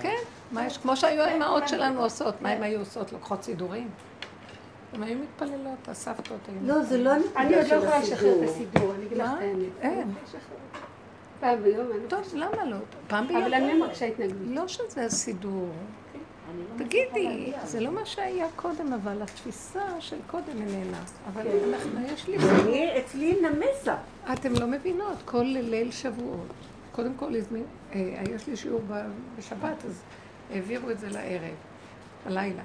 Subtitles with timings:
[0.00, 0.16] כן,
[0.52, 0.78] מה יש?
[0.78, 3.12] כמו שהיו האימהות שלנו עושות, מה הן היו עושות?
[3.12, 3.88] לוקחות סידורים?
[4.92, 6.56] הן היו מתפללות, הסבתות היו...
[6.62, 9.68] לא, זה לא אני עוד לא יכולה לשחרר את הסידור, אני אגיד לך את האמת.
[9.80, 10.12] אין.
[11.40, 12.08] פעם ביום אני...
[12.08, 12.76] טוב, למה לא?
[13.08, 13.42] פעם ביום.
[13.42, 14.38] אבל אני מרגישה התנגדות.
[14.46, 15.68] לא שזה הסידור.
[16.78, 21.00] תגידי, זה לא מה שהיה קודם, אבל התפיסה של קודם איננה.
[21.32, 22.36] אבל אנחנו, יש לי...
[22.98, 23.96] אצלי נמסה.
[24.32, 26.46] אתם לא מבינות, כל ליל שבועות.
[26.92, 28.82] קודם כל, הזמין, אה, יש לי שיעור
[29.38, 30.02] בשבת, אז
[30.50, 31.54] העבירו את זה לערב,
[32.26, 32.62] הלילה.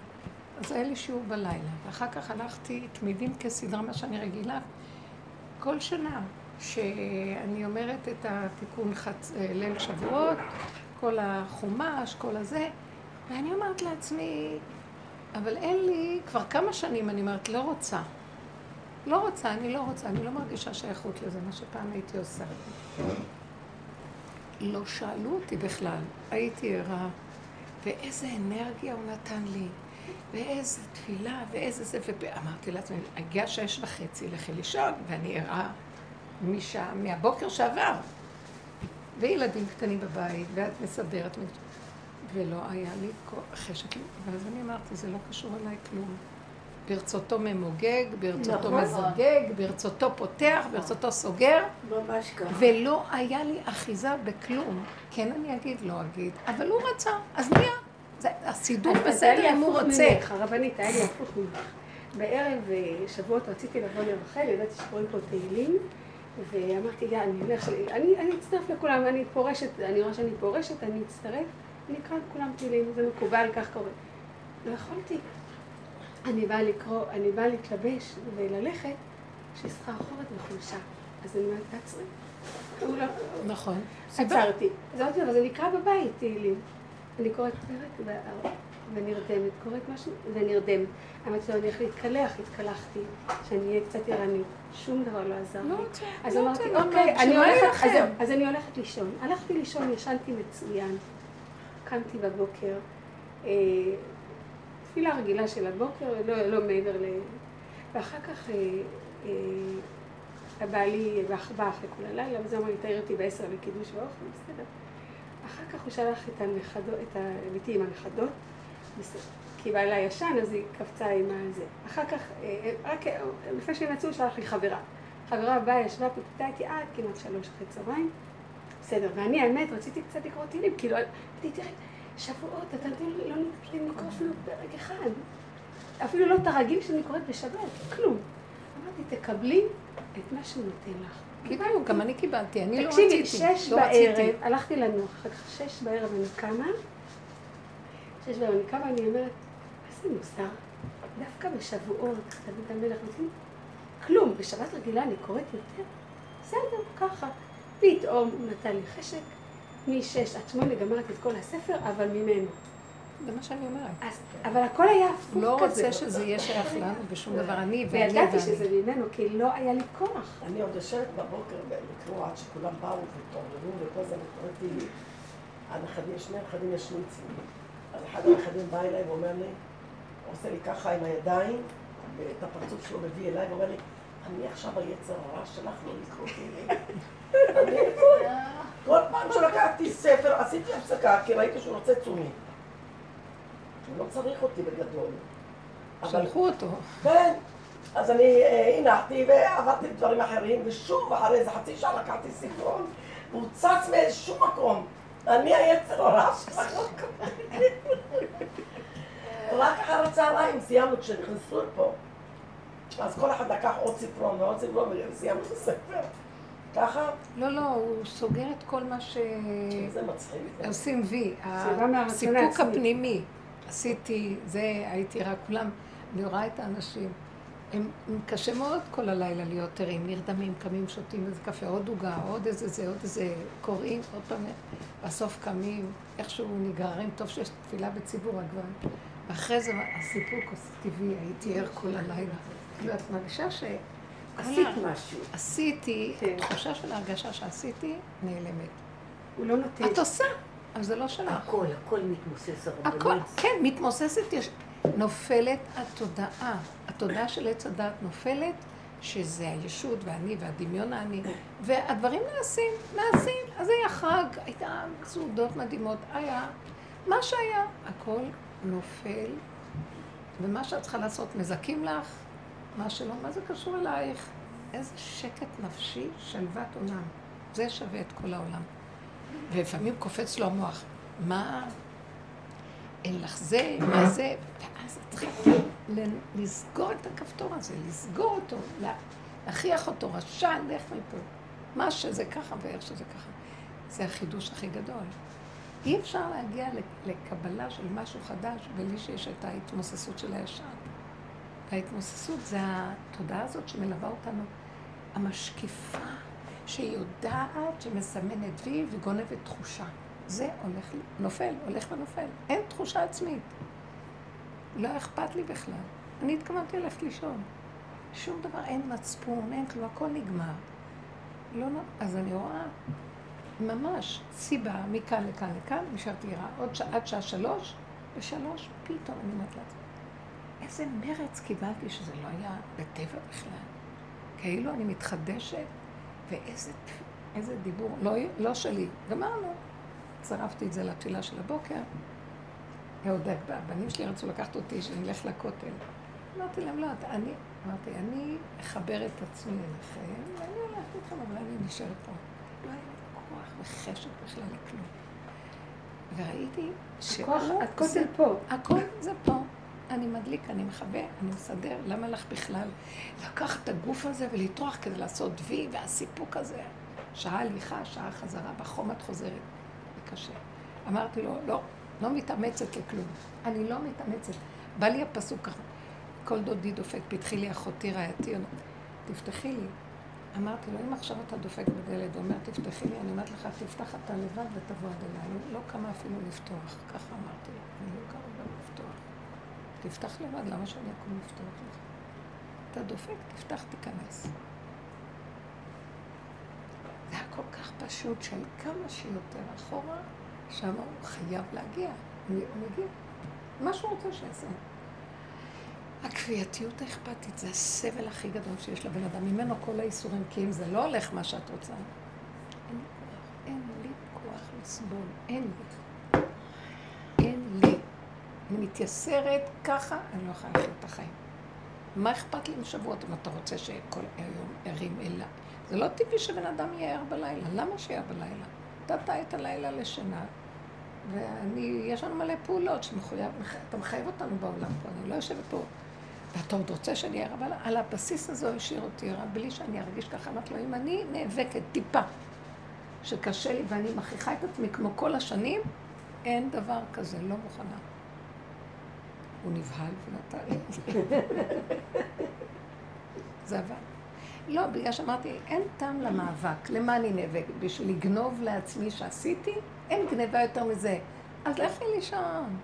[0.60, 4.60] אז היה לי שיעור בלילה, ואחר כך הלכתי תמידים כסדרה, מה שאני רגילה,
[5.60, 6.22] כל שנה,
[6.60, 9.32] שאני אומרת את התיקון חצ...
[9.36, 10.38] אה, ליל שבועות,
[11.00, 12.70] כל החומש, כל הזה,
[13.30, 14.58] ואני אומרת לעצמי,
[15.36, 18.02] אבל אין לי, כבר כמה שנים אני אומרת, לא רוצה.
[19.08, 22.44] לא רוצה, אני לא רוצה, אני לא מרגישה שייכות לזה, מה שפעם הייתי עושה.
[24.72, 27.08] לא שאלו אותי בכלל, הייתי ערה,
[27.84, 29.68] ואיזה אנרגיה הוא נתן לי,
[30.32, 35.70] ואיזה תפילה, ואיזה זה, ואמרתי לעצמי, הגיע שש וחצי, לכי לישון, ואני ערה
[36.42, 37.94] משעה, מהבוקר שעבר.
[39.20, 41.38] וילדים קטנים בבית, ואת מסדרת,
[42.34, 43.08] ולא היה לי
[43.56, 46.16] חשק, ואז אני אמרתי, זה לא קשור אליי כלום.
[46.90, 48.82] ברצותו ממוגג, ברצותו נכון.
[48.82, 52.50] מזוגג, ברצותו פותח, ברצותו סוגר, ממש ככה.
[52.60, 54.84] ולא היה לי אחיזה בכלום.
[55.12, 57.72] כן אני אגיד, לא אגיד, אבל הוא רצה, אז נהיה.
[58.46, 60.08] הסידור בסדר אם הוא רוצה.
[60.30, 61.60] הרבנית, היה לי הפוך ממך.
[62.18, 65.78] בערב אה, שבועות רציתי לבוא לרחל, ידעתי שקוראים פה תהילים,
[66.52, 67.42] ואמרתי, יא, אני
[67.92, 71.46] אני אני אצטרף לכולם, אני פורשת, אני רואה שאני פורשת, אני אצטרף,
[71.90, 73.90] אני אקרא לכולם תהילים, זה מקובל, כך קורה.
[74.66, 75.18] לא יכולתי.
[76.26, 78.96] אני באה לקרוא, אני באה להתלבש וללכת,
[79.56, 80.78] שסחרחורת וחולשה.
[81.26, 82.04] אז אני אומרת, תעצרי.
[82.82, 83.06] לא...
[83.48, 83.82] נכון.
[84.18, 84.70] עצרתי.
[84.94, 86.56] אז אמרתי לו, אבל זה נקרא בבית תהילים.
[87.20, 88.08] אני קוראת פרק
[88.94, 90.88] ונרדמת, קוראת משהו ונרדמת.
[91.28, 93.00] אמרתי לו, אני הולכת להתקלח, התקלחתי,
[93.50, 94.46] שאני אהיה קצת ערנית.
[94.74, 95.84] שום דבר לא עזר לא לי.
[96.24, 99.12] אז לא אמרתי, רוצה, אוקיי, אני הולכת, אז אז אני הולכת לישון.
[99.22, 100.98] הלכתי לישון, ישנתי מצוין.
[101.84, 102.76] קמתי בבוקר,
[104.94, 107.06] אה, תפילה רגילה של הבוקר, לא, לא מעבר ל...
[107.94, 108.56] ואחר כך אה,
[109.26, 109.32] אה,
[110.62, 111.24] הבעלי
[111.56, 114.64] בא אחרי כל הלילה, וזה אמר לי, תעיר אותי בעשר לקידוש ואוכל, בסדר.
[115.46, 117.18] אחר כך הוא שלח את הנכדות, את
[117.54, 118.30] ביתי עם הנכדות.
[119.64, 121.64] כי בעלה ישן, אז היא קפצה עם הזה.
[121.88, 123.22] אחר כך, אה, רק אה,
[123.58, 124.80] לפני שהם יצאו, הוא שלח לי חברה.
[125.30, 128.10] חברה באה, ישבה, פיתתה איתי עד כמעט שלוש אחרי צהריים.
[128.82, 131.68] בסדר, ואני האמת רציתי קצת לקרוא תהילים, כאילו, אמרתי, תראה,
[132.18, 132.98] שבועות, אתה יודע,
[133.28, 133.36] לא
[133.74, 135.10] לי לקרוא אפילו פרק אחד.
[136.06, 137.60] אפילו לא את הרגיל שאני קוראת בשבת,
[137.96, 138.18] כלום.
[138.84, 139.64] אמרתי, תקבלי
[140.14, 141.20] את מה שהוא נותן לך.
[141.44, 143.38] בדיוק, גם אני קיבלתי, אני לא תקשיבי, רציתי.
[143.58, 144.36] שש לא בערב.
[144.42, 146.68] הלכתי לנוח, אחר כך שש בערב אני קמה,
[148.26, 149.32] שש בערב אני קמה, אני אומרת,
[149.90, 150.48] איזה מוסר,
[151.20, 152.98] דווקא בשבועות, דוד המלך,
[154.08, 155.90] כלום, בשבת רגילה אני קוראת יותר,
[156.44, 157.28] בסדר, ככה.
[157.80, 159.22] פתאום נתן לי חשק,
[159.88, 162.48] משש עד שמונה גמרתי את כל הספר, אבל ממנו.
[163.26, 163.92] זה מה שאני אומרת.
[164.02, 165.66] אז, אבל הכל היה הפוך לא כזה.
[165.66, 168.40] רוצה שזה יהיה שייך לנו בשום דבר, אני ואני וידעתי ואני.
[168.40, 170.40] שזה ממנו, כי לא היה לי כוח.
[170.48, 174.16] אני עוד יושבת בבוקר לקרוא עד שכולם באו והתעוררו וכל זה,
[174.60, 174.88] תהילים.
[175.72, 177.26] הנכדים, שני הנכדים ישנו אצלי.
[177.94, 181.62] אז אחד הנכדים בא אליי ואומר לי, הוא עושה לי ככה עם הידיים,
[182.18, 183.76] ואת הפרצוף שלו מביא אליי, ואומר לי,
[184.28, 186.28] אני עכשיו היצר הרע שלך לא לקרוא.
[187.64, 187.78] אני,
[188.86, 192.22] כל פעם שלקחתי ספר, עשיתי הפסקה, כי ראיתי שהוא רוצה תשומי.
[192.22, 195.08] הוא לא צריך אותי בגדול.
[196.06, 196.68] שלחו אותו.
[197.04, 197.34] כן.
[197.96, 202.86] אז אני אה, הנחתי ועברתי לדברים אחרים, ושוב אחרי איזה חצי שעה לקחתי ספרון,
[203.32, 204.86] והוא צץ מאיזשהו מקום.
[205.28, 206.62] אני היצר הרע שלך.
[209.58, 211.92] רק אחר הצהריים סיימנו כשנכנסו לפה.
[213.00, 216.00] אז כל אחד לקח עוד ספרון ועוד ספרון וסיימנו את הספר.
[216.76, 219.18] ככה, לא, לא, הוא סוגר את כל מה ש...
[219.94, 220.42] זה מצחיק.
[220.68, 221.34] עושים וי.
[221.46, 222.60] מהרצון הסיפוק.
[222.60, 223.22] הפנימי.
[223.68, 225.70] עשיתי, זה, הייתי רק כולם,
[226.16, 227.10] אני רואה את האנשים.
[227.74, 232.18] הם, הם קשה מאוד כל הלילה להיות ערים, נרדמים, קמים, שותים איזה קפה, עוד עוגה,
[232.28, 234.46] עוד איזה זה, עוד איזה, קוראים, עוד פעם,
[235.06, 238.94] בסוף קמים, איכשהו נגררים, טוב שיש תפילה בציבור הגברים.
[239.28, 240.54] ואחרי זה הסיפוק
[240.84, 242.34] טבעי, הייתי ער כל הלילה.
[242.80, 243.64] כאילו, את מרגישה ש...
[244.38, 245.20] עשית משהו.
[245.34, 246.36] עשיתי, כן.
[246.38, 248.70] התחושה של ההרגשה שעשיתי נעלמת.
[249.38, 249.86] הוא לא נותן.
[249.86, 250.24] את עושה,
[250.76, 251.32] אבל זה לא שלך.
[251.32, 253.24] הכל, הכל מתמוסס הכל, הרבנית.
[253.38, 254.34] כן, מתמוססת.
[254.98, 256.58] נופלת התודעה.
[256.88, 258.56] התודעה של עץ הדת נופלת,
[259.02, 261.22] שזה הישות והאני והדמיון האני,
[261.62, 263.46] והדברים נעשים, נעשים.
[263.58, 266.48] אז היה חג, הייתה סעודות מדהימות, היה
[267.08, 268.22] מה שהיה, הכל
[268.64, 269.32] נופל,
[270.42, 272.08] ומה שאת צריכה לעשות, מזכים לך,
[272.78, 274.30] מה שלא, מה זה קשור אלייך?
[274.74, 277.04] איזה שקט נפשי, שלוות עולם.
[277.54, 278.62] זה שווה את כל העולם.
[279.52, 280.84] ולפעמים קופץ לו המוח,
[281.28, 281.68] מה,
[283.06, 285.52] אין לך זה, מה זה, ואז את צריכה
[286.36, 288.58] לסגור את הכפתור הזה, לסגור אותו,
[289.46, 291.18] להכריח אותו, רשע, לך מפה.
[291.76, 293.30] מה שזה ככה ואיך שזה ככה.
[293.90, 295.04] זה החידוש הכי גדול.
[295.86, 296.68] אי אפשר להגיע
[297.06, 300.64] לקבלה של משהו חדש בלי שיש את ההתמוססות של הישן.
[301.74, 304.44] וההתמוססות זה התודעה הזאת שמלווה אותנו,
[305.14, 305.98] המשקיפה,
[306.66, 309.86] שהיא יודעת, שמסמנת וי וגונבת תחושה.
[310.28, 312.26] זה הולך, נופל, הולך ונופל.
[312.50, 313.42] אין תחושה עצמית.
[314.78, 315.74] לא אכפת לי בכלל.
[316.22, 317.42] אני התכוונתי ללכת לישון.
[318.14, 320.54] שום דבר, אין מצפון, אין כלום, הכל נגמר.
[321.56, 321.66] לא,
[322.00, 322.64] אז אני רואה
[323.60, 327.76] ממש סיבה מכאן לכאן לכאן, נשארתי ערה עוד שעה, עד שעה שלוש,
[328.18, 329.83] ושלוש פתאום אני אומרת לעצמי,
[330.64, 333.52] איזה מרץ קיבלתי שזה לא היה בטבע בכלל.
[334.38, 335.66] כאילו אני מתחדשת,
[336.30, 336.72] ואיזה
[337.36, 339.54] איזה דיבור, לא, לא שלי, גמרנו.
[340.22, 341.82] צרפתי את זה לתפילה של הבוקר,
[343.04, 345.72] ועוד הבנים שלי רצו לקחת אותי, שאני אלך לכותל.
[346.38, 347.32] אמרתי להם, לא, אני,
[347.68, 352.12] אמרתי, אני אחבר את עצמי אליכם, ואני הולכת איתכם, אבל אני נשארת פה.
[352.66, 354.86] לא היה לי כוח וחשק בכלל לכלום.
[356.16, 356.70] וראיתי
[357.00, 357.64] שהוא...
[357.64, 358.36] הכותל פה.
[358.50, 359.44] הכל זה פה.
[359.94, 362.68] אני מדליק, אני מכבה, אני מסדר, למה לך בכלל
[363.26, 366.62] לקחת את הגוף הזה ולטרוח כדי לעשות וי והסיפוק הזה?
[367.14, 369.32] שעה הליכה, שעה חזרה, בחום את חוזרת.
[369.96, 370.34] זה קשה.
[370.88, 371.62] אמרתי לו, לא,
[372.02, 373.06] לא מתאמצת לכלום.
[373.46, 374.34] אני לא מתאמצת.
[374.80, 375.60] בא לי הפסוק ככה,
[376.26, 378.34] כל דודי דופק, פתחי לי אחותי רעייתי,
[379.06, 379.68] תפתחי לי.
[380.38, 384.14] אמרתי לו, אם עכשיו אתה דופק בדלת ואומר, תפתחי לי, אני אומרת לך, תפתח אתה
[384.14, 385.40] לבד ותבוא עד אליי.
[385.52, 388.53] לא קמה אפילו לפתוח, ככה אמרתי לו, אני לא קמה לפתוח.
[389.84, 391.78] תפתח לבד, למה שאני אקום לפתוח לך?
[392.72, 394.28] אתה דופק, תפתח, תיכנס.
[397.12, 399.98] זה היה כל כך פשוט של כמה שיותר אחורה,
[400.50, 401.90] שם הוא חייב להגיע.
[402.30, 402.86] הוא מגיע.
[403.62, 404.48] מה שהוא רוצה שיעשה.
[406.04, 410.68] הכפייתיות האכפתית זה הסבל הכי גדול שיש לבן אדם, ממנו כל האיסורים, כי אם זה
[410.68, 411.74] לא הולך מה שאת רוצה,
[412.70, 415.83] אין לי כוח, אין לי כוח לסבול, אין לי.
[418.52, 421.10] אני מתייסרת ככה, אני לא יכולה לחיות את החיים.
[421.96, 425.26] מה אכפת לי משבועות אם אתה רוצה שכל היום ערים אלה?
[425.70, 427.48] זה לא טבעי שבן אדם יהיה ער בלילה.
[427.54, 428.46] למה שיהיה בלילה?
[428.84, 430.26] נתת את הלילה לשינה,
[431.12, 433.32] ואני, יש לנו מלא פעולות שמחויב,
[433.70, 435.62] אתה מחייב אותנו בעולם פה, אני לא יושבת פה.
[436.38, 439.80] ואתה עוד רוצה שאני אהיה אבל על הבסיס הזה הוא השאיר אותי רע, בלי שאני
[439.82, 440.30] ארגיש ככה.
[440.30, 442.02] אמרתי לו, אם אני נאבקת טיפה,
[443.04, 445.62] שקשה לי ואני מכריחה את עצמי כמו כל השנים,
[446.26, 447.93] אין דבר כזה, לא מוכנה.
[449.44, 450.58] הוא נבהל ונתן לי.
[453.46, 453.76] זה עבד.
[454.48, 456.70] לא, בגלל שאמרתי, אין טעם למאבק.
[456.70, 457.54] למה אני נאבקת?
[457.60, 459.54] בשביל לגנוב לעצמי שעשיתי?
[459.90, 460.98] אין גניבה יותר מזה.
[461.46, 462.58] אז לכי לישון.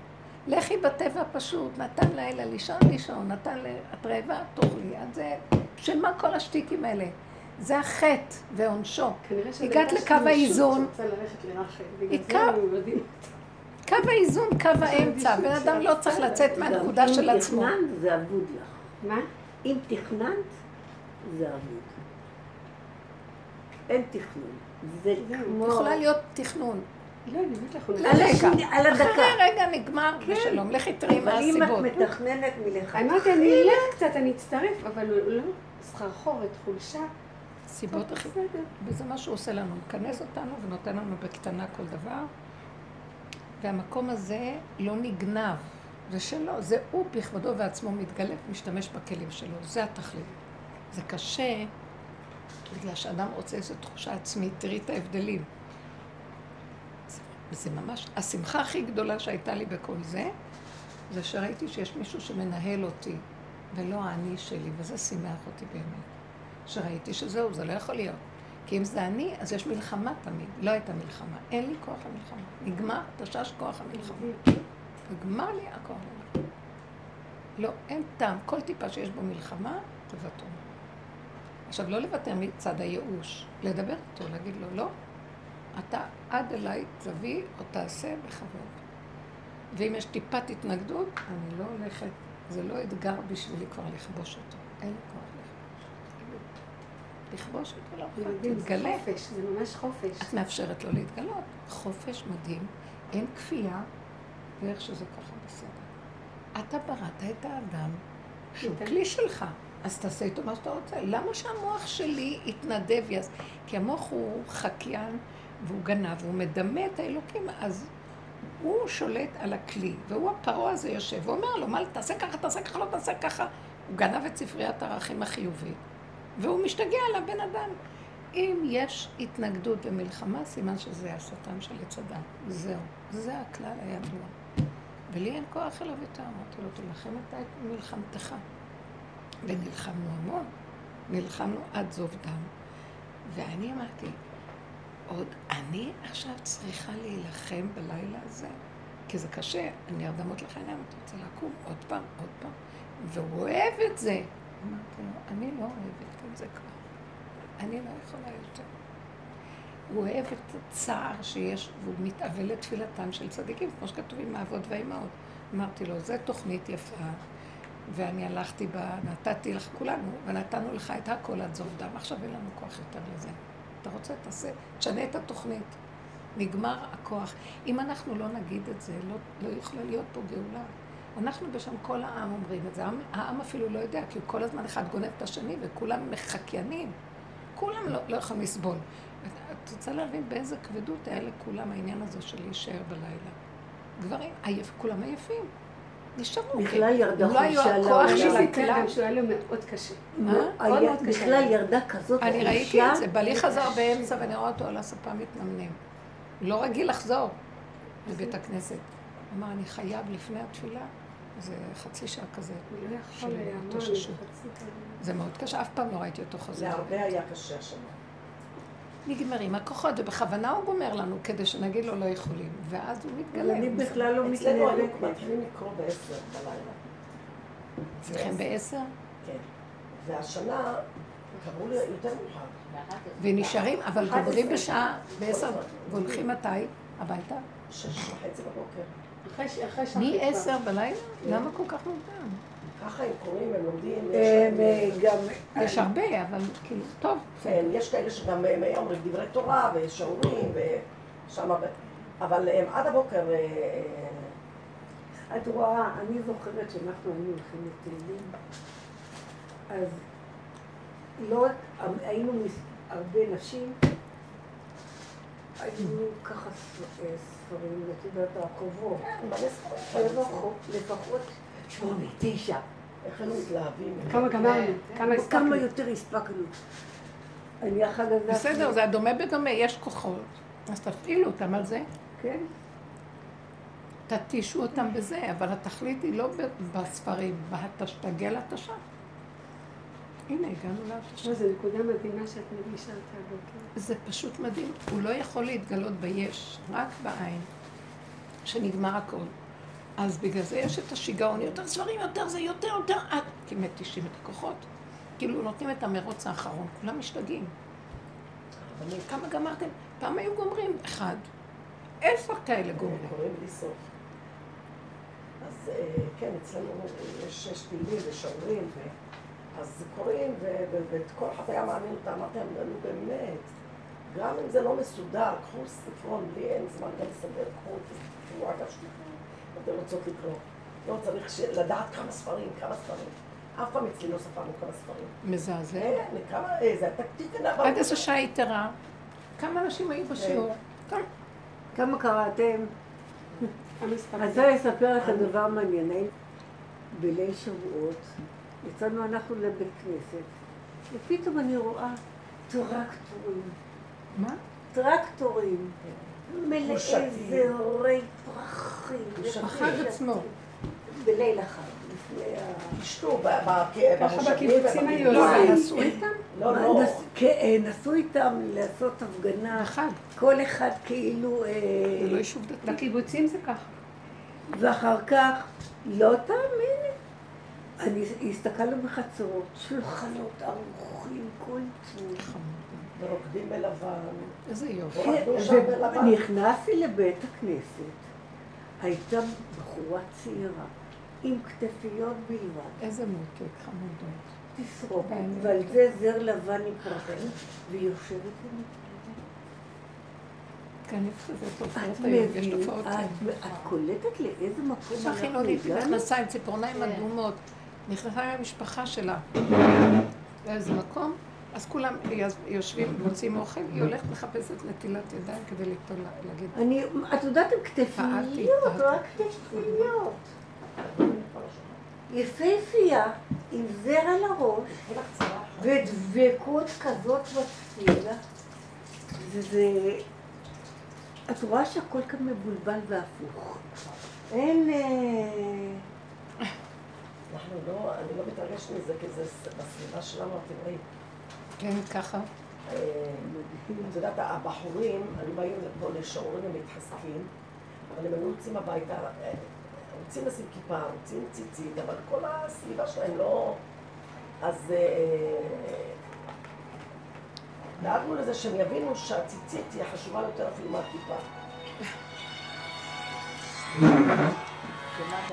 [0.48, 1.78] לכי בטבע פשוט.
[1.78, 3.28] נתן לילה לישון, לישון.
[3.28, 3.66] נתן ל...
[3.94, 4.40] את רעבה?
[4.54, 4.98] תאכלי.
[4.98, 5.36] אז זה...
[5.76, 7.06] בשביל מה כל השטיקים האלה?
[7.60, 9.10] זה החטא ועונשו.
[9.62, 10.88] הגעת לקו האיזון.
[13.90, 15.36] קו האיזון, קו האמצע.
[15.36, 17.62] בן אדם לא צריך לצאת מהנקודה של עצמו.
[17.62, 18.68] אם תכננת, זה אבוד לך.
[19.04, 19.20] מה?
[19.66, 20.34] אם תכננת,
[21.38, 21.82] זה אבוד.
[23.90, 24.52] אין תכנון.
[25.04, 25.68] זה כמו...
[25.68, 26.82] יכולה להיות תכנון.
[27.28, 27.90] לא, אני אומרת לך.
[28.72, 29.04] על הדקה.
[29.04, 30.72] אחרי רגע נגמר בשלום.
[30.72, 31.80] לכי תראי מה אבל אם את הסיבות.
[31.80, 33.12] מתכננת מלכתחילה...
[33.12, 35.44] אמרתי, אני אלך קצת, אני אצטרף, אבל לא
[35.82, 37.00] סחרחורת, חולשה.
[37.68, 38.12] סיבות.
[38.12, 38.64] בסדר.
[38.86, 42.24] וזה מה שהוא עושה לנו, מכנס אותנו ונותן לנו בקטנה כל דבר.
[43.62, 45.56] והמקום הזה לא נגנב,
[46.12, 50.26] זה שלו, זה הוא בכבודו ועצמו מתגלה ומשתמש בכלים שלו, זה התכלית.
[50.92, 51.66] זה קשה,
[52.78, 55.44] בגלל שאדם רוצה איזו תחושה עצמית, תראי את ההבדלים.
[57.08, 57.20] זה,
[57.52, 60.30] זה ממש, השמחה הכי גדולה שהייתה לי בכל זה,
[61.12, 63.16] זה שראיתי שיש מישהו שמנהל אותי,
[63.76, 66.04] ולא האני שלי, וזה שימח אותי באמת.
[66.66, 68.16] שראיתי שזהו, זה לא יכול להיות.
[68.70, 70.48] כי אם זה אני, אז יש מלחמה תמיד.
[70.60, 71.38] לא הייתה מלחמה.
[71.52, 72.42] אין לי כוח למלחמה.
[72.64, 74.18] נגמר, תשש כוח המלחמה.
[75.12, 76.54] נגמר לי הכוח למלחמה.
[77.58, 78.38] לא, אין טעם.
[78.46, 80.48] כל טיפה שיש בו מלחמה, תוותרו.
[81.68, 84.90] עכשיו, לא לוותר מצד הייאוש, לדבר איתו, להגיד לו, לא,
[85.80, 88.72] אתה עד אליי תביא או תעשה בכבוד.
[89.74, 92.10] ואם יש טיפת התנגדות, אני לא הולכת,
[92.50, 94.58] זה לא אתגר בשבילי כבר לכבוש אותו.
[94.82, 95.19] אין לי כוח.
[97.34, 98.90] לכבוש אותו, לא תתגלה.
[99.00, 100.22] חופש, זה ממש חופש.
[100.22, 101.44] את מאפשרת לו להתגלות.
[101.70, 102.68] חופש מדהים,
[103.14, 103.82] אין כפייה,
[104.62, 105.70] ואיך שזה ככה בסדר.
[106.60, 107.90] אתה בראת את האדם
[108.56, 108.86] שהוא כן.
[108.86, 109.46] כלי שלך,
[109.84, 111.02] אז תעשה איתו מה שאתה רוצה.
[111.02, 113.28] למה שהמוח שלי יתנדב יעש?
[113.68, 115.18] כי המוח הוא חקיין
[115.64, 117.88] והוא גנב, והוא מדמה את האלוקים, אז
[118.64, 122.80] הוא שולט על הכלי, והוא הפרעה הזה יושב, ואומר לו, מה, תעשה ככה, תעשה ככה,
[122.80, 123.48] לא תעשה ככה.
[123.88, 125.78] הוא גנב את ספריית הערכים החיובית,
[126.40, 127.70] והוא משתגע על הבן אדם.
[128.34, 132.18] אם יש התנגדות ומלחמה, סימן שזה השטן של עץ הדת.
[132.48, 132.80] זהו.
[133.12, 134.26] זה הכלל הידוע.
[135.14, 136.24] ולי אין כוח אליו יותר.
[136.24, 138.36] אמרתי לו, תילחם אתה את מלחמתך.
[139.44, 140.46] ונלחמנו המון.
[141.10, 142.42] נלחמנו עד זוב דם.
[143.36, 144.08] ואני אמרתי,
[145.08, 148.48] עוד אני עכשיו צריכה להילחם בלילה הזה?
[149.08, 152.52] כי זה קשה, אני הרדמות לך עיניים, אתה רוצה לקום עוד פעם, עוד פעם.
[153.06, 154.22] והוא אוהב את זה.
[154.68, 156.70] אמרתי לו, אני לא אוהבת את זה כבר.
[157.60, 158.64] אני לא יכולה יותר.
[159.94, 165.10] הוא אוהב את הצער שיש, והוא מתאבל לתפילתם של צדיקים, כמו שכתוב עם האבות והאימהות.
[165.54, 167.06] אמרתי לו, זו תוכנית יפה,
[167.96, 171.90] ואני הלכתי בה, נתתי לך כולנו, ונתנו לך את הכל עד זוב דם.
[171.96, 173.30] עכשיו אין לנו כוח יותר לזה.
[173.82, 175.76] אתה רוצה, תעשה, תשנה את התוכנית.
[176.38, 177.34] נגמר הכוח.
[177.68, 180.64] אם אנחנו לא נגיד את זה, לא, לא יכולה להיות פה גאולה.
[181.20, 182.84] אנחנו בשם כל העם אומרים את זה.
[182.84, 186.92] העם, העם אפילו לא יודע, כי כל הזמן אחד גונב את השני, וכולם מחקיינים.
[187.56, 188.78] כולם לא, לא יכולים לסבול.
[189.52, 193.32] את רוצה להבין באיזה כבדות היה לכולם העניין הזה של להישאר בלילה.
[194.02, 195.44] גברים, עייף, כולם עייפים.
[196.18, 196.60] נשארו.
[196.60, 198.18] בכלל כי ירדה הם לא היו חופשה הכוח לעולם.
[198.18, 198.88] של הכלל.
[198.88, 199.94] שהוא היה לו מאוד קשה.
[200.18, 200.34] מה?
[201.08, 202.82] בכלל ירדה כזאת אני ראיתי.
[202.82, 205.72] את זה, בעלי חזר באמצע ואני רואה אותו על הספה מתנמנם.
[206.42, 207.30] לא רגיל לחזור
[208.10, 208.76] לבית הכנסת.
[209.38, 210.82] אמר, אני חייב לפני התפילה,
[211.40, 212.54] זה חצי שעה כזה.
[212.72, 213.82] הוא לא יכול היה, מה.
[215.02, 216.68] זה מאוד קשה, אף פעם לא ראיתי אותו חוזר.
[216.70, 217.80] להרבה היה קשה השנה.
[219.08, 222.50] נגמרים הכוחות, ובכוונה הוא גומר לנו כדי שנגיד לו לא יכולים.
[222.70, 223.54] ואז הוא מתגלה.
[223.54, 224.86] אני בכלל לא אצלנו היו.
[225.02, 226.72] מתחילים לקרוא בעשר בלילה.
[228.02, 228.78] אצלכם בעשר?
[229.26, 229.38] כן.
[230.08, 230.76] והשנה
[231.46, 232.46] קראו לי יותר מאוחר.
[233.22, 234.50] ונשארים, אבל גומרים.
[234.50, 235.52] בשעה, בעשר,
[235.92, 236.48] והולכים מתי?
[237.00, 237.36] הביתה?
[237.72, 238.82] שש וחצי בבוקר.
[239.28, 240.28] אחרי ש- אחרי שאחרי כבר.
[240.28, 240.98] מ-עשר בלילה?
[241.30, 242.30] למה כל כך מוקדם?
[242.86, 244.12] ככה הם קוראים, הם לומדים.
[244.14, 245.18] אה, גם...
[245.62, 247.18] יש הרבה, אבל כאילו, טוב.
[247.44, 250.52] כן, יש כאלה שגם הם אומרים דברי תורה ושיעורים
[251.30, 251.66] ושמה, ו-
[252.26, 253.82] אבל הם עד הבוקר, אה,
[255.38, 258.24] את רואה, אני זוכרת שאנחנו היינו הולכים לתהילים,
[259.70, 259.88] אז
[261.30, 261.52] לא רק,
[262.06, 262.32] היינו
[262.90, 263.74] הרבה נשים,
[265.60, 265.88] היו
[266.24, 266.50] ככה
[267.04, 267.10] אה,
[267.50, 268.30] ספרים, את יודעת,
[269.24, 270.06] מלא ספרים.
[270.74, 271.22] לפחות,
[271.70, 272.58] שמונה, תשע.
[273.06, 273.94] איך הם מתלהבים.
[274.12, 274.74] כמה גמרנו?
[274.98, 275.40] כמה הספקנו?
[275.40, 276.44] כמה יותר הספקנו.
[277.62, 278.34] אני אחר כך...
[278.34, 280.22] בסדר, זה הדומה בדומה, יש כוחות.
[280.72, 281.82] אז תפעילו אותם על זה,
[282.22, 282.38] כן.
[284.08, 286.30] תתישו אותם בזה, אבל התכלית היא לא
[286.74, 288.74] בספרים, בהתשתגל התשה.
[290.30, 291.30] הנה, הגענו להתשה.
[291.30, 293.80] לא, זו נקודה מדהימה שאת מדגישה אותה הבוקר.
[293.80, 294.72] זה פשוט מדהים.
[294.92, 297.42] הוא לא יכול להתגלות ביש, רק בעין,
[298.46, 299.18] שנגמר הכל.
[299.98, 304.04] אז בגלל זה יש את השיגעון, יותר ספרים, יותר זה, יותר, יותר, עד, כי מתישים
[304.06, 304.56] את הכוחות.
[305.18, 307.46] כאילו נותנים את המרוץ האחרון, כולם משתגעים.
[308.80, 309.66] אבל כמה גמרתם?
[310.00, 311.16] פעם היו גומרים אחד.
[312.02, 313.10] עשר כאלה גומרים.
[313.10, 313.74] קוראים בלי סוף.
[315.48, 316.68] אז אה, כן, אצלנו
[317.28, 319.19] יש שש תהילים ושיעורים, ו-
[319.62, 323.40] אז קוראים, ו- ו- ואת כל אחד היה מעניין אותם, אמרתי להם, נו באמת,
[324.18, 327.82] גם אם זה לא מסודר, קחו ספרון, לי אין זמן גם לסדר, קחו את
[328.36, 329.10] תקראו אגב שלכם,
[329.64, 330.34] אתם רוצות לקרוא.
[330.88, 333.10] לא צריך ש- לדעת כמה ספרים, כמה ספרים.
[333.64, 335.06] אף פעם אצלי לא ספרנו כמה ספרים.
[335.26, 335.80] מזעזע.
[335.80, 337.64] כן, כמה, אה, זה התקתיק הנבל.
[337.66, 338.70] עד איזה שעה יתרה?
[339.40, 340.54] כמה אנשים היו בשיעור?
[340.90, 341.00] כמה?
[341.76, 342.62] כמה קראתם?
[343.84, 343.96] אני
[344.56, 346.08] אספר לכם דבר מעניין.
[347.02, 347.96] בליל שבועות,
[348.68, 350.24] יצאנו אנחנו לבית כנסת,
[350.94, 351.94] ופתאום אני רואה
[352.52, 353.42] טרקטורים,
[354.18, 354.34] מה?
[354.74, 355.72] טרקטורים,
[356.48, 357.10] מלאי גושתיים.
[357.30, 358.02] זרי
[358.36, 358.98] פרחים.
[359.44, 360.22] החג עצמו.
[361.06, 361.62] בליל החג,
[363.24, 363.40] ב-
[364.00, 365.12] ככה בקיבוצים היו.
[365.12, 365.54] מה, עושים.
[365.54, 366.08] נסעו איתם?
[366.40, 366.84] לא, לא.
[366.84, 369.88] נס- כן, נסעו איתם לעשות הפגנה, החג.
[370.20, 371.44] כל אחד כאילו...
[371.46, 371.52] אה,
[372.04, 372.72] זה לא יישוב דתי.
[372.72, 373.64] בקיבוצים זה ככה.
[374.60, 375.44] ואחר כך,
[375.86, 376.90] לא תאמיני,
[377.80, 382.08] אני הסתכלנו בחצרות, שולחנות ערוכים, כל צור.
[383.00, 384.00] ורוקדים בלבן.
[384.50, 385.00] איזה יופי.
[385.04, 385.24] כן.
[386.00, 387.92] ונכנסתי לבית הכנסת,
[388.82, 389.20] הייתה
[389.60, 390.66] בחורה צעירה,
[391.24, 392.42] עם כתפיות בלבד.
[392.82, 395.10] איזה מותק, חמודות.
[395.10, 395.40] מעניין.
[395.42, 397.28] ועל זה זר לבן יפרחם,
[397.72, 398.20] והיא יושבת.
[400.90, 401.04] כן,
[401.60, 401.70] תופעות
[402.00, 403.06] את היום, יש מבינה, תופעות כאלה.
[403.06, 405.86] את- את קולטת לאיזה מקום אנחנו חילונית עם הגענו?
[405.90, 406.82] מכנסיים, ציפורניים כן.
[406.92, 407.34] אדומות,
[407.90, 409.18] נכנסה עם המשפחה שלה
[410.46, 411.16] לאיזה מקום,
[411.54, 411.96] אז כולם
[412.48, 417.48] יושבים, מוצאים אוכל, היא הולכת מחפשת נטילת ידיים כדי ליטול, להגיד, אני, את יודעת,
[417.96, 418.76] פעלתי, כתפיות.
[418.80, 420.14] רק כתפיות.
[422.14, 423.06] יפהפייה,
[423.52, 424.70] עם זר על הראש,
[425.62, 428.14] ודבקות כזאת בתפילה.
[429.30, 429.98] וזה...
[431.32, 433.58] את רואה שהכל כאן מבולבל והפוך.
[434.32, 434.70] אין...
[437.34, 439.24] אנחנו לא, אני לא מתרגשת מזה, כי זה
[439.58, 440.32] בסביבה שלנו,
[440.64, 440.78] רואים.
[441.60, 442.20] כן, ככה.
[442.72, 442.76] אה,
[443.90, 447.28] את יודעת, הבחורים, היו באים פה לשיעורים ומתחזקים,
[447.96, 449.32] אבל הם היו יוצאים הביתה, אה,
[450.06, 453.56] רוצים לשים כיפה, רוצים ציצית, אבל כל הסביבה שלהם לא...
[454.42, 455.90] אז אה,
[457.84, 461.16] דאגנו לזה שהם יבינו שהציצית היא חשובה יותר אפילו מהכיפה.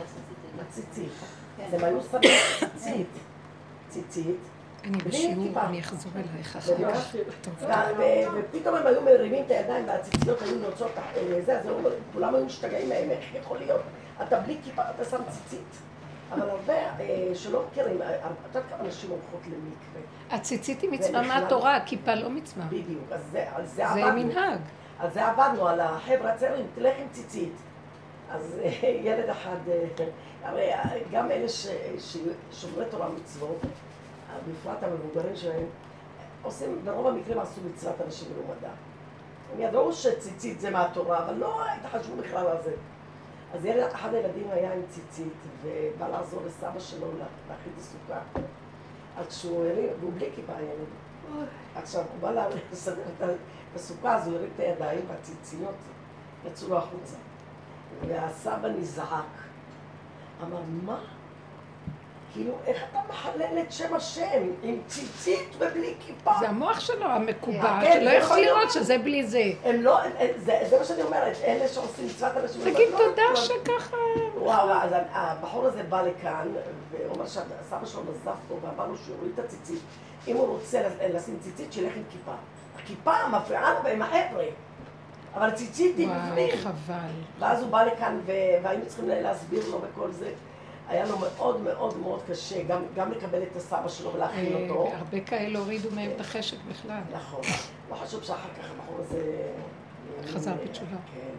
[0.05, 0.23] עשית?
[0.69, 1.36] הציצית.
[1.67, 2.31] אז הם היו שמים
[2.77, 3.07] ציצית,
[3.89, 4.37] ציצית,
[4.85, 5.61] אני בשיעור.
[5.61, 7.17] אני אחזור אלייך אחר ולא- כך.
[8.35, 11.67] ופתאום הם היו מרימים את הידיים והציציות היו יוצאות אה, זה, אז
[12.13, 13.81] כולם היו משתגעים מהם, איך יכול להיות?
[14.23, 15.77] אתה בלי כיפה, אתה שם ציצית.
[16.33, 18.21] אבל הרבה אה, שלא מכירים, אה, את
[18.55, 20.01] יודעת כמה נשים הולכות למקווה?
[20.31, 22.65] הציצית היא מצווה מהתורה, הכיפה לא מצווה.
[22.67, 24.23] בדיוק, אז זה, על זה עבדנו.
[24.25, 24.59] מנהג.
[24.99, 27.53] על זה עבדנו, על החבר'ה הצעירים, תלך עם ציצית.
[28.31, 30.07] אז אה, ילד אחד, אה,
[30.43, 35.67] הרי אה, גם אלה ששומרי תורה ומצוות, אה, בפרט המבוגרים שלהם,
[36.43, 38.69] עושים, ברוב המקרים עשו מצוות אנשים מלומדה.
[39.55, 42.73] הם ידעו שציצית זה מהתורה, אבל לא התחשבו בכלל על זה.
[43.55, 48.21] אז ילד, אחד הילדים היה עם ציצית, ובא לעזור לסבא שלו לה- להכין את הסוכה.
[49.19, 50.87] אז כשהוא הרים, והוא בלי כיפה הילד.
[51.77, 53.29] עכשיו, הוא בא לסדר את
[53.75, 55.75] הסוכה, אז הוא הרים את הידיים, והציציות
[56.47, 57.17] יצאו לו החוצה.
[58.09, 59.25] והסבא נזעק.
[60.43, 60.99] אמר, מה?
[62.33, 66.33] כאילו, איך אתה מחלל את שם השם עם ציצית ובלי כיפה?
[66.41, 69.43] זה המוח שלו המקובע, כן, שלא יכול לראות שזה בלי זה.
[69.65, 69.99] הם לא,
[70.37, 72.61] זה, מה שאני אומרת, אלה שעושים מצוות אנשים...
[72.61, 73.97] תגיד לא- תודה לא- שככה...
[74.39, 76.49] וואו, אז הבחור הזה בא לכאן,
[76.91, 79.81] והוא אומר שהסבא שלו נזף בו ואמר לו שהוא יוריד את הציצית.
[80.29, 80.83] אם הוא רוצה
[81.15, 82.33] לשים ציצית, שילך עם כיפה.
[82.79, 84.45] הכיפה מפריעה לו עם החבר'ה,
[85.37, 86.49] אבל ציצית היא בפנים.
[86.49, 87.09] וואי, חבל.
[87.39, 88.21] ואז הוא בא לכאן,
[88.63, 90.33] והיינו צריכים להסביר לו וכל זה.
[90.89, 94.93] היה לו מאוד מאוד מאוד קשה, גם, גם לקבל את הסבא שלו ולהכין אה, אותו.
[94.97, 97.01] הרבה כאלה הורידו מהם את החשק בכלל.
[97.13, 97.41] נכון.
[97.91, 99.53] לא חשוב שאחר כך הבחור הזה...
[100.27, 100.97] חזר אה, בתשובה.
[101.15, 101.35] כן.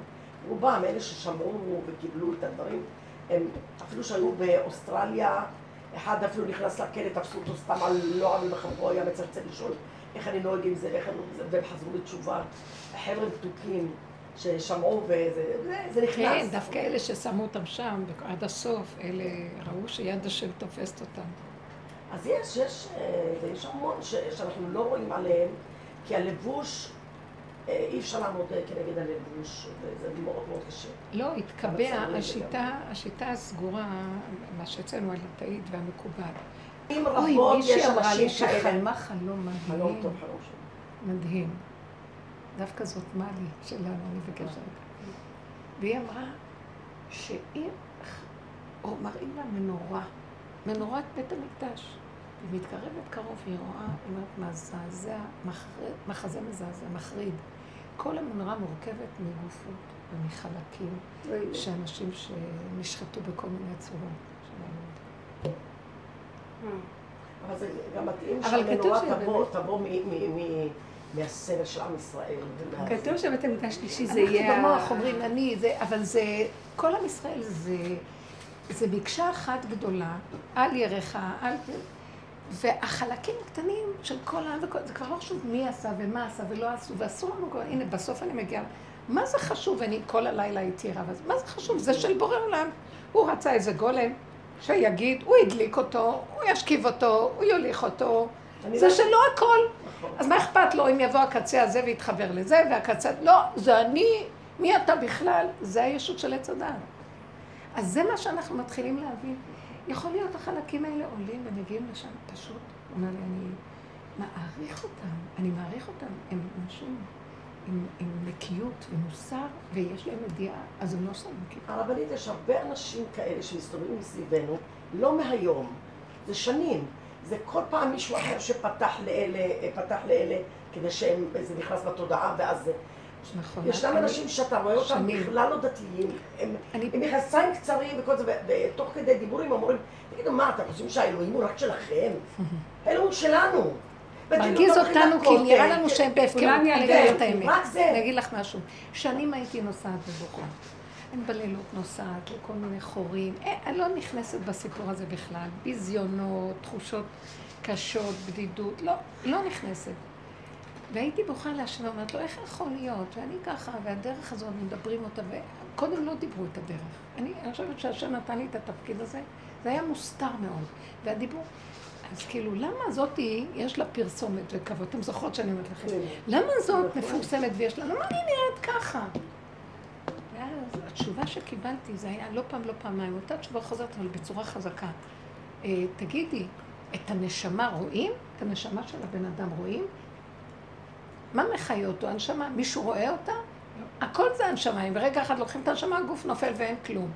[0.49, 2.83] רובם, אלה ששמעו וקיבלו את הדברים,
[3.29, 3.47] הם
[3.87, 5.43] אפילו שהיו באוסטרליה,
[5.95, 9.71] אחד אפילו נכנס לכלא, תפסו אותו סתם על לא עוול בכפו, היה מצלצל לשאול
[10.15, 11.17] איך אני נוהג עם זה, ואיך אני...
[11.49, 12.41] והם חזרו בתשובה.
[13.05, 13.91] חבר'ה מתוקים
[14.37, 16.15] ששמעו וזה זה, זה נכנס.
[16.15, 19.23] כן, דווקא אלה ששמו אותם שם עד הסוף, אלה
[19.65, 21.29] ראו שיד השם תופסת אותם.
[22.11, 25.49] אז יש, יש, אה, יש המון ש, שאנחנו לא רואים עליהם,
[26.07, 26.91] כי הלבוש,
[27.69, 30.89] אה, אי אפשר לעמוד אה, כנגד הלבוש, וזה מאוד מאוד קשה.
[31.13, 33.87] לא, התקבע, השיטה, השיטה הסגורה,
[34.57, 36.33] מה שאצלנו הליטאית והמקובל.
[36.89, 38.59] אם אוי, רבות יש מישהי אמרה לי אנשים כאלה.
[38.59, 40.01] שחלמה חלום חלום מדהים.
[40.01, 41.13] טוב, חלום שלי.
[41.13, 41.66] מדהים.
[42.57, 44.61] דווקא זאת מאלי שלנו, אני בקשר.
[45.79, 46.23] והיא אמרה
[47.09, 47.69] שאם
[48.83, 50.03] או מראים לה מנורה,
[50.65, 51.97] מנורת בית המקדש,
[52.41, 55.17] היא מתקרבת קרוב, היא רואה, היא אומרת, מזעזע,
[56.07, 57.33] מחזה מזעזע, מחריד.
[57.97, 59.73] כל המנורה מורכבת מגופות
[60.13, 60.97] ומחלקים
[61.53, 64.01] שאנשים שנשחטו בכל מיני צורות.
[64.47, 64.77] שלנו.
[67.47, 68.99] אבל זה גם מתאים שהמנורה
[69.51, 69.79] תבוא,
[71.17, 72.35] מהסבל של עם ישראל.
[72.89, 74.57] כתוב שבית המקדש שלישי זה אנחנו יהיה...
[74.57, 76.21] במוח אומרים אני, זה, אבל זה,
[76.75, 77.77] כל עם ישראל זה,
[78.69, 80.15] זה מקשה אחת גדולה,
[80.55, 81.53] על ירך, על...
[82.51, 86.67] והחלקים הקטנים של כל העם, וכל- זה כבר לא חשוב מי עשה ומה עשה ולא
[86.69, 88.63] עשו, ואסור לנו כבר, הנה בסוף אני מגיעה,
[89.09, 89.81] מה זה חשוב?
[89.81, 91.77] אני כל הלילה הייתי רב, אז מה זה חשוב?
[91.77, 92.69] זה של בורא עולם.
[93.11, 94.11] הוא רצה איזה גולם,
[94.61, 98.27] שיגיד, הוא הדליק אותו, הוא ישכיב אותו, הוא יוליך אותו,
[98.73, 99.57] זה לא- שלו הכל.
[100.17, 103.11] אז מה אכפת לו אם יבוא הקצה הזה ויתחבר לזה, והקצה...
[103.21, 104.23] לא, זה אני,
[104.59, 105.47] מי אתה בכלל?
[105.61, 106.75] זה הישות של עץ הדעת.
[107.75, 109.35] אז זה מה שאנחנו מתחילים להבין.
[109.87, 112.57] יכול להיות החלקים האלה עולים ומגיעים לשם, פשוט,
[112.95, 113.49] אומר לי, אני
[114.17, 116.97] מעריך אותם, אני מעריך אותם, הם אנשים
[117.67, 121.73] עם, עם נקיות ומוסר, ויש להם ידיעה, אז הם לא שמים כיפה.
[121.73, 124.57] הרבנית, יש הרבה אנשים כאלה שמסתובבים מסביבנו,
[124.93, 125.73] לא מהיום,
[126.27, 126.85] זה שנים.
[127.29, 129.39] זה כל פעם מישהו אחר שפתח לאלה,
[129.75, 130.35] פתח לאלה,
[130.73, 132.71] כדי שהם, זה נכנס בתודעה, ואז זה...
[133.39, 133.63] נכון.
[133.67, 135.19] ישנם אני- אנשים שאתה רואה אותם שנים.
[135.23, 136.07] בכלל לא דתיים,
[136.39, 139.77] הם אני- עם מכנסיים קצרים וכל זה, ותוך כדי דיבורים אומרים,
[140.13, 142.11] תגידו, מה, אתם חושבים שהאלוהים הוא רק שלכם?
[142.85, 143.71] האלוהים שלנו.
[144.31, 145.89] מרגיז אותנו, כי נראה לנו.
[145.89, 146.43] שהם בהפקרות.
[146.43, 147.49] אני אגיד לך את האמת.
[147.75, 148.59] אני אגיד לך משהו.
[148.93, 150.41] שנים הייתי נוסעת ובוכה.
[151.13, 153.33] אני בלילות נוסעת לכל מיני חורים.
[153.45, 155.49] אה, אני לא נכנסת בסיפור הזה בכלל.
[155.63, 157.05] ביזיונות, תחושות
[157.61, 158.81] קשות, בדידות.
[158.81, 158.93] לא,
[159.25, 159.91] לא נכנסת.
[160.93, 163.07] והייתי בוכה להשם ואומרת לו, איך יכול להיות?
[163.15, 166.81] ואני ככה, והדרך הזאת, מדברים אותה, וקודם לא דיברו את הדרך.
[167.17, 169.21] אני, אני חושבת שהשם נתן לי את התפקיד הזה,
[169.63, 170.63] זה היה מוסתר מאוד.
[171.03, 171.43] והדיבור,
[172.11, 175.99] אז כאילו, למה זאתי, יש לה פרסומת וכבוד, אתם זוכרות שאני אומרת לכם, כן.
[176.27, 177.03] למה זאת נכון.
[177.03, 179.05] מפורסמת ויש לה, למה אני נראית ככה?
[180.37, 184.87] ואז התשובה שקיבלתי, זה היה לא פעם, לא פעמיים, אותה תשובה חוזרת, אבל בצורה חזקה.
[185.65, 186.45] אה, תגידי,
[186.95, 188.11] את הנשמה רואים?
[188.35, 189.85] את הנשמה של הבן אדם רואים?
[191.33, 192.07] מה מחיה אותו?
[192.07, 192.49] הנשמה?
[192.49, 193.33] מישהו רואה אותה?
[194.01, 197.11] הכל זה הנשמה, אם ברגע אחד לוקחים את הנשמה, הגוף נופל ואין כלום.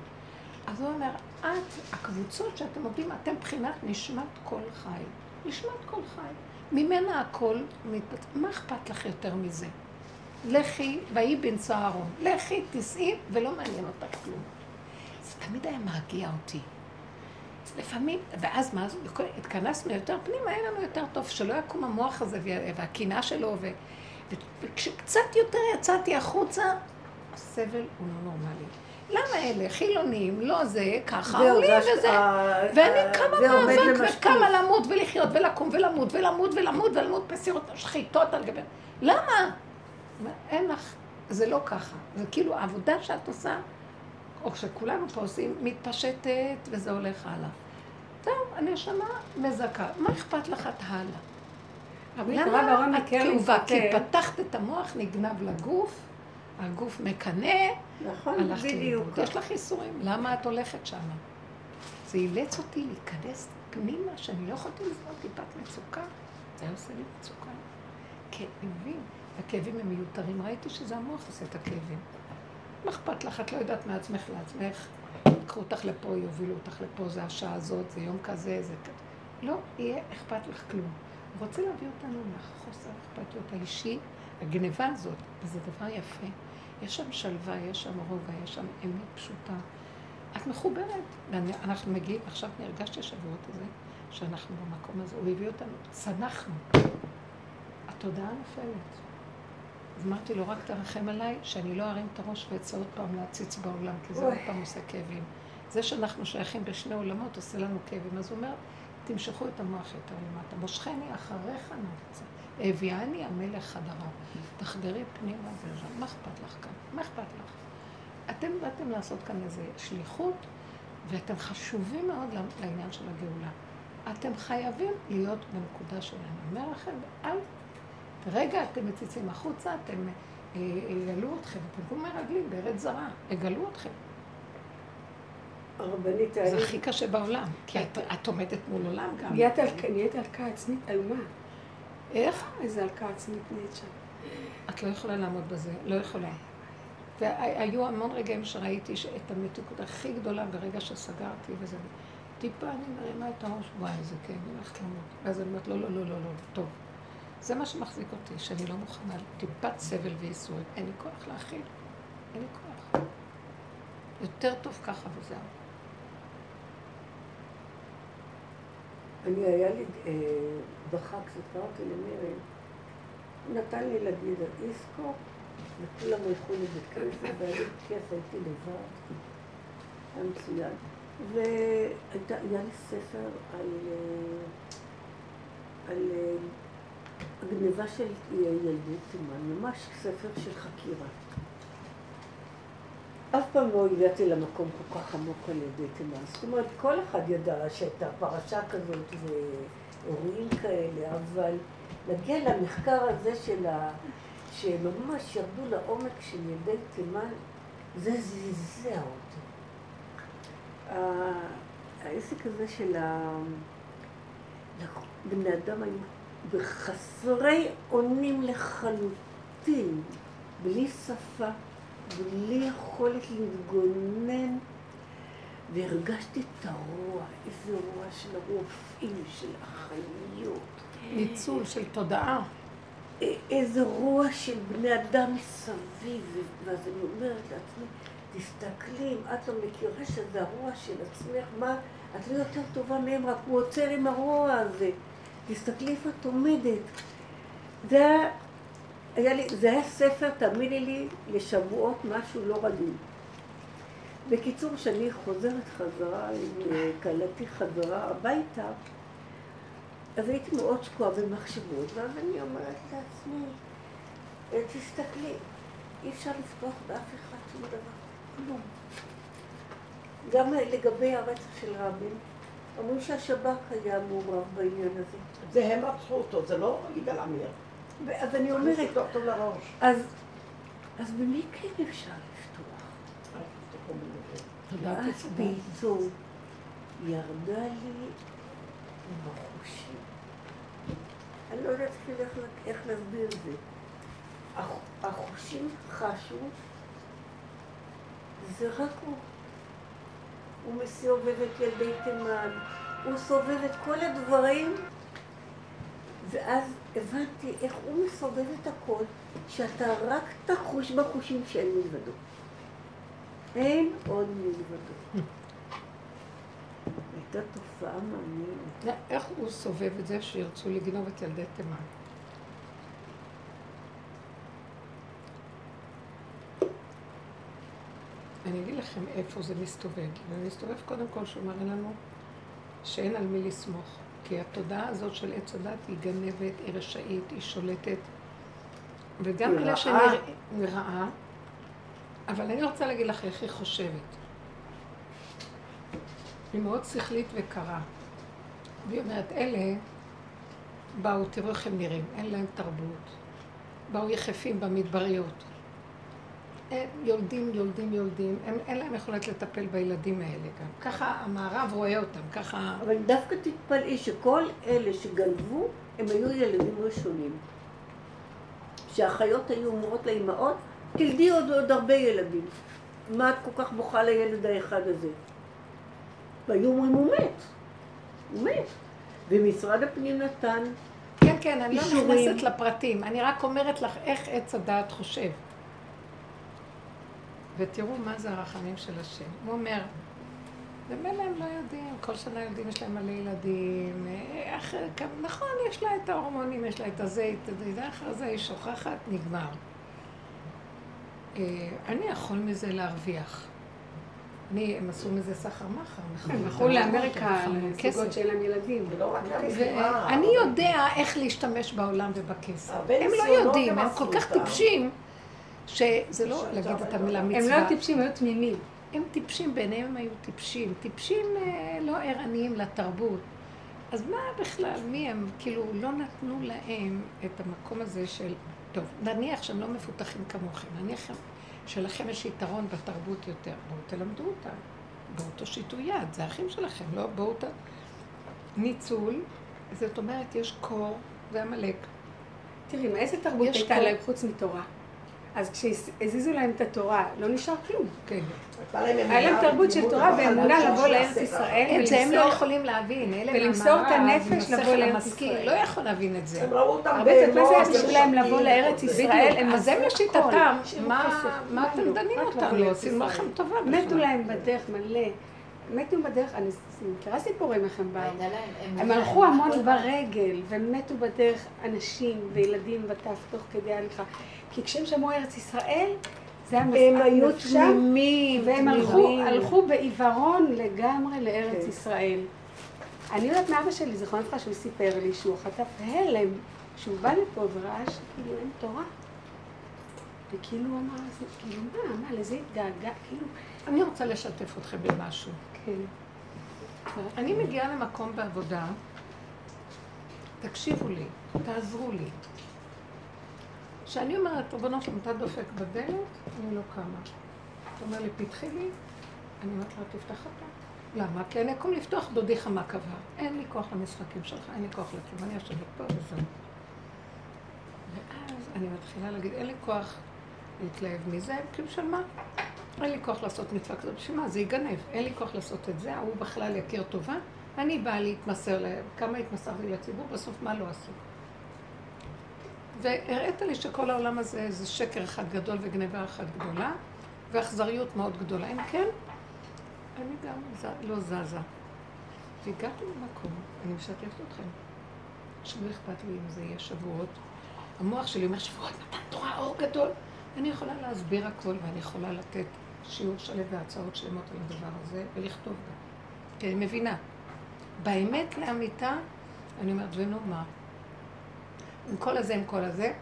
[0.66, 1.46] אז הוא אומר, את,
[1.92, 5.02] הקבוצות שאתם עובדים, אתם מבחינת נשמת כל חי.
[5.46, 6.32] נשמת כל חי.
[6.72, 7.56] ממנה הכל.
[8.34, 9.66] מה אכפת לך יותר מזה?
[10.48, 12.06] לכי, ויהי בנשא אהרון.
[12.22, 14.38] לכי, תיסעי, ולא מעניין אותך כלום.
[15.24, 16.58] זה תמיד היה מרגיע אותי.
[17.78, 18.96] לפעמים, ואז מה, אז
[19.38, 23.70] התכנסנו יותר פנימה, היה לנו יותר טוב, שלא יקום המוח הזה וה- והקנאה שלו, ו...
[24.32, 26.62] ו- וכשקצת יותר יצאתי החוצה,
[27.34, 28.64] הסבל הוא לא נורמלי.
[29.10, 32.08] למה אלה, חילונים, לא זה, ככה, עולים זה וזה.
[32.74, 34.14] ואני ה- קמה זה עומד מאבק.
[34.18, 38.60] וקמה למות ולחיות ולקום ולמות ולמות ולמות ולמות בסירות שחיטות על גבי...
[39.02, 39.50] למה?
[40.48, 40.94] אין לך,
[41.30, 41.96] זה לא ככה.
[42.16, 43.56] זה כאילו העבודה שאת עושה,
[44.44, 47.48] או שכולנו פה עושים, מתפשטת וזה הולך הלאה.
[48.24, 49.04] זהו, הנשמה
[49.36, 49.86] מזכה.
[49.98, 51.18] מה אכפת לך את הלאה?
[52.28, 53.58] למה את כאובה?
[53.66, 56.00] כי פתחת את המוח, נגנב לגוף,
[56.60, 57.68] הגוף מקנא,
[58.12, 59.18] נכון, בדיוק.
[59.18, 60.98] יש לך ייסורים, למה את הולכת שם?
[62.06, 66.02] זה אילץ אותי להיכנס פנימה, שאני לא יכולתי לזרוק טיפת מצוקה.
[66.58, 67.50] זה היה עושה לי מצוקה.
[68.30, 69.00] כאבים.
[69.38, 70.42] הכאבים הם מיותרים.
[70.42, 71.98] ראיתי שזה המוח עושה את הכאבים.
[72.84, 73.40] מה אכפת לך?
[73.40, 74.86] את לא יודעת מעצמך לעצמך.
[75.26, 78.92] ייקחו אותך לפה, יובילו אותך לפה, זה השעה הזאת, זה יום כזה, זה כזה.
[79.42, 80.92] לא יהיה אכפת לך כלום.
[81.38, 83.98] הוא רוצה להביא אותנו לחוסר האכפתיות האישי,
[84.42, 86.26] הגניבה הזאת, וזה דבר יפה.
[86.82, 89.56] יש שם שלווה, יש שם רוגע, יש שם אמת פשוטה.
[90.36, 91.04] את מחוברת.
[91.30, 93.64] ואנחנו מגיעים, עכשיו נרגשתי השבועות הזה,
[94.10, 96.54] שאנחנו במקום הזה, הוא הביא אותנו, צנחנו.
[97.88, 99.01] התודעה נופלת.
[99.96, 103.56] אז אמרתי לו, רק תרחם עליי, שאני לא ארים את הראש ואצא עוד פעם להציץ
[103.56, 104.24] בעולם, כי זה.
[104.24, 105.24] עוד פעם עושה כאבים.
[105.70, 108.18] זה שאנחנו שייכים בשני עולמות עושה לנו כאבים.
[108.18, 108.54] אז הוא אומר,
[109.04, 110.56] תמשכו את המוח יותר למטה.
[110.56, 112.24] מושכני אחריך נרצה.
[112.60, 114.10] הביאני המלך חדריו.
[114.56, 115.86] תחדרי פנימה וז'ה.
[115.98, 116.70] מה אכפת לך כאן?
[116.92, 117.52] מה אכפת לך?
[118.30, 120.46] אתם באתם לעשות כאן איזו שליחות,
[121.10, 122.28] ואתם חשובים מאוד
[122.60, 123.50] לעניין של הגאולה.
[124.12, 126.22] אתם חייבים להיות בנקודה שלנו.
[126.22, 126.92] אני אומר לכם,
[127.24, 127.36] אל...
[128.32, 130.08] רגע אתם מציצים החוצה, אתם
[130.56, 133.90] אה, יגלו אתכם, אתם כמו מרגלים בארץ זרה, יגלו אתכם.
[135.78, 139.32] הרבנית, זה הכי קשה בעולם, כי את, עומדת מול עולם גם.
[139.32, 139.58] נהיית
[140.14, 141.20] הלקאה- עצמית איומה.
[142.14, 142.44] איך?
[142.60, 143.86] איזה הלקאה עצמית נהיית שם.
[144.70, 146.30] את לא יכולה לעמוד בזה, לא יכולה.
[147.20, 151.76] והיו המון רגעים שראיתי את המתיקות הכי גדולה ברגע שסגרתי וזה.
[152.38, 154.92] טיפה אני מרימה את הראש, וואי, איזה כאב, אני הולכת למות.
[155.24, 156.66] ואז אני אומרת, לא, לא, לא, לא, לא, טוב.
[157.42, 160.64] זה מה שמחזיק אותי, שאני לא מוכנה טיפת סבל וייסורים.
[160.76, 161.62] אין לי כוח להכיל.
[162.34, 163.02] אין לי כוח.
[164.20, 165.38] יותר טוב ככה וזהו.
[169.26, 170.12] אני היה לי, אה,
[170.92, 172.34] בחג סיפרתי למירי,
[173.52, 175.12] נתן לי להגיד על איסקו,
[175.82, 179.16] וכולם הלכו לבית כנסת, והיה לי כיף, הייתי לבד,
[180.16, 180.72] היה מצוין.
[181.32, 184.36] והיה לי ספר על, אה,
[185.88, 186.36] על אה,
[187.42, 191.06] הגניבה של ילדי תימן, ממש ספר של חקירה.
[193.30, 196.24] אף פעם לא הגעתי למקום כל כך עמוק על ידי תימן.
[196.24, 201.54] זאת אומרת, כל אחד ידע שהייתה פרשה כזאת ואירועים כאלה, אבל
[202.08, 203.90] להגיע למחקר הזה של ה...
[204.52, 207.28] שממש ירדו לעומק של ילדי תימן,
[207.96, 209.40] זה זעזע אותי.
[212.04, 213.32] העסק הזה של ה...
[215.28, 215.92] בני אדם היו
[216.50, 220.02] בחסרי אונים לחלוטין,
[220.62, 221.48] בלי שפה,
[222.18, 224.58] בלי יכולת להתגונן,
[225.74, 230.58] והרגשתי את הרוע, איזה רוע של הרופאים, של החיות.
[231.12, 232.42] ניצול של תודעה.
[233.50, 236.22] איזה רוע של בני אדם מסביב,
[236.64, 237.86] ואז אני אומרת לעצמי,
[238.36, 241.76] תסתכלי, אם את לא מכירה שזה הרוע של עצמך, מה,
[242.16, 244.90] את לא יותר טובה מהם, רק הוא עוצר עם הרוע הזה.
[245.48, 246.78] תסתכלי איפה את עומדת.
[247.90, 248.28] זה
[249.16, 252.92] היה, לי, זה היה ספר, תאמיני לי, לשבועות משהו לא רגיל.
[254.28, 256.28] בקיצור, כשאני חוזרת חזרה
[256.72, 258.66] אה, כלתי חזרה הביתה,
[260.16, 263.44] אז הייתי מאוד שקועה במחשבות, ואז אני אומרת לעצמי,
[264.52, 265.32] "אה, תסתכלי,
[266.04, 267.78] אי אפשר לפתוח באף אחד שום דבר,
[268.36, 268.60] כלום.
[270.32, 272.14] גם לגבי הרצח של רבין,
[272.80, 273.46] אמרו שהשב"כ
[273.84, 275.18] היה מעורב בעניין הזה.
[275.52, 277.48] זה הם רצחו אותו, זה לא יגאל עמיר.
[278.06, 278.76] ואז אני אומרת.
[279.80, 279.96] אז,
[280.98, 282.82] אז במי כן אפשר לפתוח?
[284.82, 286.08] ואז בעיצום
[287.06, 287.22] ירדה
[287.62, 288.06] לי
[289.08, 289.96] עם החושים.
[291.52, 292.28] אני לא יודעת איך,
[292.66, 293.52] איך להסביר את זה.
[294.56, 294.66] הח-
[295.04, 296.34] החושים חשו,
[298.58, 299.14] זה רק הוא.
[300.64, 302.50] הוא מסובב את ילדי תימן,
[303.04, 304.74] הוא סובב את כל הדברים,
[306.30, 306.64] ואז
[306.96, 309.04] הבנתי איך הוא מסובב את הכל,
[309.48, 312.12] שאתה רק תחוש בחושים שאין מלבדו.
[313.56, 315.24] אין עוד מלבדו.
[317.14, 318.98] הייתה תופעה מעניינת.
[319.10, 322.01] איך הוא סובב את זה שירצו לגנוב את ילדי תימן?
[328.52, 330.08] אני אגיד לכם איפה זה מסתובב.
[330.28, 331.92] זה מסתובב קודם כל שהוא מראה לנו
[332.84, 333.98] שאין על מי לסמוך.
[334.24, 337.98] כי התודעה הזאת של עץ הדת היא גנבת, היא רשאית, היא שולטת.
[339.20, 339.74] וגם היא אלה
[340.72, 341.08] רעה.
[342.28, 344.16] אבל אני רוצה להגיד לך איך היא חושבת.
[346.52, 347.80] היא מאוד שכלית וקרה.
[348.88, 349.78] והיא אומרת, אלה
[351.02, 353.10] באו, תראו איך הם נראים, אין להם תרבות.
[353.92, 355.44] באו יחפים במדבריות.
[356.72, 360.66] הם יולדים, יולדים, יולדים, הם, אין להם יכולת לטפל בילדים האלה גם.
[360.80, 362.76] ככה המערב רואה אותם, ככה...
[362.84, 367.30] אבל דווקא תתפלאי שכל אלה שגנבו, הם היו ילדים ראשונים.
[368.94, 370.56] שהאחיות היו אומרות לאימהות,
[370.92, 372.44] תלדי עוד, עוד הרבה ילדים.
[373.10, 375.08] מה את כל כך בוכה לילד האחד הזה?
[376.48, 377.42] והיו אומרים, הוא מת.
[378.32, 378.66] הוא מת.
[379.28, 380.64] ומשרד הפנים נתן,
[381.16, 382.10] כן, כן, אני לא אישורים.
[382.10, 385.30] נכנסת לפרטים, אני רק אומרת לך איך עץ הדעת חושב.
[387.56, 389.24] ותראו מה זה הרחמים של השם.
[389.46, 389.82] הוא אומר,
[390.88, 394.86] ומילא הם לא יודעים, כל שנה ילדים יש להם מלא ילדים, אה, אחר,
[395.22, 398.98] נכון, יש לה את ההורמונים, יש לה את הזה, את זה, אחר זה היא שוכחת,
[399.08, 399.48] נגמר.
[401.36, 403.46] אה, אני יכול מזה להרוויח.
[404.52, 406.30] אני, הם עשו מזה סחר מכר, נכון?
[406.30, 407.44] הם הלכו לאמריקה.
[407.84, 408.86] לזוגות שאין להם ילדים.
[408.90, 410.06] ולא רק למכירה.
[410.10, 412.74] ואני יודע איך להשתמש בעולם ובכסף.
[412.74, 414.32] הם לא יודעים, הם כל כך.
[414.32, 414.90] טיפשים,
[415.74, 417.62] שזה לא להגיד את המילה הם מצווה.
[417.62, 418.56] לא טיפשים, הם היו תמימים.
[418.92, 420.74] הם טיפשים, בעיניהם הם היו טיפשים.
[420.80, 423.20] טיפשים אה, לא ערניים לתרבות.
[423.92, 425.30] אז מה בכלל, מי הם?
[425.38, 428.34] כאילו, לא נתנו להם את המקום הזה של...
[428.72, 431.10] טוב, נניח שהם לא מפותחים כמוכם, נניח
[431.66, 434.56] שלכם יש יתרון בתרבות יותר, בואו תלמדו אותם.
[435.16, 437.44] בואו תושיטו יד, זה האחים שלכם, לא בואו ת...
[438.56, 439.14] ניצול,
[439.72, 440.98] זאת אומרת, יש קור
[441.32, 441.76] ועמלק.
[442.68, 444.62] תראי, מה, איזה תרבות הייתה להם חוץ מתורה?
[445.34, 447.86] אז כשהזיזו להם את התורה, לא נשאר כלום.
[448.06, 448.20] כן.
[448.74, 451.16] להם היה להם תרבות של תורה ואמונה לבוא לארץ.
[451.16, 455.46] ישראל את זה הם לא יכולים להבין, ולמסור את הנפש לבוא לארץ ישראל.
[455.46, 456.42] לא יכול להבין את זה.
[456.42, 458.82] הם ראו אותם הרבה יותר, מה בהמות, זה היה בשבילם לבוא ומשקים, לארץ.
[458.82, 459.34] ישראל?
[459.38, 461.94] הם עשו לשיטתם, מה אתם?
[461.94, 462.18] דנים?
[462.60, 463.24] לבוא עשינו לארץ לכם.
[463.34, 463.98] טובה מתו.
[463.98, 465.08] להם בדרך מלא.
[465.70, 466.48] מתו בדרך, אני
[466.98, 468.02] מכירה סיפורים איך הם באו.
[468.78, 474.02] הם הלכו המון ברגל, ומתו בדרך אנשים וילדים וטף תוך כדי הליכה.
[474.52, 475.90] כי כשהם שמעו ארץ ישראל,
[476.50, 478.68] זה היה הם היו תמימים, והם
[479.26, 481.68] הלכו, בעיוורון לגמרי לארץ כן.
[481.68, 482.20] ישראל.
[483.12, 486.28] אני יודעת מאבא שלי, זיכרונו לברכה, שהוא סיפר לי שהוא חטף הלם,
[486.76, 488.82] שהוא בא לפה וראה שכאילו אין תורה.
[490.34, 493.26] וכאילו הוא אמר, "זה- כאילו מה, מה, לזה התגעגע, כאילו,
[493.68, 495.32] אני רוצה לשתף אתכם במשהו.
[495.66, 495.80] כן.
[497.18, 498.66] אני מגיעה למקום בעבודה,
[500.40, 501.04] תקשיבו לי,
[501.44, 502.10] תעזרו לי.
[503.84, 505.86] כשאני אומרת, ריבונו שלום, אתה דופק בדלת,
[506.40, 507.00] אני לא קמה.
[507.76, 508.68] אתה אומר לי, פתחי לי,
[509.42, 510.46] אני אומרת לה, תפתח אותה.
[510.96, 511.22] למה?
[511.30, 512.96] כי אני אקום לפתוח דודי חמה קבע.
[513.18, 516.24] אין לי כוח למשחקים שלך, אין לי כוח לכלום, אני יושבת פה וזהו.
[517.94, 519.94] ואז אני מתחילה להגיד, אין לי כוח
[520.62, 522.02] להתלהב מזה, כאילו של מה?
[522.80, 524.28] אין לי כוח לעשות מצווה כזאת, בשביל מה?
[524.28, 524.78] זה יגנב.
[524.92, 527.14] אין לי כוח לעשות את זה, ההוא בכלל יכיר טובה.
[527.58, 528.84] אני באה להתמסר להם.
[528.96, 530.92] כמה התמסרתי לציבור, בסוף מה לא עשו?
[532.82, 536.72] והראית לי שכל העולם הזה זה שקר אחד גדול וגניבה אחת גדולה,
[537.32, 538.46] ואכזריות מאוד גדולה.
[538.52, 538.86] אם כן,
[539.96, 540.66] אני גם ז...
[540.82, 541.38] לא זזה.
[542.44, 543.32] והגעתי למקום,
[543.64, 544.42] אני משתפת אתכם,
[545.44, 547.08] שלא אכפת לי אם זה יהיה שבועות.
[547.80, 549.88] המוח שלי אומר, שבועות נתן תורה אור גדול.
[550.38, 552.46] אני יכולה להסביר הכל ואני יכולה לתת
[552.84, 555.76] שיעור שלם והצעות שלמות על הדבר הזה ולכתוב גם.
[556.38, 556.96] כי אני מבינה.
[557.82, 558.96] באמת לאמיתה,
[559.60, 560.18] אני אומרת, ונו
[561.88, 562.92] עם כל הזה, עם כל הזה,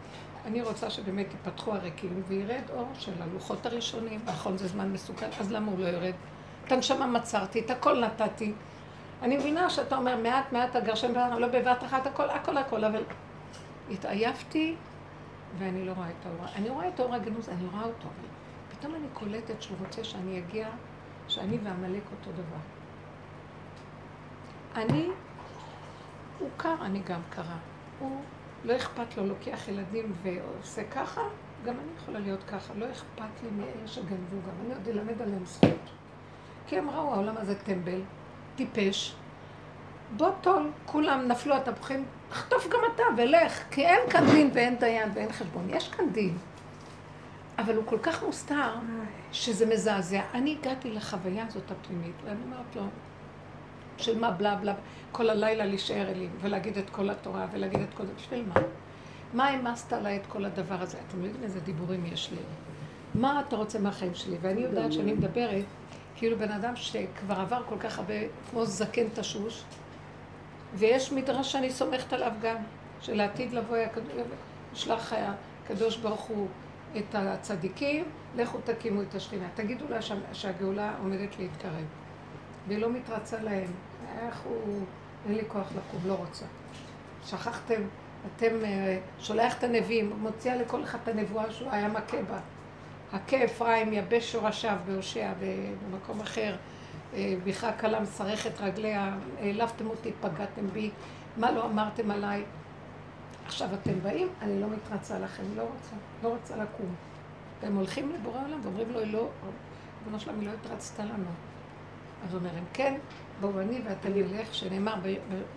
[0.47, 4.21] אני רוצה שבאמת ייפתחו הריקים וירד אור של הלוחות הראשונים.
[4.25, 6.15] נכון, זה זמן מסוכן, אז למה הוא לא יורד?
[6.67, 8.53] את הנשמה מצרתי, את הכל נתתי.
[9.23, 13.03] אני מבינה שאתה אומר מעט מעט הגרשם, לא בבת אחת, הכל, הכל, הכל, אבל
[13.91, 14.75] התעייפתי
[15.59, 16.47] ואני לא רואה את האור.
[16.57, 18.29] אני רואה את האור הגנוז, אני רואה אותו, אבל
[18.81, 20.69] פתאום אני קולטת שהוא רוצה שאני אגיע,
[21.29, 22.61] שאני ועמלק אותו דבר.
[24.75, 25.09] אני,
[26.39, 27.57] הוא קר, אני גם קרה.
[27.99, 28.23] הוא,
[28.65, 31.21] לא אכפת לו, לוקח ילדים ועושה ככה,
[31.65, 32.75] גם אני יכולה להיות ככה.
[32.75, 34.65] לא אכפת לי מאלה שגנבו גם.
[34.65, 35.91] אני עוד אלמד עליהם זכות.
[36.67, 38.01] כי הם ראו, העולם הזה טמבל,
[38.57, 39.17] טיפש.
[40.17, 45.11] בוא טול, כולם נפלו התפוחים, חטוף גם אתה ולך, כי אין כאן דין ואין דיין
[45.15, 45.67] ואין חשבון.
[45.71, 46.39] יש כאן דין.
[47.61, 48.75] אבל הוא כל כך מוסתר,
[49.33, 50.21] שזה מזעזע.
[50.35, 52.83] אני הגעתי לחוויה הזאת הפנימית, ואני אומרת לו,
[53.97, 54.75] של מה בלה בלה,
[55.13, 58.61] כל הלילה להישאר אלים, ולהגיד את כל התורה, ולהגיד את כל זה, בשביל מה?
[59.35, 60.99] מה העמסת עליי את כל הדבר הזה?
[61.09, 62.39] אתם יודעים איזה דיבורים יש לי.
[63.15, 64.37] מה אתה רוצה מהחיים שלי?
[64.41, 65.65] ואני יודעת שאני מדברת
[66.17, 68.15] כאילו בן אדם שכבר עבר כל כך הרבה,
[68.51, 69.63] כמו זקן תשוש,
[70.75, 72.57] ויש מדרש שאני סומכת עליו גם,
[73.01, 73.77] שלעתיד לבוא
[74.73, 75.13] ישלח
[75.67, 76.49] הקדוש ברוך הוא
[76.97, 78.05] את הצדיקים,
[78.37, 79.47] לכו תקימו את השכינה.
[79.55, 79.99] תגידו לה
[80.33, 81.85] שהגאולה עומדת להתקרב.
[82.69, 83.71] והיא לא מתרצה להם.
[84.19, 84.85] איך הוא,
[85.27, 86.45] אין לי כוח לקום, לא רוצה.
[87.25, 87.83] שכחתם,
[88.27, 92.39] אתם, אה, שולח את הנביאים, מוציאה לכל אחד את הנבואה שהוא היה מכה בה.
[93.13, 95.33] הכה אפרים יבש שורשיו בהושע,
[95.91, 96.57] במקום אחר,
[97.15, 100.91] אה, בכלל קלה מסרכת רגליה, העלבתם אותי, פגעתם בי,
[101.37, 102.45] מה לא אמרתם עליי?
[103.51, 106.95] עכשיו אתם באים, אני לא מתרצה לכם, לא רוצה, לא רוצה לקום.
[107.63, 109.29] והם הולכים לבורא עולם ואומרים לו, לא,
[109.99, 111.31] ריבונו שלם, היא לא התרצתה לנו.
[112.25, 112.99] אז הוא אומר, כן,
[113.41, 114.95] בואו אני ואתם נלך, שנאמר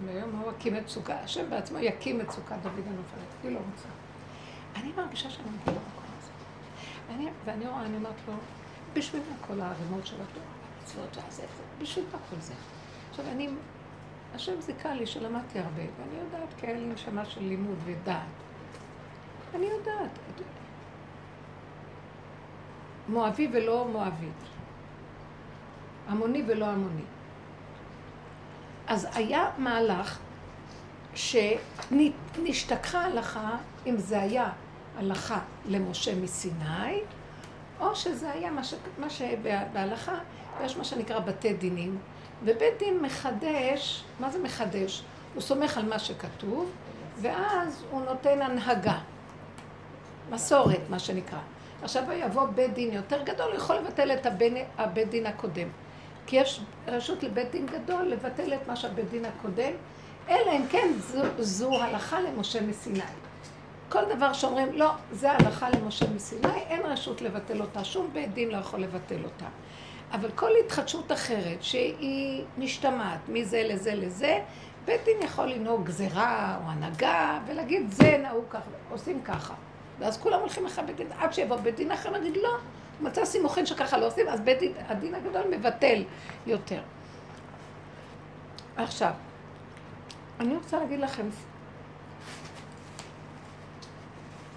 [0.05, 3.87] ביום ההוא הקים את סוכה, השם בעצמו יקים את סוכת דוד הנופלת, היא לא רוצה.
[4.75, 6.31] אני מרגישה שאני מגיעה למקום הזה.
[7.15, 8.33] אני, ואני רואה, אני אומרת לו,
[8.93, 10.45] בשביל מה כל הערימות של התורה,
[10.79, 11.43] המצוות והזה,
[11.81, 12.53] בשביל מה כל זה?
[13.09, 13.49] עכשיו, אני,
[14.35, 18.23] השם זיכה לי שלמדתי הרבה, ואני יודעת כאלה עם שמה של לימוד ודעת.
[19.55, 20.19] אני יודעת.
[23.09, 24.43] מואבי ולא מואבית.
[26.07, 27.03] המוני ולא המוני.
[28.87, 30.19] אז היה מהלך
[31.15, 34.49] שנשתכחה הלכה, אם זה היה
[34.97, 36.99] הלכה למשה מסיני,
[37.79, 38.73] או שזה היה מה, ש...
[38.97, 40.15] מה שבהלכה,
[40.63, 41.97] יש מה שנקרא בתי דינים,
[42.45, 45.03] ובית דין מחדש, מה זה מחדש?
[45.33, 46.71] הוא סומך על מה שכתוב,
[47.21, 48.97] ואז הוא נותן הנהגה,
[50.29, 51.39] מסורת, מה שנקרא.
[51.83, 55.67] עכשיו יבוא בית דין יותר גדול, הוא יכול לבטל את הבן, הבית דין הקודם.
[56.27, 59.71] כי יש רשות לבית דין גדול לבטל את מה שהבית דין הקודם,
[60.29, 62.99] אלא אם כן זו, זו הלכה למשה מסיני.
[63.89, 68.51] כל דבר שאומרים, לא, זה הלכה למשה מסיני, אין רשות לבטל אותה, שום בית דין
[68.51, 69.45] לא יכול לבטל אותה.
[70.13, 74.39] אבל כל התחדשות אחרת שהיא משתמעת מזה לזה לזה,
[74.85, 79.53] בית דין יכול לנהוג גזירה או הנהגה ולהגיד זה נהוג ככה, עושים ככה.
[79.99, 82.57] ואז כולם הולכים אחרי בית דין, עד שיבוא בית דין אחר, נגיד לא,
[83.01, 86.03] מצא סימוכין שככה לא עושים, אז בית דין, הדין הגדול מבטל
[86.47, 86.81] יותר.
[88.75, 89.11] עכשיו,
[90.39, 91.29] אני רוצה להגיד לכם,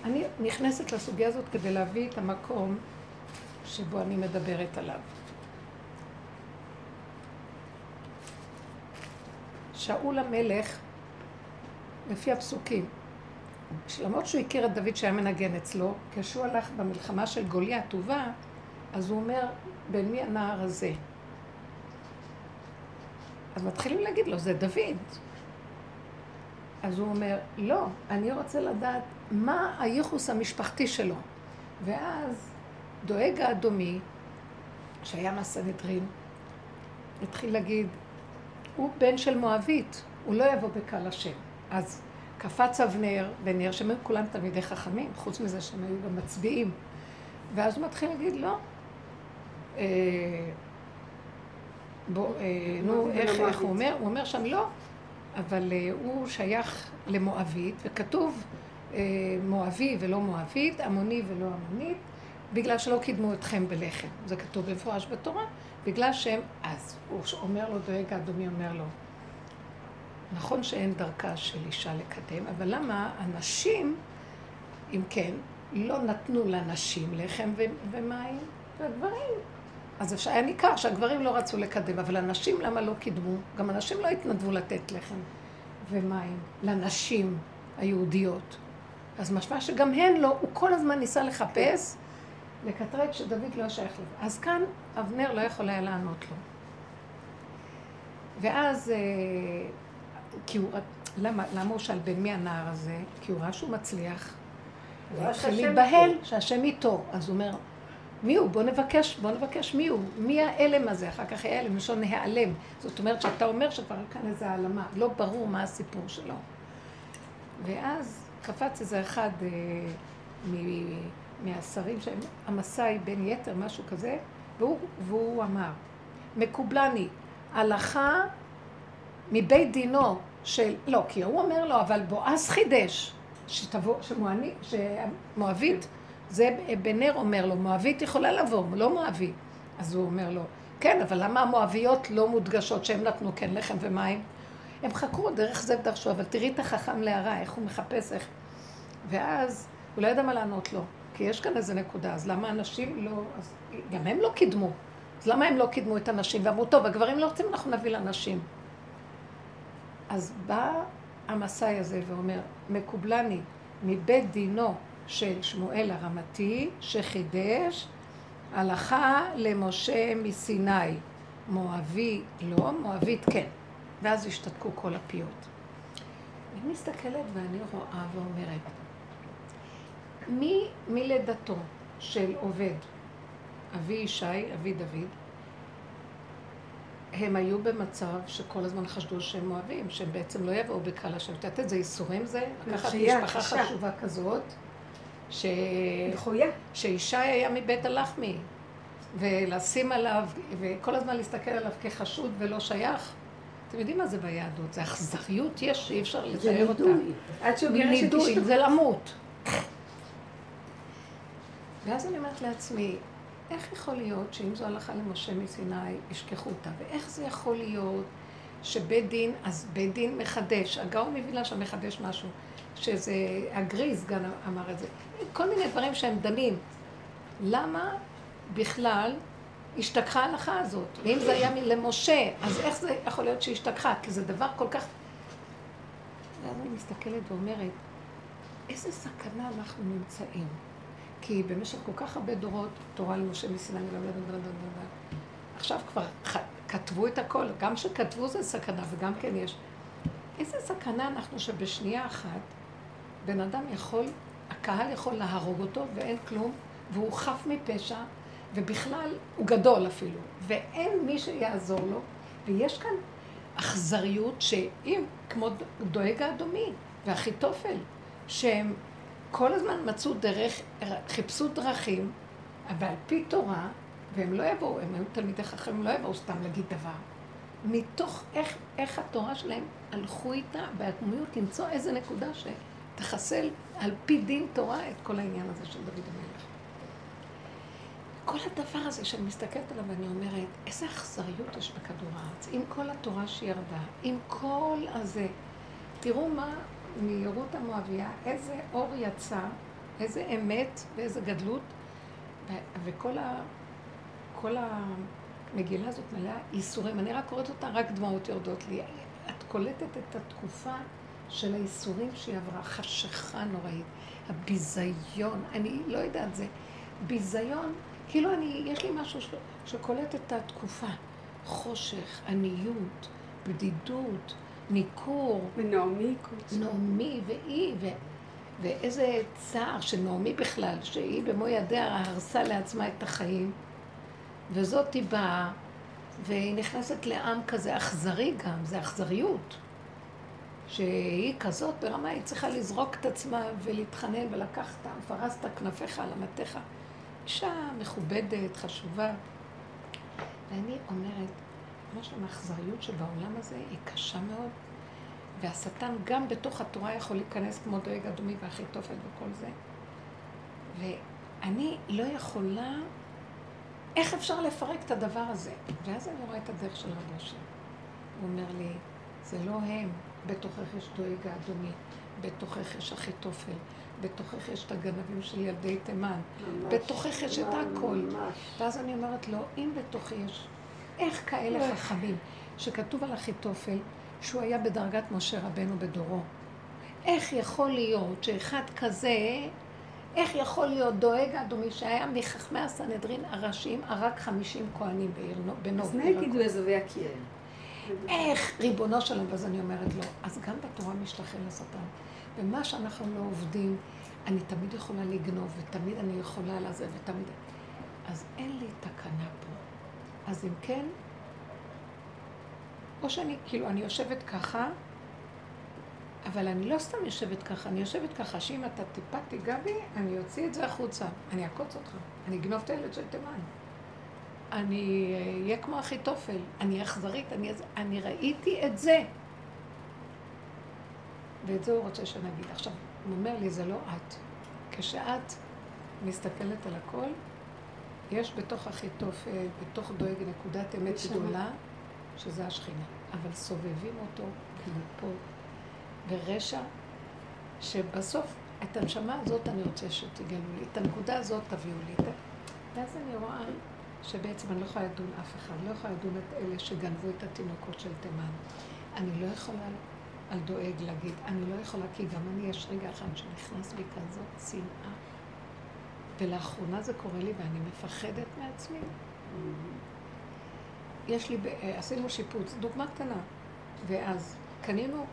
[0.05, 2.79] אני נכנסת לסוגיה הזאת כדי להביא את המקום
[3.65, 5.01] שבו אני מדברת עליו.
[9.77, 10.79] שאול המלך,
[12.11, 12.85] לפי הפסוקים,
[14.05, 18.27] למרות שהוא הכיר את דוד שהיה מנגן אצלו, כשהוא הלך במלחמה של גולי הטובה,
[18.95, 19.47] אז הוא אומר,
[19.91, 20.93] בין מי הנער הזה?
[23.57, 24.97] אז מתחילים להגיד לו, זה דוד.
[26.83, 31.15] אז הוא אומר, לא, אני רוצה לדעת מה הייחוס המשפחתי שלו.
[31.85, 32.51] ואז
[33.05, 33.99] דואג האדומי,
[35.03, 36.07] שהיה מהסנהדרין,
[37.23, 37.87] התחיל להגיד,
[38.77, 41.33] הוא בן של מואבית, הוא לא יבוא בקל השם.
[41.71, 42.03] אז
[42.39, 46.71] קפץ אבנר ונר, שהם היו כולם תלמידי חכמים, חוץ מזה שהם היו גם מצביעים.
[47.55, 48.57] ואז הוא מתחיל להגיד, לא,
[49.79, 49.85] אה,
[52.09, 53.97] בוא, אה, נו, איך, איך הוא אומר?
[53.99, 54.67] הוא אומר שם לא,
[55.37, 58.45] אבל אה, הוא שייך למואבית, וכתוב
[58.95, 59.01] אה,
[59.49, 61.97] מואבי ולא מואבית, עמוני ולא עמונית,
[62.53, 64.09] בגלל שלא קידמו אתכם בלחם.
[64.27, 65.45] זה כתוב במפורש בתורה,
[65.87, 68.85] בגלל שהם, אז הוא אומר לו, דואג האדומי אומר לו,
[70.37, 73.97] נכון שאין דרכה של אישה לקדם, אבל למה הנשים,
[74.93, 75.33] אם כן,
[75.73, 78.39] לא נתנו לנשים לחם ו- ומים,
[78.79, 79.35] והגברים.
[80.01, 83.37] אז היה ניכר שהגברים לא רצו לקדם, אבל הנשים למה לא קידמו?
[83.57, 85.15] גם הנשים לא התנדבו לתת לחם
[85.91, 87.39] ומים לנשים
[87.79, 88.57] היהודיות.
[89.19, 91.97] אז משמע שגם הן לא, הוא כל הזמן ניסה לחפש,
[92.67, 94.27] לקטרג שדוד לא שייך לזה.
[94.27, 94.63] אז כאן
[95.01, 96.37] אבנר לא יכול היה לענות לו.
[98.41, 98.97] ואז, אה,
[100.47, 100.71] כי הוא,
[101.19, 102.97] למה, למה הוא שאל בין מי הנער הזה?
[103.21, 104.35] כי הוא ראה שהוא מצליח.
[105.19, 106.25] ראה והתחיל שהשם להיבהל איתו.
[106.25, 107.03] שהשם איתו.
[107.13, 107.51] אז הוא אומר,
[108.23, 108.51] מי הוא?
[108.51, 110.01] בוא נבקש, בוא נבקש מי הוא.
[110.19, 111.09] מי ההלם הזה?
[111.09, 112.53] אחר כך היה הלם, לשון להיעלם.
[112.81, 116.35] זאת אומרת שאתה אומר שכבר כאן איזה העלמה, לא ברור מה הסיפור שלו.
[117.63, 119.49] ואז קפץ איזה אחד אה,
[120.53, 124.17] מ- מהשרים שהם, המסאי בין יתר, משהו כזה,
[124.59, 125.71] והוא, והוא אמר,
[126.37, 127.09] מקובלני,
[127.53, 128.21] הלכה
[129.33, 133.13] מבית דינו של, לא, כי הוא אומר לו, אבל בועז חידש,
[133.49, 135.89] שתבוא, שמואני, שמואבית,
[136.31, 139.33] זה בנר אומר לו, מואבית יכולה לבוא, לא מואבי.
[139.79, 140.43] אז הוא אומר לו,
[140.81, 144.23] כן, אבל למה המואביות לא מודגשות שהם נתנו כן לחם ומים?
[144.83, 148.29] הם חקרו, דרך זה דרשו, אבל תראי את החכם להרע, איך הוא מחפש, איך...
[149.09, 150.81] ואז הוא לא ידע מה לענות לו,
[151.17, 153.23] כי יש כאן איזה נקודה, אז למה אנשים לא...
[153.39, 153.55] אז
[153.93, 154.71] גם הם לא קידמו.
[155.19, 156.43] אז למה הם לא קידמו את הנשים?
[156.45, 158.41] ואמרו, טוב, הגברים לא רוצים, אנחנו נביא לנשים.
[160.09, 160.73] אז בא
[161.29, 162.41] המסאי הזה ואומר,
[162.71, 163.41] מקובלני
[163.85, 164.75] מבית דינו
[165.07, 167.89] של שמואל הרמתי, שחידש
[168.55, 170.97] הלכה למשה מסיני.
[171.49, 173.47] מואבי לא, מואבית כן.
[174.03, 175.47] ואז השתתקו כל הפיות.
[176.53, 178.61] אני מסתכלת ואני רואה ואומרת,
[180.29, 181.57] מי מלידתו
[181.99, 182.75] של עובד,
[183.75, 185.09] אבי ישי, אבי דוד,
[187.13, 191.33] הם היו במצב שכל הזמן חשדו שהם אוהבים, שהם בעצם לא יבואו בקהל השם.
[191.33, 192.41] את יודעת איזה ייסורים זה?
[192.67, 193.65] לקחת משפחה קשה.
[193.65, 194.43] חשובה כזאת,
[195.31, 195.47] ש...
[196.13, 196.47] דחויה.
[196.75, 198.37] שישי היה מבית הלחמי,
[199.19, 200.25] ולשים עליו,
[200.61, 203.13] וכל הזמן להסתכל עליו כחשוד ולא שייך.
[203.69, 204.73] אתם יודעים מה זה ביהדות?
[204.73, 206.83] זה אכזריות יש שאי אפשר זה לתאר אותה.
[206.83, 207.13] נידוי.
[207.43, 208.41] עד שהוא נידוי.
[208.41, 209.15] זה למות.
[211.87, 212.97] ואז אני אומרת לעצמי,
[213.51, 216.71] איך יכול להיות שאם זו הלכה למשה מסיני, ישכחו אותה?
[216.79, 218.05] ואיך זה יכול להיות
[218.63, 222.29] שבית דין, אז בית דין מחדש, הגאון מווילנה שם מחדש משהו,
[222.77, 223.15] שזה,
[223.53, 224.87] הגריז גם אמר את זה,
[225.33, 226.59] כל מיני דברים שהם דנים.
[227.45, 227.95] למה
[228.55, 229.17] בכלל
[229.79, 230.89] השתכחה ההלכה הזאת?
[231.03, 233.95] ואם זה היה למשה, אז איך זה יכול להיות שהשתכחה?
[234.03, 234.85] כי זה דבר כל כך...
[236.45, 237.71] ואז אני מסתכלת ואומרת,
[238.69, 240.47] איזה סכנה אנחנו נמצאים.
[241.27, 244.39] כי במשך כל כך הרבה דורות, תורה למשה מסיני, בלה.
[245.57, 246.05] עכשיו כבר
[246.69, 249.57] כתבו את הכל, גם שכתבו זה סכנה וגם כן יש.
[250.39, 252.41] איזה סכנה אנחנו שבשנייה אחת
[253.27, 254.05] בן אדם יכול,
[254.51, 256.53] הקהל יכול להרוג אותו ואין כלום,
[256.93, 257.99] והוא חף מפשע,
[258.55, 262.01] ובכלל הוא גדול אפילו, ואין מי שיעזור לו,
[262.47, 262.95] ויש כאן
[263.57, 265.49] אכזריות שאם, כמו
[265.91, 266.73] דואג האדומי
[267.07, 267.77] ואחיתופל,
[268.29, 268.75] שהם
[269.31, 270.61] כל הזמן מצאו דרך,
[271.09, 272.13] חיפשו דרכים,
[272.69, 273.69] אבל על פי תורה,
[274.15, 276.91] והם לא יבואו, הם היו תלמידי חכמים, לא יבואו סתם להגיד דבר.
[277.65, 284.47] מתוך איך, איך התורה שלהם הלכו איתה בעקמומיות למצוא איזה נקודה שתחסל על פי דין
[284.53, 286.47] תורה את כל העניין הזה של דוד המלך.
[288.25, 292.91] כל הדבר הזה שאני מסתכלת עליו ואני אומרת, איזה אכזריות יש בכדור הארץ, עם כל
[292.91, 295.27] התורה שירדה, עם כל הזה.
[296.01, 296.55] תראו מה
[297.03, 299.41] מרות המואביה, איזה אור יצא,
[300.01, 301.61] איזה אמת ואיזה גדלות,
[302.85, 303.43] וכל ה...
[305.55, 306.99] המגילה הזאת מלאה ייסורים.
[307.01, 308.81] אני רק קוראת אותה, רק דמעות יורדות לי.
[309.29, 310.75] את קולטת את התקופה
[311.29, 313.85] של הייסורים שהיא עברה, חשיכה נוראית,
[314.29, 316.47] הביזיון, אני לא יודעת, זה
[317.07, 317.73] ביזיון,
[318.09, 319.35] כאילו אני, יש לי משהו ש-
[319.67, 320.87] שקולט את התקופה.
[321.45, 323.09] חושך, עניות,
[323.49, 324.35] בדידות,
[324.71, 326.53] ניכור, ונעמי קוץ.
[326.53, 327.87] נעמי והיא, ו...
[328.63, 333.53] ואיזה צער של נעמי בכלל, שהיא במו ידיה הרסה לעצמה את החיים,
[334.53, 335.51] וזאת היא באה,
[336.23, 339.57] והיא נכנסת לעם כזה אכזרי גם, זה אכזריות.
[340.69, 346.59] שהיא כזאת ברמה, היא צריכה לזרוק את עצמה ולהתחנן ולקחת, פרסת כנפיך על אמתיך.
[347.25, 349.11] אישה מכובדת, חשובה,
[350.51, 351.31] ואני אומרת,
[351.97, 354.51] ממש המאכזריות שבעולם הזה היא קשה מאוד,
[355.41, 359.49] והשטן גם בתוך התורה יכול להיכנס כמו דואג אדומי ואחיתופל וכל זה.
[360.79, 362.75] ואני לא יכולה,
[363.97, 365.53] איך אפשר לפרק את הדבר הזה?
[365.85, 367.37] ואז אני רואה את הדרך של רבי השם.
[368.21, 368.73] הוא אומר לי,
[369.25, 369.89] זה לא הם,
[370.27, 371.73] בתוכך יש דואג האדומי,
[372.21, 373.53] בתוכך יש אחיתופל,
[374.01, 378.09] בתוכך יש את הגנבים של ילדי תימן, ממש, בתוכך יש את הכל.
[378.59, 380.47] ואז אני אומרת לו, אם בתוכי יש,
[380.99, 382.17] איך כאלה חכמים,
[382.59, 383.79] שכתוב על אחיתופל,
[384.21, 386.21] שהוא היה בדרגת משה רבנו בדורו.
[387.05, 389.17] איך יכול להיות שאחד כזה,
[390.17, 395.87] איך יכול להיות דואג אדומי שהיה מחכמי הסנהדרין הראשיים, הרג חמישים כהנים בעיר נו- בנוב.
[395.87, 397.11] אז יגידו אזובי הקיר?
[398.09, 401.79] איך, ריבונו של עולם, ואז אני אומרת לו, אז גם בתורה משתחל לשטן.
[402.39, 403.77] ומה שאנחנו לא עובדים,
[404.27, 407.27] אני תמיד יכולה לגנוב, ותמיד אני יכולה לזה, ותמיד...
[408.09, 409.46] אז אין לי תקנה פה.
[410.27, 410.87] אז אם כן,
[413.03, 414.69] או שאני, כאילו, אני יושבת ככה,
[416.27, 420.19] אבל אני לא סתם יושבת ככה, אני יושבת ככה, שאם אתה טיפה תיגע בי, אני
[420.19, 421.07] אוציא את זה החוצה.
[421.33, 421.91] אני אעקוץ אותך,
[422.29, 423.39] אני אגנוב את הילד של תימן.
[424.53, 427.53] אני אהיה כמו אחיתופל, אני אכזרית, אני.
[427.77, 429.05] אני ראיתי את זה.
[431.47, 432.47] ואת זה הוא רוצה שנגיד.
[432.51, 432.73] עכשיו,
[433.07, 434.15] הוא אומר לי, זה לא את.
[434.71, 435.33] כשאת
[436.05, 437.07] מסתכלת על הכל,
[438.11, 440.95] יש בתוך אחיתופל, בתוך דואג נקודת אמת.
[441.11, 441.49] גדולה,
[442.17, 442.85] שזה השכינה.
[443.13, 444.25] אבל סובבים אותו
[444.65, 445.17] קליפות
[446.09, 446.61] ורשע,
[447.61, 451.95] שבסוף את הנשמה הזאת אני רוצה שתגלו לי, את הנקודה הזאת תביאו לי.
[452.75, 453.41] ואז אני רואה
[454.03, 457.81] שבעצם אני לא יכולה לדון אף אחד, לא יכולה לדון את אלה שגנבו את התינוקות
[457.81, 458.31] של תימן.
[458.97, 459.69] אני לא יכולה
[460.31, 464.51] על דואג להגיד, אני לא יכולה, כי גם אני, יש רגע אחד שנכנס בי כזאת
[464.51, 464.96] שנאה.
[466.19, 468.79] ולאחרונה זה קורה לי ואני מפחדת מעצמי.
[471.09, 473.17] יש לי, אה, עשינו שיפוץ, דוגמה קטנה,
[473.87, 475.05] ואז קנינו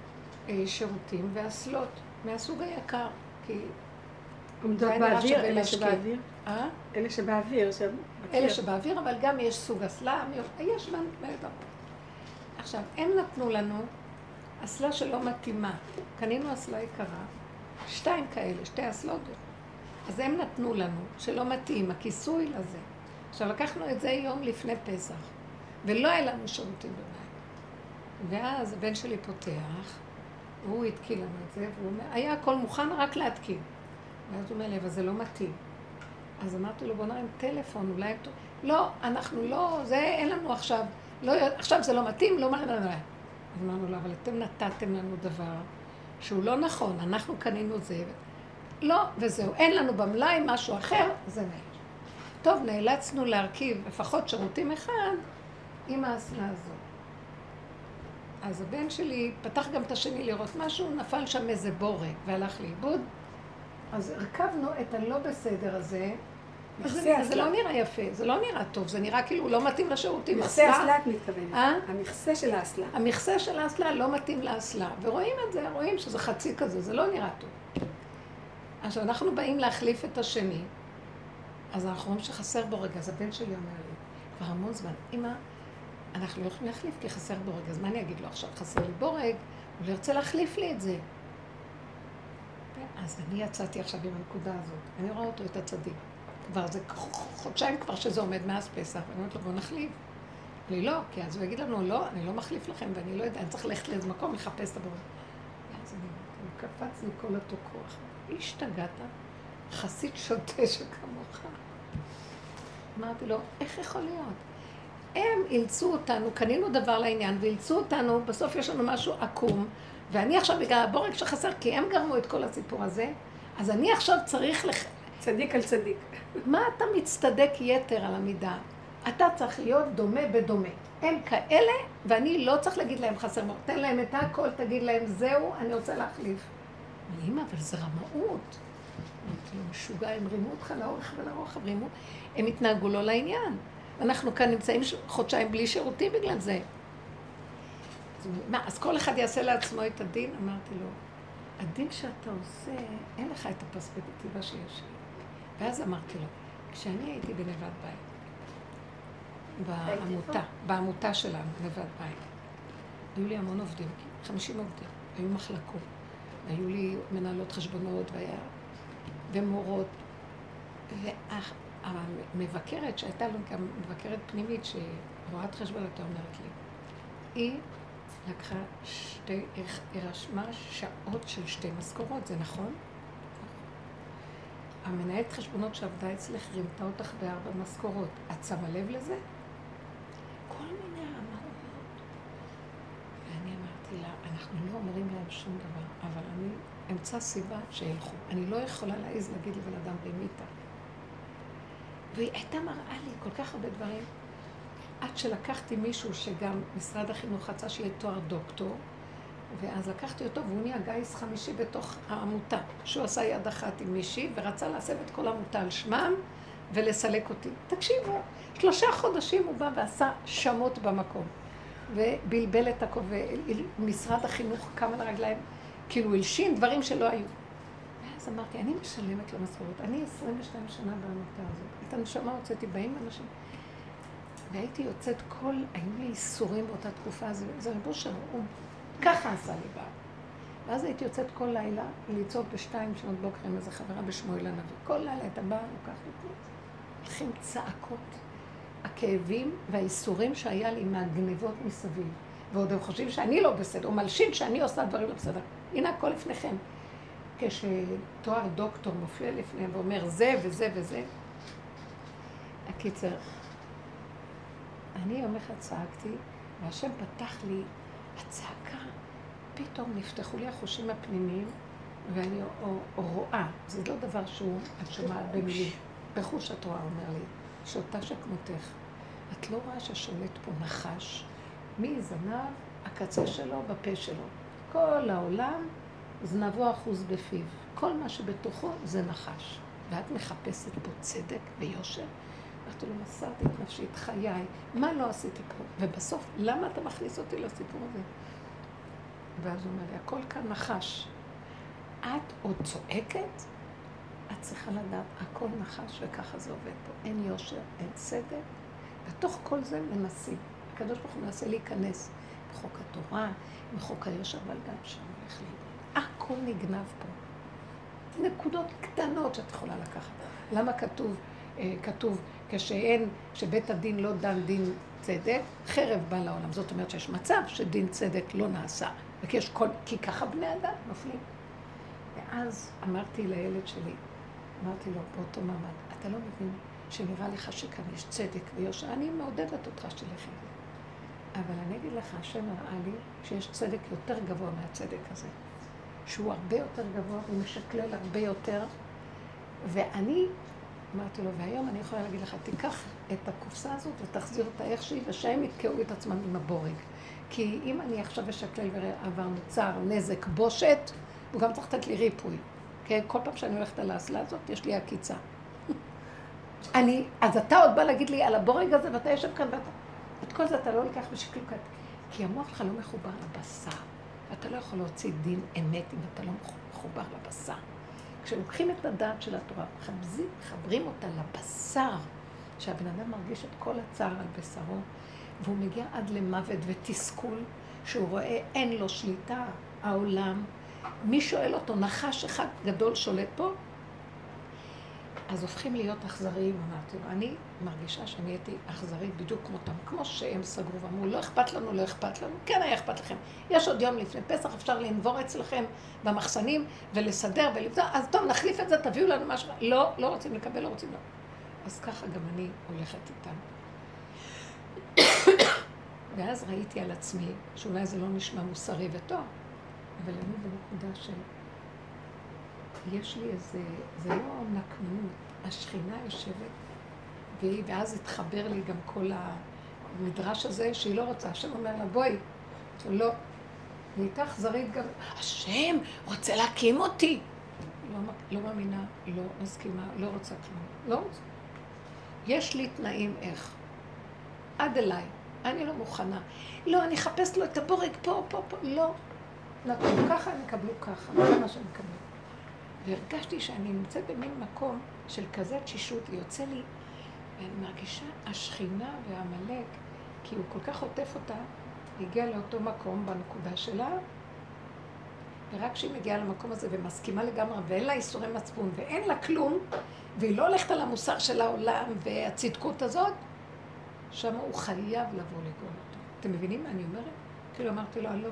[0.49, 1.89] אה, שירותים ואסלות
[2.26, 3.08] מהסוג היקר,
[3.47, 3.60] כי...
[4.64, 5.64] עומדות באוויר, אלה.
[5.64, 6.20] שבאוויר?
[6.47, 6.70] אה?
[6.95, 7.70] אלה שבאוויר.
[8.34, 10.24] אלה שבאוויר, אבל גם יש סוג אסלה,
[10.60, 10.89] יש
[11.22, 11.49] בטח.
[12.58, 13.82] עכשיו, הם נתנו לנו
[14.64, 15.74] אסלה שלא מתאימה.
[16.20, 17.26] קנינו אסלה יקרה,
[17.88, 19.20] שתיים כאלה, שתי אסלות.
[20.08, 22.78] אז הם נתנו לנו, שלא מתאים, הכיסוי לזה.
[23.30, 25.16] עכשיו, לקחנו את זה יום לפני פסח,
[25.86, 27.14] ולא היה לנו שירותים בבית.
[28.30, 29.97] ואז הבן שלי פותח,
[30.66, 33.60] והוא התקין לנו את זה, והוא אומר, היה הכל מוכן רק להתקין.
[34.32, 35.51] ואז הוא אומר לי, אבל זה לא מתאים.
[36.45, 38.12] אז אמרתי לו, בוא נרים טלפון, אולי...
[38.12, 38.34] הם טוב."
[38.64, 40.86] לא, אנחנו לא, זה אין לנו עכשיו,
[41.22, 42.64] לא, עכשיו זה לא מתאים, לא מה...
[42.64, 45.56] אז אמרנו לו, אבל אתם נתתם לנו דבר
[46.20, 48.04] שהוא לא נכון, אנחנו קנינו זה.
[48.84, 51.50] לא, וזהו, אין לנו במלאי משהו אחר, זה נהל.
[52.42, 55.12] טוב, נאלצנו להרכיב לפחות שירותים אחד
[55.88, 56.74] עם האסלה הזאת.
[58.44, 63.02] אז הבן שלי פתח גם את השני לראות משהו, נפל שם איזה בורג והלך לאיבוד.
[63.94, 66.12] אז הרכבנו את הלא בסדר הזה.
[66.86, 67.50] זה, לא.
[67.52, 70.40] נראה יפה, זה לא נראה טוב, זה נראה כאילו לא מתאים לשירותים.
[70.40, 71.54] מכסה אסלה- אסלה את מתכוונת.
[71.54, 71.74] אה?
[71.88, 72.86] המכסה של האסלה.
[72.94, 77.08] המכסה של האסלה לא מתאים לאסלה, ורואים את זה, רואים שזה חצי כזה, זה לא
[77.12, 77.50] נראה טוב.
[78.84, 80.62] עכשיו, אנחנו באים להחליף את השני,
[81.74, 83.58] אז אנחנו רואים שחסר בו רגע, אז הבן שלי אומר
[83.88, 83.96] לי,
[84.38, 85.30] כבר המון זמן, אמא,
[86.16, 88.82] אנחנו לא יכולים להחליף כי חסר בו רגע, אז מה אני אגיד לו עכשיו, חסר
[88.82, 89.36] לי בורג,
[89.80, 90.98] הוא לא ירצה להחליף לי את זה.
[92.98, 95.94] אז אני יצאתי עכשיו עם הנקודה הזאת, אני רואה אותו, את הצדיק.
[96.52, 96.80] כבר זה
[97.36, 99.92] חודשיים כבר שזה עומד מאז פסח, ואני אומרת לו, בוא נחליף.
[100.70, 103.40] לי לא, כי אז הוא יגיד לנו, לא, אני לא מחליף לכם, ואני לא יודע,
[103.40, 104.96] אני צריך ללכת לאיזה מקום לחפש את הבורג.
[105.72, 107.98] ואז אני קפץ לי כל אותו כוח.
[108.38, 108.89] השתגעת?
[109.71, 111.41] חסיד שוטה שכמוך.
[112.99, 114.34] אמרתי לו, איך יכול להיות?
[115.15, 119.67] הם אילצו אותנו, קנינו דבר לעניין, ואילצו אותנו, בסוף יש לנו משהו עקום,
[120.11, 123.11] ואני עכשיו, בגלל הבורג שחסר, כי הם גרמו את כל הסיפור הזה,
[123.59, 124.76] אז אני עכשיו צריך לח...
[125.19, 125.97] צדיק על צדיק.
[126.45, 128.57] מה אתה מצטדק יתר על המידה?
[129.07, 130.69] אתה צריך להיות דומה בדומה.
[131.01, 131.71] הם כאלה,
[132.05, 133.57] ואני לא צריך להגיד להם חסר מאוד.
[133.65, 136.38] תן להם את הכל, תגיד להם, זהו, אני רוצה להחליף.
[137.28, 138.57] אמא, אבל זה רמאות.
[139.26, 141.88] אמרתי לו, משוגע, הם רימו אותך לאורך ולרוחב, רימו.
[142.36, 143.57] הם התנהגו לא לעניין.
[144.01, 146.59] אנחנו כאן נמצאים חודשיים בלי שירותים בגלל זה.
[148.20, 150.34] אז מה, אז כל אחד יעשה לעצמו את הדין?
[150.43, 150.88] אמרתי לו,
[151.59, 152.84] הדין שאתה עושה,
[153.18, 154.93] אין לך את הפרספקטיבה שיש לי.
[155.59, 156.26] ואז אמרתי לו,
[156.72, 158.03] כשאני הייתי בנבד בית,
[159.68, 162.18] בעמותה, בעמותה שלנו, נבד בית,
[163.18, 163.88] היו לי המון עובדים,
[164.24, 164.88] 50 עובדים,
[165.18, 165.82] היו מחלקות,
[166.48, 168.38] היו לי מנהלות חשבונות, והיה,
[169.32, 169.88] ומורות,
[171.84, 174.84] והמבקרת שהייתה לנו גם מבקרת פנימית, שהיא
[175.32, 176.50] רואת חשבון הייתה אומרת לי,
[177.36, 177.60] היא
[178.30, 182.74] לקחה שתי, היא רשמה שעות של שתי משכורות, זה נכון?
[184.86, 188.10] המנהלת חשבונות שעבדה אצלך רימתה אותך בארבע משכורות.
[188.32, 189.18] את שמה לב לזה?
[190.48, 191.54] כל מיני אמרות.
[193.30, 196.49] ואני אמרתי לה, אנחנו לא אומרים להם שום דבר, אבל אני
[196.91, 198.16] אמצא סיבה שילכו.
[198.30, 200.43] אני לא יכולה להעיז להגיד לבן אדם רימיתה.
[202.16, 204.03] והיא הייתה מראה לי כל כך הרבה דברים.
[205.01, 208.76] עד שלקחתי מישהו שגם משרד החינוך רצה שיהיה תואר דוקטור,
[209.61, 214.30] ואז לקחתי אותו והוא נהיה גיס חמישי בתוך העמותה, שהוא עשה יד אחת עם מישהי
[214.36, 216.14] ורצה להסב את כל העמותה על שמם
[216.74, 217.49] ולסלק אותי.
[217.68, 218.22] תקשיבו,
[218.59, 221.26] שלושה חודשים הוא בא ועשה שמות במקום
[221.93, 223.18] ובלבל את הכובע,
[223.80, 225.38] משרד החינוך קם על הרגליים,
[225.90, 227.26] כאילו הלשין דברים שלא היו.
[228.14, 231.68] ואז אמרתי, אני משלמת למשכורת, אני 22 שנה בעמותה הזאת.
[231.88, 233.26] את הנשמה הוצאתי, באים אנשים.
[234.52, 238.42] והייתי יוצאת כל, היו לי איסורים באותה תקופה, זה, זה רבו של הוא
[239.02, 239.82] ככה עשה לי בר.
[240.68, 244.76] ואז הייתי יוצאת כל לילה לצעוק בשתיים שנות בוקר עם איזה חברה בשמואל הנביא.
[244.84, 246.34] כל לילה הייתה באה, לוקחת אותי,
[247.04, 247.98] הולכים צעקות,
[248.84, 252.08] הכאבים והאיסורים שהיה לי מהגניבות מסביב.
[252.54, 255.40] ועוד הם חושבים שאני לא בסדר, הוא מלשין שאני עושה דברים לא בסדר.
[255.74, 256.55] הנה הכל לפניכם.
[257.38, 261.03] כשתואר דוקטור מופיע לפניהם ואומר זה וזה וזה,
[262.69, 263.15] הקיצר,
[264.95, 266.09] אני יום אחד צעקתי,
[266.63, 267.61] והשם פתח לי
[268.17, 268.78] הצעקה,
[269.55, 271.47] פתאום נפתחו לי החושים הפנימיים,
[272.13, 272.39] ואני
[272.95, 275.71] רואה, זה לא דבר שהוא, את שומעת במילים,
[276.15, 277.24] בחוש את רואה, אומר לי,
[277.65, 278.67] שותה שכמותך.
[279.32, 281.26] את לא רואה ששולט פה נחש,
[281.80, 282.51] מזנב,
[282.86, 284.24] הקצה שלו, בפה שלו.
[284.74, 285.67] כל העולם,
[286.24, 287.45] זנבו אחוז בפיו.
[287.76, 289.59] כל מה שבתוכו זה נחש.
[289.89, 292.05] ואת מחפשת פה צדק ויושר.
[292.65, 295.63] אמרתי לו, מסרתי את נפשי, את חיי, מה לא עשיתי פה?
[295.80, 298.03] ובסוף, למה אתה מכניס אותי לסיפור הזה?
[299.43, 301.07] ואז הוא אומר לי, הכל כאן נחש.
[302.01, 303.43] את עוד צועקת?
[304.32, 307.07] את צריכה לדעת, הכל נחש וככה זה עובד פה.
[307.07, 308.43] אין יושר, אין צדק.
[309.07, 310.38] בתוך כל זה מנסים.
[310.74, 312.09] הקדוש ברוך הוא מנסה להיכנס
[312.54, 313.32] בחוק התורה,
[313.76, 316.08] בחוק היושר, אבל גם שם הולך לאיבוד.
[316.18, 317.08] הכל נגנב פה.
[318.22, 320.12] נקודות קטנות שאת יכולה לקחת.
[320.51, 321.16] למה כתוב,
[321.58, 326.54] אה, כתוב כשאין, שבית הדין לא דן דין צדק, חרב בא לעולם.
[326.54, 328.89] זאת אומרת שיש מצב שדין צדק לא נעשה.
[329.24, 331.20] וכי יש כל, כי ככה בני אדם נופלים.
[332.16, 333.93] ואז אמרתי לילד שלי,
[334.64, 336.51] אמרתי לו באותו מעמד, אתה לא מבין
[336.89, 340.43] שנראה לך שכאן יש צדק ויושר, אני מעודדת אותך שתלך עם.
[341.36, 342.92] אבל אני אגיד לך, השם הראה לי
[343.24, 345.28] שיש צדק יותר גבוה מהצדק הזה.
[346.06, 348.64] שהוא הרבה יותר גבוה ומשקלל הרבה יותר.
[349.68, 350.26] ואני
[350.96, 355.02] אמרתי לו, והיום אני יכולה להגיד לך, תיקח את הקופסה הזאת ותחזיר אותה איך שהיא,
[355.08, 356.74] ושהם יתקעו את עצמם עם הבורג.
[357.30, 360.92] כי אם אני עכשיו אשקלל ועבר נוצר נזק בושת,
[361.32, 362.38] הוא גם צריך לתת לי ריפוי.
[362.86, 363.00] כן?
[363.08, 365.16] כל פעם שאני הולכת על האסלה הזאת, יש לי עקיצה.
[366.76, 369.70] אני, אז אתה עוד בא להגיד לי על הבורג הזה, ואתה יושב כאן, ואתה...
[370.24, 371.49] את כל זה אתה לא לוקח בשקלוק,
[372.11, 373.78] כי המוח שלך לא מחובר לבשר.
[374.34, 376.32] אתה לא יכול להוציא דין אמת אם אתה לא
[376.71, 377.53] מחובר לבשר.
[378.24, 381.95] כשלוקחים את הדעת של התורה, מחברים, מחברים אותה לבשר,
[382.59, 384.78] שהבן אדם מרגיש את כל הצער על בשרו,
[385.43, 387.39] והוא מגיע עד למוות ותסכול,
[387.86, 389.45] שהוא רואה אין לו שליטה,
[389.84, 390.43] העולם.
[391.05, 393.51] מי שואל אותו, נחש אחד גדול שולט פה?
[395.30, 397.11] אז הופכים להיות אכזריים, אמרתי לו.
[397.11, 401.84] אני מרגישה שאני הייתי אכזרית בדיוק כמותם, כמו שהם סגרו ואמרו, לא אכפת לנו, לא
[401.84, 402.34] אכפת לנו.
[402.45, 403.16] כן היה אכפת לכם.
[403.49, 405.64] יש עוד יום לפני פסח, אפשר לנבור אצלכם
[406.03, 409.49] במחסנים ולסדר ולבדוק, אז טוב, נחליף את זה, תביאו לנו משהו.
[409.61, 410.97] לא, לא רוצים לקבל, לא רוצים לא.
[411.66, 413.36] אז ככה גם אני הולכת איתם.
[416.16, 419.24] ואז ראיתי על עצמי, שאולי זה לא נשמע מוסרי וטוב,
[420.03, 421.14] אבל אני בנקודה של...
[422.91, 423.61] יש לי איזה,
[423.97, 425.11] זה לא נקמנות,
[425.45, 426.51] השכינה יושבת,
[427.44, 429.12] והיא, ואז התחבר לי גם כל
[430.00, 432.16] המדרש הזה שהיא לא רוצה, השם אומר לה, בואי,
[432.89, 433.12] לא,
[433.96, 434.84] היא הייתה אכזרית גם,
[435.20, 437.20] השם רוצה להקים אותי.
[437.91, 438.00] לא,
[438.32, 441.20] לא מאמינה, לא מסכימה, לא רוצה כלום, לא רוצה.
[442.28, 443.52] יש לי תנאים איך.
[444.60, 445.04] עד אליי,
[445.46, 446.22] אני לא מוכנה.
[446.66, 448.94] לא, אני אחפש לו את הבורג פה, פה, פה, לא.
[449.66, 451.94] נתנו ככה, הם יקבלו ככה, זה מה שהם יקבלו.
[452.86, 456.62] והרגשתי שאני נמצאת במין מקום של כזה תשישות, ויוצא לי,
[457.38, 459.66] ואני מרגישה השכינה והעמלק,
[460.24, 461.34] כי הוא כל כך עוטף אותה,
[462.02, 463.90] הגיעה לאותו מקום בנקודה שלה,
[465.54, 469.60] ורק כשהיא מגיעה למקום הזה ומסכימה לגמרי, ואין לה איסורי מצפון, ואין לה כלום,
[470.18, 473.14] והיא לא הולכת על המוסר של העולם והצדקות הזאת,
[474.12, 476.00] שם הוא חייב לבוא לגאול אותו.
[476.20, 477.04] אתם מבינים מה אני אומרת?
[477.56, 478.30] כאילו אמרתי לו, לא.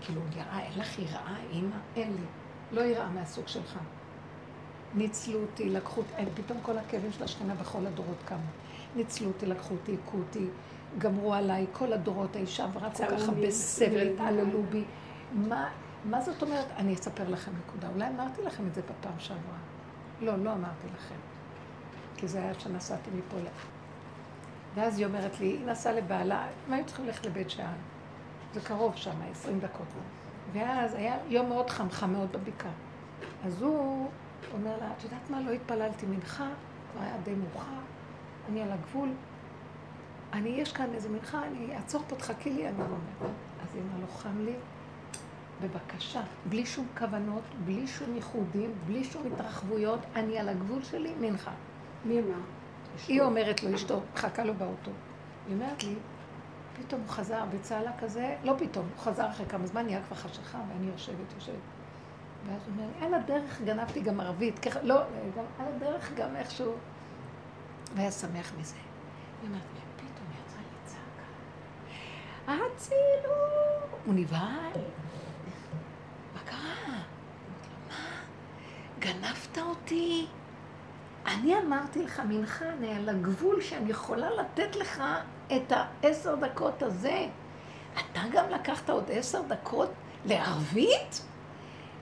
[0.00, 1.76] כאילו, יראה, אין לך יראה, אימא?
[1.96, 2.26] אין לי.
[2.72, 3.78] לא יראה מהסוג שלך.
[4.94, 8.38] ניצלו אותי, לקחו אותי, פתאום כל הכאבים של השכנה בכל הדורות קמו.
[8.96, 10.46] ניצלו אותי, לקחו אותי, הכו אותי,
[10.98, 14.84] גמרו עליי, כל הדורות האישה עברה כל כך הרבה סבל, התעללו בי.
[15.32, 15.70] מה,
[16.04, 16.66] מה זאת אומרת?
[16.76, 17.88] אני אספר לכם נקודה.
[17.94, 19.58] אולי אמרתי לכם את זה בפעם שעברה.
[20.20, 21.14] לא, לא אמרתי לכם.
[22.16, 23.46] כי זה היה שנסעתי מפה ל...
[24.74, 27.74] ואז היא אומרת לי, היא נסעה לבעלה, הם היו צריכים ללכת לבית שאן.
[28.54, 29.86] זה קרוב שם, 20 דקות.
[30.52, 32.72] ואז היה יום מאוד חם, חם מאוד בבקעה.
[33.44, 34.08] אז הוא
[34.52, 36.48] אומר לה, את יודעת מה, לא התפללתי מנחה,
[36.92, 37.80] כבר היה די מאוחר,
[38.48, 39.08] אני על הגבול.
[40.32, 43.32] אני, יש כאן איזה מנחה, אני אעצור פה, תחכי לי, אני אומרת.
[43.62, 44.54] אז היא אמרה לו, חם לי,
[45.62, 51.52] בבקשה, בלי שום כוונות, בלי שום ייחודים, בלי שום התרחבויות, אני על הגבול שלי, מנחה.
[52.04, 52.40] מי אמר?
[53.08, 54.90] היא אומרת לו, אשתו, מחכה לו באוטו.
[55.46, 55.94] היא אומרת לי,
[56.76, 60.58] פתאום הוא חזר בצהלה כזה, לא פתאום, הוא חזר אחרי כמה זמן, נהיה כבר חשיכה,
[60.68, 61.81] ואני יושבת, יושבת.
[62.46, 65.00] ואז הוא אומר על הדרך גנבתי גם ערבית, ככה, לא,
[65.36, 66.74] גם על הדרך גם איכשהו.
[67.94, 68.76] והיה שמח מזה.
[69.42, 69.62] היא אומרת
[69.96, 72.64] פתאום יצאה לי צעקה.
[72.74, 73.34] הצילו!
[74.04, 74.80] הוא נבהל.
[76.34, 76.98] מה קרה?
[77.88, 77.94] מה?
[78.98, 80.26] גנבת אותי?
[81.26, 85.02] אני אמרתי לך, מנחה, אני על הגבול שאני יכולה לתת לך
[85.56, 87.26] את העשר דקות הזה.
[87.94, 89.90] אתה גם לקחת עוד עשר דקות
[90.24, 91.22] לערבית?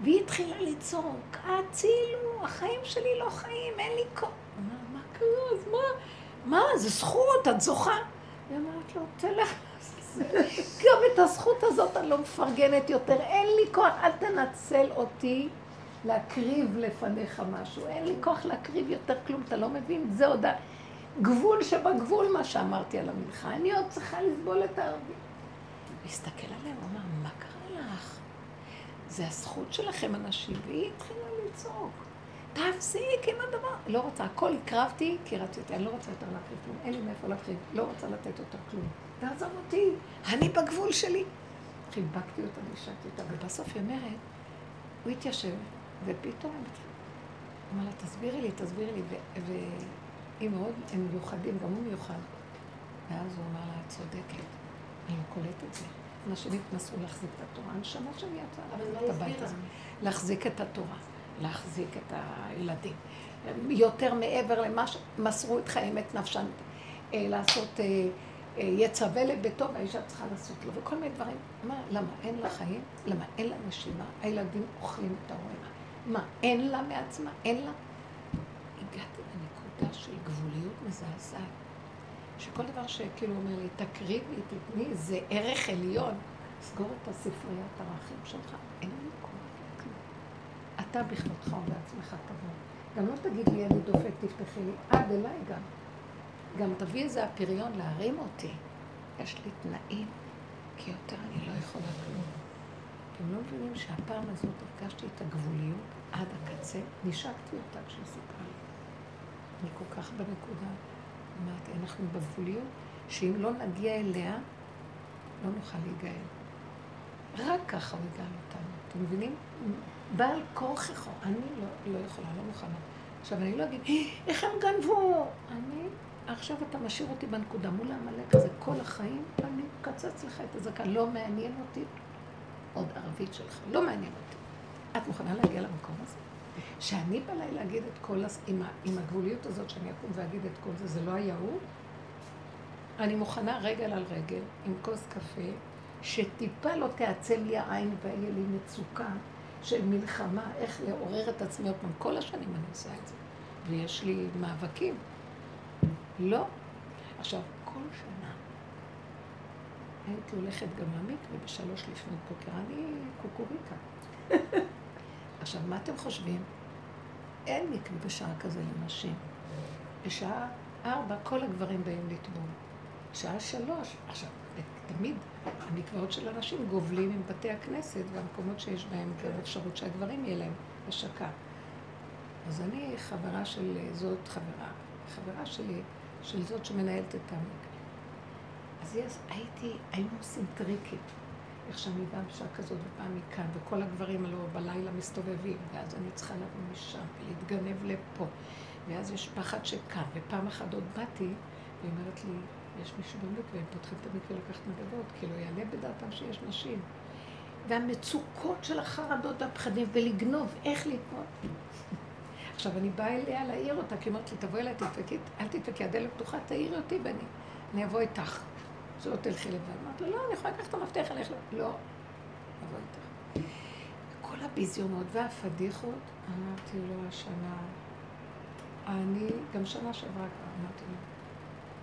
[0.02, 4.28] והיא התחילה לצעוק, הצילו, החיים שלי לא חיים, אין לי כוח.
[4.58, 5.58] אמר, מה קרה?
[5.58, 5.78] אז מה?
[6.44, 6.62] מה?
[6.76, 7.96] זה זכות, את זוכה.
[8.50, 9.54] היא אמרת לו, תלך.
[10.84, 15.48] גם את הזכות הזאת אני לא מפרגנת יותר, אין לי כוח, אל תנצל אותי
[16.04, 17.86] להקריב לפניך משהו.
[17.86, 20.10] אין לי כוח להקריב יותר כלום, אתה לא מבין?
[20.12, 20.44] זה עוד
[21.18, 23.50] הגבול שבגבול מה שאמרתי על המלכה.
[23.54, 25.00] אני עוד צריכה לסבול את הערבים.
[26.02, 27.49] הוא הסתכל עליה, הוא אמר, מה קרה?
[29.10, 30.56] זה הזכות שלכם, אנשים.
[30.66, 31.92] והיא התחילה לצעוק.
[32.52, 33.74] תפסיק עם הדבר.
[33.86, 36.76] לא רוצה, הכל הקרבתי כי רציתי, אני לא רוצה יותר להקריב כלום.
[36.84, 38.88] אין לי מאיפה להקריב, לא רוצה לתת יותר כלום.
[39.20, 39.90] תעזוב אותי,
[40.28, 41.24] אני בגבול שלי.
[41.92, 44.18] חיבקתי אותה, נשקתי אותה, ובסוף היא אומרת,
[45.04, 45.54] הוא התיישב,
[46.04, 46.90] ופתאום התחילו.
[47.74, 49.02] אמר לה, תסבירי לי, תסבירי לי.
[49.46, 52.18] והיא מאוד, הם מיוחדים, גם הוא מיוחד.
[53.10, 54.50] ואז הוא אמר לה, את צודקת,
[55.08, 55.84] אני לא קולט את זה.
[56.28, 59.54] אנשים התנסו להחזיק את התורה, הנשמה שלי יצאה את הבית הזה.
[60.02, 60.96] להחזיק את התורה,
[61.40, 62.92] להחזיק את הילדים.
[63.68, 66.44] יותר מעבר למה שמסרו את חיים את נפשם,
[67.12, 67.80] לעשות,
[68.56, 71.36] יצווה לביתו והאישה צריכה לעשות לו, וכל מיני דברים.
[71.64, 72.80] מה, למה אין לה חיים?
[73.06, 74.04] למה אין לה נשימה?
[74.22, 75.56] הילדים אוכלים את ההורים.
[76.06, 77.30] מה, אין לה מעצמה?
[77.44, 77.72] אין לה?
[78.78, 81.59] הגעתי לנקודה של גבוליות מזעזעת.
[82.40, 86.14] שכל דבר שכאילו אומר לי, תקריבי, תתני, זה ערך עליון.
[86.62, 89.30] סגור את הספריית הערכים שלך, אין לי כוח
[89.76, 89.94] לכלום.
[90.80, 92.50] אתה בכבודך ובעצמך תבוא.
[92.96, 95.60] גם לא תגיד לי, אני דופק, תפתחי לי, עד אליי גם.
[96.58, 98.52] גם תביא איזה הפריון להרים אותי.
[99.20, 100.06] יש לי תנאים,
[100.76, 102.24] כי יותר אני לא יכולה כלום.
[103.12, 108.60] אתם לא מבינים שהפעם הזאת הרגשתי את הגבוליות עד הקצה, נשקתי אותה כשהיא סיפרה לי.
[109.62, 110.70] אני כל כך בנקודה.
[111.44, 112.68] אמרתי, אנחנו בגבוליות,
[113.08, 114.38] שאם לא נגיע אליה,
[115.44, 116.20] לא נוכל להיגאל.
[117.38, 118.70] רק ככה הוא יגאל אותנו.
[118.88, 119.34] אתם מבינים?
[120.16, 122.74] בעל כורחך, אני לא, לא יכולה, לא מוכנה.
[123.20, 123.80] עכשיו, אני לא אגיד,
[124.26, 125.26] איך הם גנבו?
[125.50, 125.82] אני,
[126.26, 130.90] עכשיו אתה משאיר אותי בנקודה מול העמלק הזה כל החיים, ואני מקצץ לך את הזקן.
[130.90, 131.84] לא מעניין אותי
[132.74, 134.36] עוד ערבית שלך, לא מעניין אותי.
[134.96, 136.16] את מוכנה להגיע למקום הזה?
[136.80, 140.70] שאני בא לי להגיד את כל, עם, עם הגבוליות הזאת שאני אקום ואגיד את כל
[140.78, 141.58] זה, זה לא היה הוא?
[142.98, 145.50] אני מוכנה רגל על רגל, עם כוס קפה,
[146.02, 149.08] שטיפה לא תעצם לי העין ויהיה לי מצוקה
[149.62, 151.90] של מלחמה, איך לעורר את עצמי עוד פעם.
[151.98, 153.14] כל השנים אני עושה את זה,
[153.68, 154.94] ויש לי מאבקים.
[156.18, 156.44] לא.
[157.18, 158.30] עכשיו, כל שנה
[160.08, 162.84] הייתי הולכת גם למקווה בשלוש לפנות בוקר, אני
[163.22, 163.74] קוקוריקה.
[165.40, 166.42] עכשיו, מה אתם חושבים?
[167.46, 169.14] אין מקווה בשעה כזה לנשים.
[170.06, 170.48] בשעה
[170.84, 172.48] ארבע כל הגברים באים לטבול.
[173.14, 174.28] שעה שלוש, עכשיו,
[174.86, 180.38] תמיד המקוואות של הנשים גובלים עם בתי הכנסת והמקומות שיש בהם גם אפשרות שהגברים יהיה
[180.38, 180.52] להם
[180.88, 181.28] השקה.
[182.48, 184.68] אז אני חברה של זאת, חברה,
[185.14, 185.82] חברה שלי,
[186.22, 187.80] של זאת שמנהלת את המקווה.
[188.82, 190.98] אז הייתי, היינו עושים טריקים.
[191.70, 196.34] איך שאני באה בשעה כזאת ופעם מכאן, וכל הגברים הלוא בלילה מסתובבים, ואז אני צריכה
[196.34, 198.26] לבוא משם ולהתגנב לפה,
[198.88, 201.28] ואז יש פחד שכאן, ופעם אחת עוד באתי,
[201.80, 202.34] והיא אומרת לי,
[202.82, 206.80] יש מישהו במקווה, הם פותחים את המקווה לקחת נדבות, כאילו יעלה בדעתם שיש נשים.
[207.68, 211.26] והמצוקות של החרדות והפחדים, ולגנוב, איך לגנוב.
[212.54, 215.84] עכשיו, אני באה אליה להעיר אותה, כי היא אומרת לי, תבואי אליי, תדפקי, אל תדפקי,
[215.84, 217.24] הדלת פתוחה, תעירי אותי ואני
[217.74, 218.40] אני אבוא איתך.
[219.02, 219.58] שלא תלכי לבד.
[219.84, 221.56] אמרתי לה, לא, אני יכולה לקחת את המפתח, אני אלך ל...
[221.56, 223.46] לא, אבוא איתך.
[224.20, 225.94] כל הביזיונות והפדיחות,
[226.28, 227.56] אמרתי לו השנה,
[228.86, 230.96] אני, גם שנה שעברה כבר, אמרתי לו,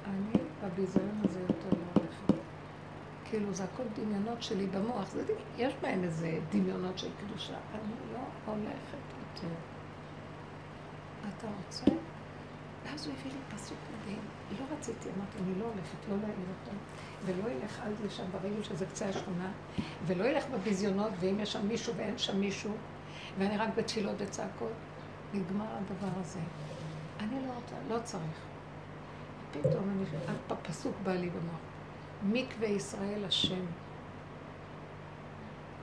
[0.06, 2.44] אני בביזיון הזה יותר לא הולכת.
[3.26, 5.24] כאילו, זה הכל דמיונות שלי במוח, זה,
[5.58, 7.58] יש בהם איזה דמיונות של קדושה.
[7.74, 9.54] אני לא הולכת יותר.
[11.38, 12.17] אתה רוצה?
[12.88, 14.20] ואז הוא הביא לי פסוק מדהים.
[14.60, 16.78] לא רציתי, אמרתי, אני לא הולכת, לא להעיר אותו,
[17.26, 19.52] ולא ילך על זה שם ברגל שזה קצה השכונה,
[20.06, 22.72] ולא ילך בביזיונות, ואם יש שם מישהו ואין שם מישהו,
[23.38, 24.72] ואני רק בתפילות וצעקות,
[25.34, 26.40] נגמר הדבר הזה.
[27.20, 28.46] אני לא רוצה, לא צריך.
[29.52, 31.60] פתאום אני, הפסוק בא לי במוח.
[32.24, 33.66] מקווה ישראל השם.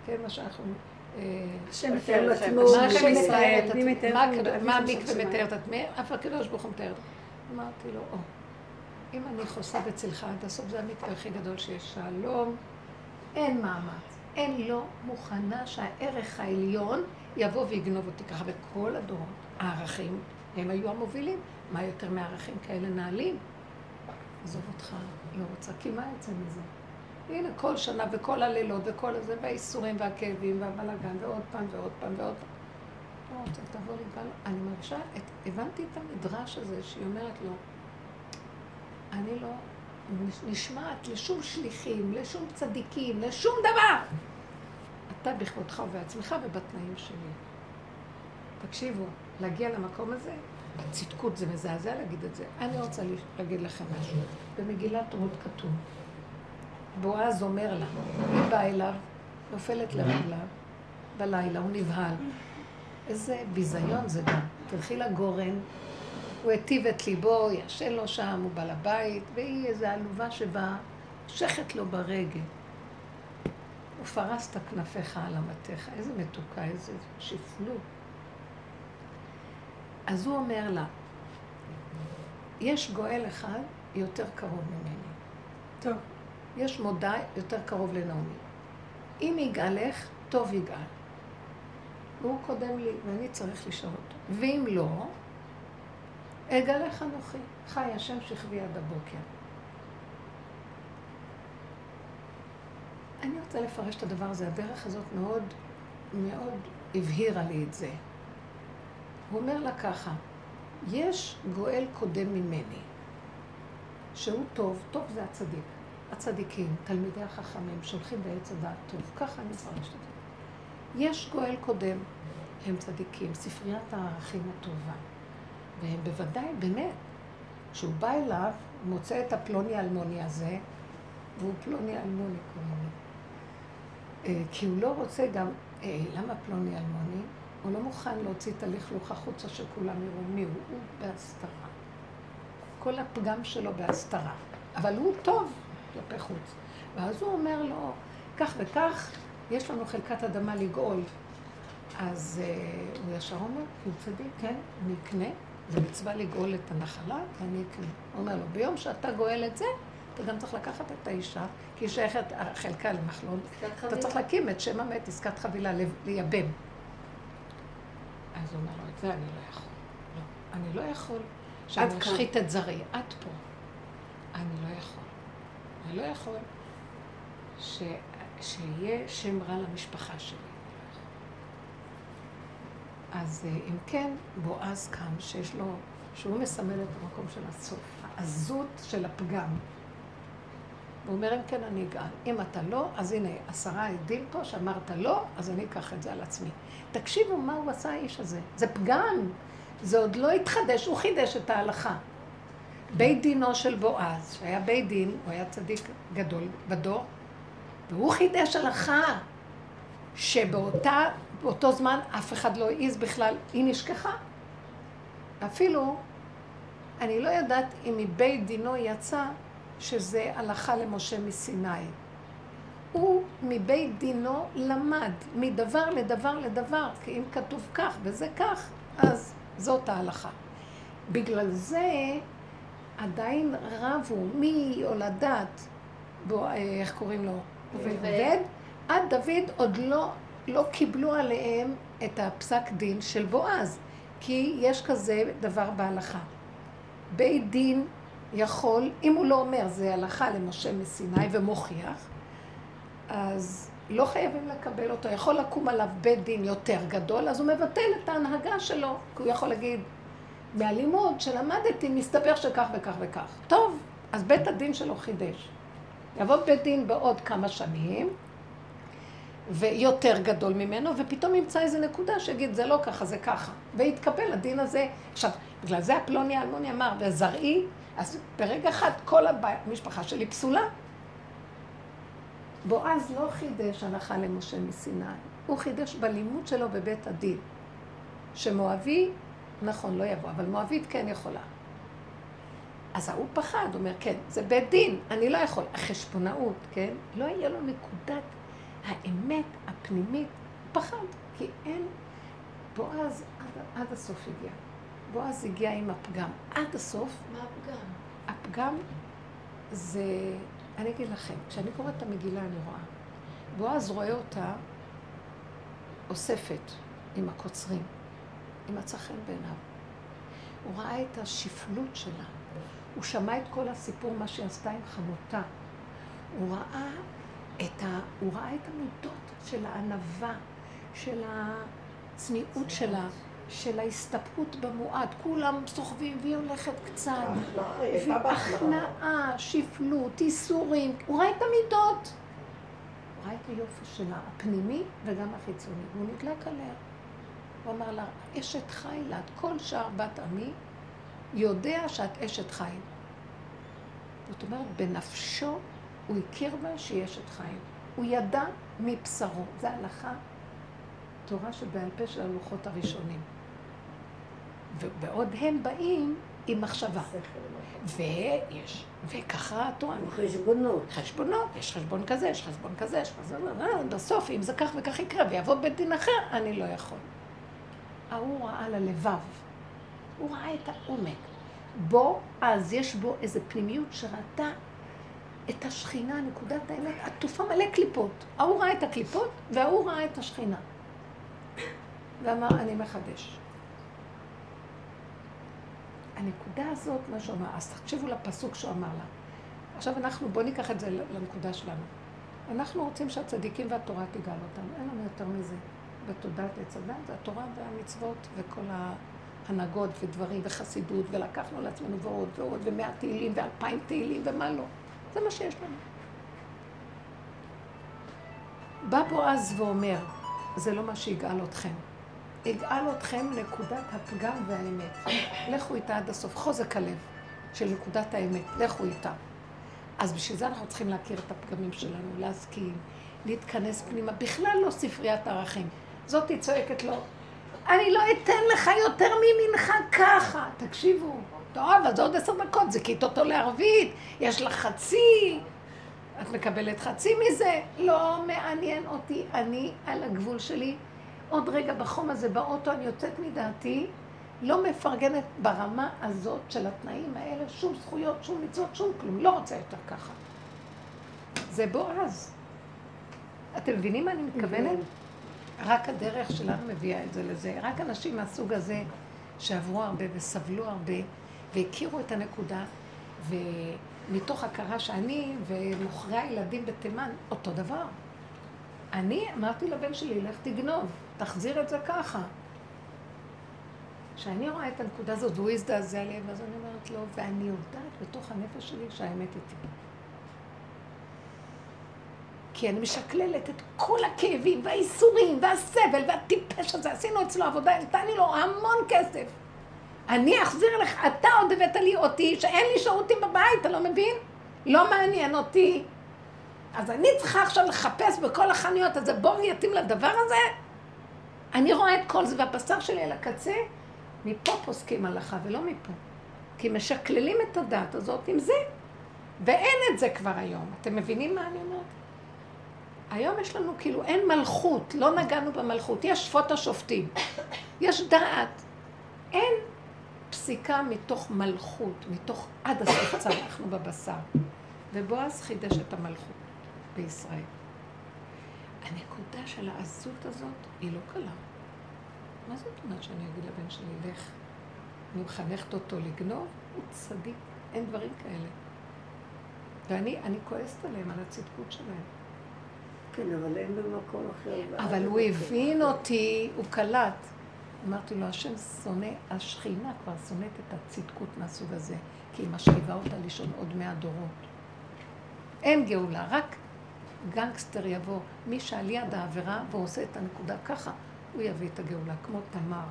[0.06, 0.64] כן, מה שאנחנו...
[1.70, 3.74] השם מתאר מתאר את את עצמו, עצמו, השם מתאר את.
[3.74, 4.26] מתאר מה
[4.62, 5.24] מה המקווה.
[5.24, 5.74] מתאר את עצמו?
[6.00, 6.92] אף הקדוש ברוך הוא מתאר.
[7.54, 8.16] אמרתי לו, או,
[9.14, 11.94] אם אני חוסה בצלך עד הסוף, זה המקווה הכי גדול שיש.
[11.94, 12.56] שלום,
[13.36, 14.16] אין מאמץ.
[14.36, 17.02] אין לא מוכנה שהערך העליון
[17.36, 18.44] יבוא ויגנוב אותי ככה.
[18.44, 19.26] בכל הדורות,
[19.58, 20.20] הערכים,
[20.56, 21.38] הם היו המובילים.
[21.72, 23.36] מה יותר מערכים כאלה נעלים?
[24.44, 24.94] עזוב אותך,
[25.36, 26.60] לא רוצה, כי מה יצא מזה?
[27.28, 32.34] הנה, כל שנה וכל הלילות וכל הזה, והאיסורים והכאבים והבלאגן, ועוד פעם ועוד פעם ועוד
[32.34, 32.54] פעם.
[33.34, 34.98] לא רוצה, תבוא לי, אבל אני מרגישה,
[35.46, 37.50] הבנתי את המדרש הזה שהיא אומרת לו,
[39.12, 39.48] אני לא
[40.46, 43.98] נשמעת לשום שליחים, לשום צדיקים, לשום דבר.
[45.22, 47.16] אתה בכבודך ובעצמך ובתנאים שלי.
[48.66, 49.04] תקשיבו,
[49.40, 50.34] להגיע למקום הזה,
[50.76, 52.44] בצדקות זה מזעזע להגיד את זה.
[52.58, 53.02] אני רוצה
[53.38, 54.18] להגיד לכם משהו.
[54.58, 55.70] במגילת רות כתוב,
[57.00, 57.86] בועז אומר לה,
[58.32, 58.94] היא באה אליו,
[59.52, 60.38] נופלת לרגליו,
[61.16, 62.14] בלילה, הוא נבהל.
[63.08, 64.40] איזה ביזיון זה גם.
[64.70, 65.58] תלכי לגורן,
[66.42, 70.76] הוא היטיב את ליבו, ישן לו שם, הוא בעל הבית, והיא איזו עלובה שבאה,
[71.28, 72.40] שכת לו ברגל.
[74.02, 77.78] ופרסת כנפיך על אמתיך, איזה מתוקה, איזה שפלות.
[80.06, 80.84] אז הוא אומר לה,
[82.60, 83.58] יש גואל אחד
[83.94, 84.94] יותר קרוב ממני.
[85.80, 86.13] טוב.
[86.56, 88.34] יש מודע יותר קרוב לנעמי.
[89.20, 90.76] אם יגאלך, טוב יגאל.
[92.22, 94.16] והוא קודם לי, ואני צריך לשאול אותו.
[94.40, 95.06] ואם לא,
[96.50, 97.38] אגלך אנוכי.
[97.68, 99.16] חי השם שכבי עד הבוקר.
[103.22, 104.48] אני רוצה לפרש את הדבר הזה.
[104.48, 105.42] הדרך הזאת מאוד,
[106.14, 106.58] מאוד
[106.94, 107.90] הבהירה לי את זה.
[109.30, 110.12] הוא אומר לה ככה,
[110.90, 112.80] יש גואל קודם ממני,
[114.14, 115.64] שהוא טוב, טוב זה הצדיק.
[116.12, 119.00] הצדיקים, תלמידי החכמים, שהולכים בעץ הדעת טוב.
[119.16, 121.04] ככה אני מפרשת את זה.
[121.04, 121.98] יש גואל קודם,
[122.66, 124.92] הם צדיקים, ספריית הערכים הטובה.
[125.80, 126.94] והם בוודאי, באמת,
[127.72, 128.52] כשהוא בא אליו,
[128.84, 130.58] הוא מוצא את הפלוני אלמוני הזה,
[131.38, 132.88] והוא פלוני אלמוני קוראים לו.
[134.26, 135.46] אה, כי הוא לא רוצה גם,
[135.82, 137.22] אה, למה פלוני אלמוני?
[137.62, 141.68] הוא לא מוכן להוציא את הלכלוך החוצה שכולם יראו מי הוא, הוא בהסתרה.
[142.78, 144.32] כל הפגם שלו בהסתרה.
[144.76, 145.52] אבל הוא טוב
[145.94, 146.54] כלפי חוץ.
[146.96, 147.92] ואז הוא אומר לו,
[148.36, 149.10] כך וכך,
[149.50, 151.00] יש לנו חלקת אדמה לגאול.
[151.98, 155.28] אז uh, הוא ישר אומר, הוא צדיק, כן, אני אקנה,
[155.68, 157.86] זה מצווה לגאול את הנחלה, ואני אקנה.
[158.12, 159.64] הוא אומר לו, ביום שאתה גואל את זה,
[160.14, 162.24] אתה גם צריך לקחת את האישה, כי היא שייכת
[162.54, 163.40] חלקה למחלון.
[163.86, 165.72] אתה צריך להקים את שם המת, עסקת חבילה,
[166.06, 166.46] לייבם.
[168.34, 169.68] אז הוא אומר לו, את זה אני לא יכול.
[170.16, 170.22] לא,
[170.52, 171.18] אני לא יכול
[171.68, 172.80] שאני אשחית את זרי.
[172.90, 173.30] את פה.
[174.34, 175.04] אני לא יכול.
[175.84, 176.36] אני לא יכול
[177.58, 177.82] ש...
[178.40, 180.38] שיהיה שם רע למשפחה שלי.
[183.12, 184.10] אז אה, אם כן,
[184.44, 185.64] בועז קם, שיש לו,
[186.14, 187.78] שהוא מסמל את המקום של הסוף,
[188.16, 189.48] העזות של הפגם.
[191.06, 192.02] הוא אומר, אם כן, אני אגאל.
[192.26, 196.12] אם אתה לא, אז הנה, עשרה עדים פה שאמרת לא, אז אני אקח את זה
[196.12, 196.50] על עצמי.
[196.92, 198.40] תקשיבו מה הוא עשה האיש הזה.
[198.56, 199.30] זה פגם.
[199.82, 201.96] זה עוד לא התחדש, הוא חידש את ההלכה.
[202.96, 205.80] בית דינו של בועז, שהיה בית דין, הוא היה צדיק
[206.14, 207.04] גדול בדור,
[207.90, 209.02] והוא חידש הלכה
[210.16, 214.12] שבאותו זמן אף אחד לא העז בכלל, היא נשכחה.
[215.46, 215.96] אפילו,
[217.00, 219.24] אני לא יודעת אם מבית דינו יצא
[219.80, 221.84] שזה הלכה למשה מסיני.
[222.92, 228.68] הוא מבית דינו למד מדבר לדבר לדבר, כי אם כתוב כך וזה כך,
[228.98, 230.28] אז זאת ההלכה.
[231.12, 232.18] בגלל זה
[232.98, 235.60] עדיין רבו מהולדת,
[236.26, 237.38] בו, אה, איך קוראים לו?
[237.74, 238.38] עובד.
[238.88, 240.10] עד דוד עוד לא,
[240.48, 241.74] לא קיבלו עליהם
[242.04, 243.78] את הפסק דין של בועז,
[244.20, 246.18] כי יש כזה דבר בהלכה.
[247.16, 247.86] בית דין
[248.34, 252.06] יכול, אם הוא לא אומר זה הלכה למשה מסיני ומוכיח,
[253.08, 255.08] אז לא חייבים לקבל אותו.
[255.08, 258.96] יכול לקום עליו בית דין יותר גדול, אז הוא מבטל את ההנהגה שלו.
[259.16, 259.80] כי הוא יכול להגיד,
[260.54, 263.26] מהלימוד שלמדתי, מסתבר שכך וכך וכך.
[263.48, 263.78] טוב,
[264.12, 265.48] אז בית הדין שלו חידש.
[266.20, 268.10] יבוא בית דין בעוד כמה שנים,
[269.50, 273.52] ויותר גדול ממנו, ופתאום ימצא איזה נקודה שיגיד, זה לא ככה, זה ככה.
[273.76, 274.88] ויתקבל הדין הזה.
[275.12, 275.30] עכשיו,
[275.64, 277.64] בגלל זה הפלוני האלמוני אמר, וזרעי,
[277.96, 280.62] אז ברגע אחד כל המשפחה שלי פסולה.
[282.64, 285.04] בועז לא חידש הנחה למשה מסיני,
[285.46, 287.38] הוא חידש בלימוד שלו בבית הדין.
[288.34, 289.10] שמואבי,
[289.62, 291.40] נכון, לא יבוא, אבל מואבית כן יכולה.
[292.94, 295.64] אז ההוא פחד, אומר, כן, זה בית דין, אני לא יכול.
[295.74, 296.94] החשבונאות, כן?
[297.16, 298.22] לא יהיה לו נקודת
[298.86, 300.28] האמת הפנימית,
[300.72, 301.06] פחד,
[301.38, 301.86] כי אין...
[302.76, 304.50] בועז עד, עד הסוף הגיע.
[305.12, 306.30] בועז הגיע עם הפגם.
[306.54, 307.10] עד הסוף...
[307.32, 307.84] מה הפגם?
[308.28, 308.76] הפגם
[309.72, 310.04] זה...
[310.78, 312.78] אני אגיד לכם, כשאני קוראת את המגילה אני רואה.
[313.58, 314.52] בועז רואה אותה
[316.10, 316.72] אוספת
[317.16, 317.82] עם הקוצרים,
[318.68, 319.54] עם מצא חן בעיניו.
[320.64, 322.24] הוא ראה את השפלות שלה.
[322.94, 325.42] הוא שמע את כל הסיפור, מה שהיא עשתה עם חמותה.
[326.38, 326.88] הוא ראה
[327.56, 328.00] את, ה...
[328.20, 330.34] הוא ראה את המידות של הענווה,
[330.94, 333.06] של הצניעות שלה,
[333.48, 335.08] של ההסתפקות במועד.
[335.22, 337.12] כולם סוחבים והיא הולכת קצת.
[338.54, 340.96] הכנעה, שפלות, איסורים.
[341.06, 342.12] הוא ראה את המידות.
[343.16, 345.82] הוא ראה את היופי שלה, הפנימי וגם החיצוני.
[345.94, 346.72] והוא נדלק עליה.
[347.64, 348.04] הוא אמר לה,
[348.38, 350.50] אשת חיל את, כל שאר בת עמי
[351.34, 352.80] יודע שאת אשת חיל.
[354.30, 355.58] זאת אומרת, בנפשו
[356.06, 357.56] הוא הכיר בה שהיא אשת חיל.
[357.96, 358.44] הוא ידע
[358.80, 359.44] מבשרו.
[359.60, 360.12] זה הלכה,
[361.26, 363.20] תורה שבעל פה של הלוחות הראשונים.
[364.80, 367.02] ובעוד הם באים עם מחשבה.
[367.84, 369.96] ויש, וככה התורה.
[370.10, 370.82] חשבונות.
[370.90, 374.98] חשבונות, יש חשבון כזה, יש חשבון כזה, יש חשבון כזה, בסוף, אם זה כך וכך
[374.98, 376.98] יקרה, ויבוא בית דין אחר, אני לא יכול.
[378.14, 379.18] ההוא ראה ללבב,
[380.18, 381.16] הוא ראה את העומק.
[381.88, 384.50] בו, אז יש בו איזו פנימיות שראתה
[385.50, 388.24] את השכינה, נקודת האמת, עטופה מלא קליפות.
[388.38, 390.56] ההוא ראה את הקליפות, וההוא ראה את השכינה.
[392.22, 393.38] ואמר, אני מחדש.
[396.16, 399.04] הנקודה הזאת, מה שהוא אמר, אז תקשיבו לפסוק שהוא אמר לה.
[399.76, 401.82] עכשיו אנחנו, בואו ניקח את זה לנקודה שלנו.
[402.50, 405.54] אנחנו רוצים שהצדיקים והתורה תגאל אותנו, אין לנו יותר מזה.
[406.08, 408.60] בתודעת עץ הדת זה התורה והמצוות וכל
[409.48, 414.64] ההנהגות ודברים וחסידות, ולקחנו לעצמנו ועוד ועוד, ומאה תהילים ואלפיים תהילים ומה לא.
[415.14, 415.76] זה מה שיש לנו.
[418.88, 419.98] בא בועז ואומר,
[420.56, 421.72] זה לא מה שיגאל אתכם.
[422.44, 424.96] יגאל אתכם נקודת הפגם והאמת.
[425.48, 426.36] לכו איתה עד הסוף.
[426.36, 426.98] חוזק הלב
[427.54, 429.12] של נקודת האמת, לכו איתה.
[429.98, 432.76] אז בשביל זה אנחנו צריכים להכיר את הפגמים שלנו, להסכים,
[433.26, 434.12] להתכנס פנימה.
[434.12, 435.68] בכלל לא ספריית ערכים.
[436.06, 436.96] זאתי צועקת לו,
[437.68, 440.48] אני לא אתן לך יותר ממנחה ככה.
[440.56, 441.16] תקשיבו,
[441.52, 445.38] טוב, אז עוד עשר דקות, זה כיתות אותו לערבית, יש לך חצי,
[446.22, 447.60] את מקבלת חצי מזה.
[447.78, 450.76] לא מעניין אותי, אני על הגבול שלי.
[451.30, 453.86] עוד רגע בחום הזה באוטו אני יוצאת מדעתי,
[454.42, 459.56] לא מפרגנת ברמה הזאת של התנאים האלה, שום זכויות, שום מצוות, שום כלום, לא רוצה
[459.56, 460.12] יותר ככה.
[461.50, 462.32] זה בועז.
[463.56, 464.78] אתם מבינים מה אני מתכוונת?
[465.62, 467.58] רק הדרך שלנו מביאה את זה לזה.
[467.62, 468.82] רק אנשים מהסוג הזה
[469.38, 470.92] שעברו הרבה וסבלו הרבה
[471.54, 472.64] והכירו את הנקודה,
[473.28, 477.84] ומתוך הכרה שאני ומוכרי הילדים בתימן, אותו דבר.
[478.92, 482.22] אני אמרתי לבן שלי, לך תגנוב, תחזיר את זה ככה.
[484.16, 488.30] כשאני רואה את הנקודה הזאת, והוא הזדעזע לי, ואז אני אומרת לו, ואני יודעת בתוך
[488.30, 489.68] הנפש שלי שהאמת איתי.
[492.54, 498.16] כי אני משקללת את כל הכאבים והאיסורים והסבל והטיפש הזה, עשינו אצלו עבודה, נתן לי
[498.16, 499.24] לו המון כסף.
[500.08, 504.14] אני אחזיר לך, אתה עוד הבאת לי אותי, שאין לי שירותים בבית, אתה לא מבין?
[504.66, 505.84] לא מעניין אותי.
[506.74, 510.34] אז אני צריכה עכשיו לחפש בכל החנויות, אז בור יתאים לדבר הזה?
[511.54, 513.54] אני רואה את כל זה, והבשר שלי על הקצה,
[514.24, 515.92] מפה פוסקים הלכה ולא מפה.
[516.58, 518.52] כי משקללים את הדת הזאת עם זה,
[519.44, 520.72] ואין את זה כבר היום.
[520.80, 521.73] אתם מבינים מה אני אומרת?
[523.14, 527.08] היום יש לנו כאילו, אין מלכות, לא נגענו במלכות, יש שפוט השופטים,
[527.80, 528.62] יש דעת,
[529.32, 529.54] אין
[530.30, 534.12] פסיקה מתוך מלכות, מתוך עד הסוף צמחנו בבשר.
[534.92, 536.36] ובועז חידש את המלכות
[536.96, 537.42] בישראל.
[538.82, 540.48] הנקודה של העזות הזאת
[540.80, 541.32] היא לא קלה.
[542.48, 544.30] מה זאת אומרת שאני אגיד לבן שלי, לך?
[545.14, 546.46] אני מחנכת אותו לגנוב?
[546.74, 547.34] הוא צדיק,
[547.74, 548.48] אין דברים כאלה.
[549.88, 552.23] ואני אני כועסת עליהם, על הצדקות שלהם.
[553.16, 554.84] כן, אבל אין במקום אחר.
[554.84, 557.26] אבל הוא הבין אותי, הוא קלט.
[557.88, 558.52] אמרתי לו, השם
[558.84, 561.96] שונא, השכינה כבר שונאת את הצדקות מהסוג הזה,
[562.32, 564.28] כי היא משכיבה אותה לישון עוד מאה דורות.
[565.62, 566.56] אין גאולה, רק
[567.34, 570.92] גנגסטר יבוא, מי שעל יד העבירה ועושה את הנקודה ככה,
[571.34, 572.84] הוא יביא את הגאולה, כמו תמר,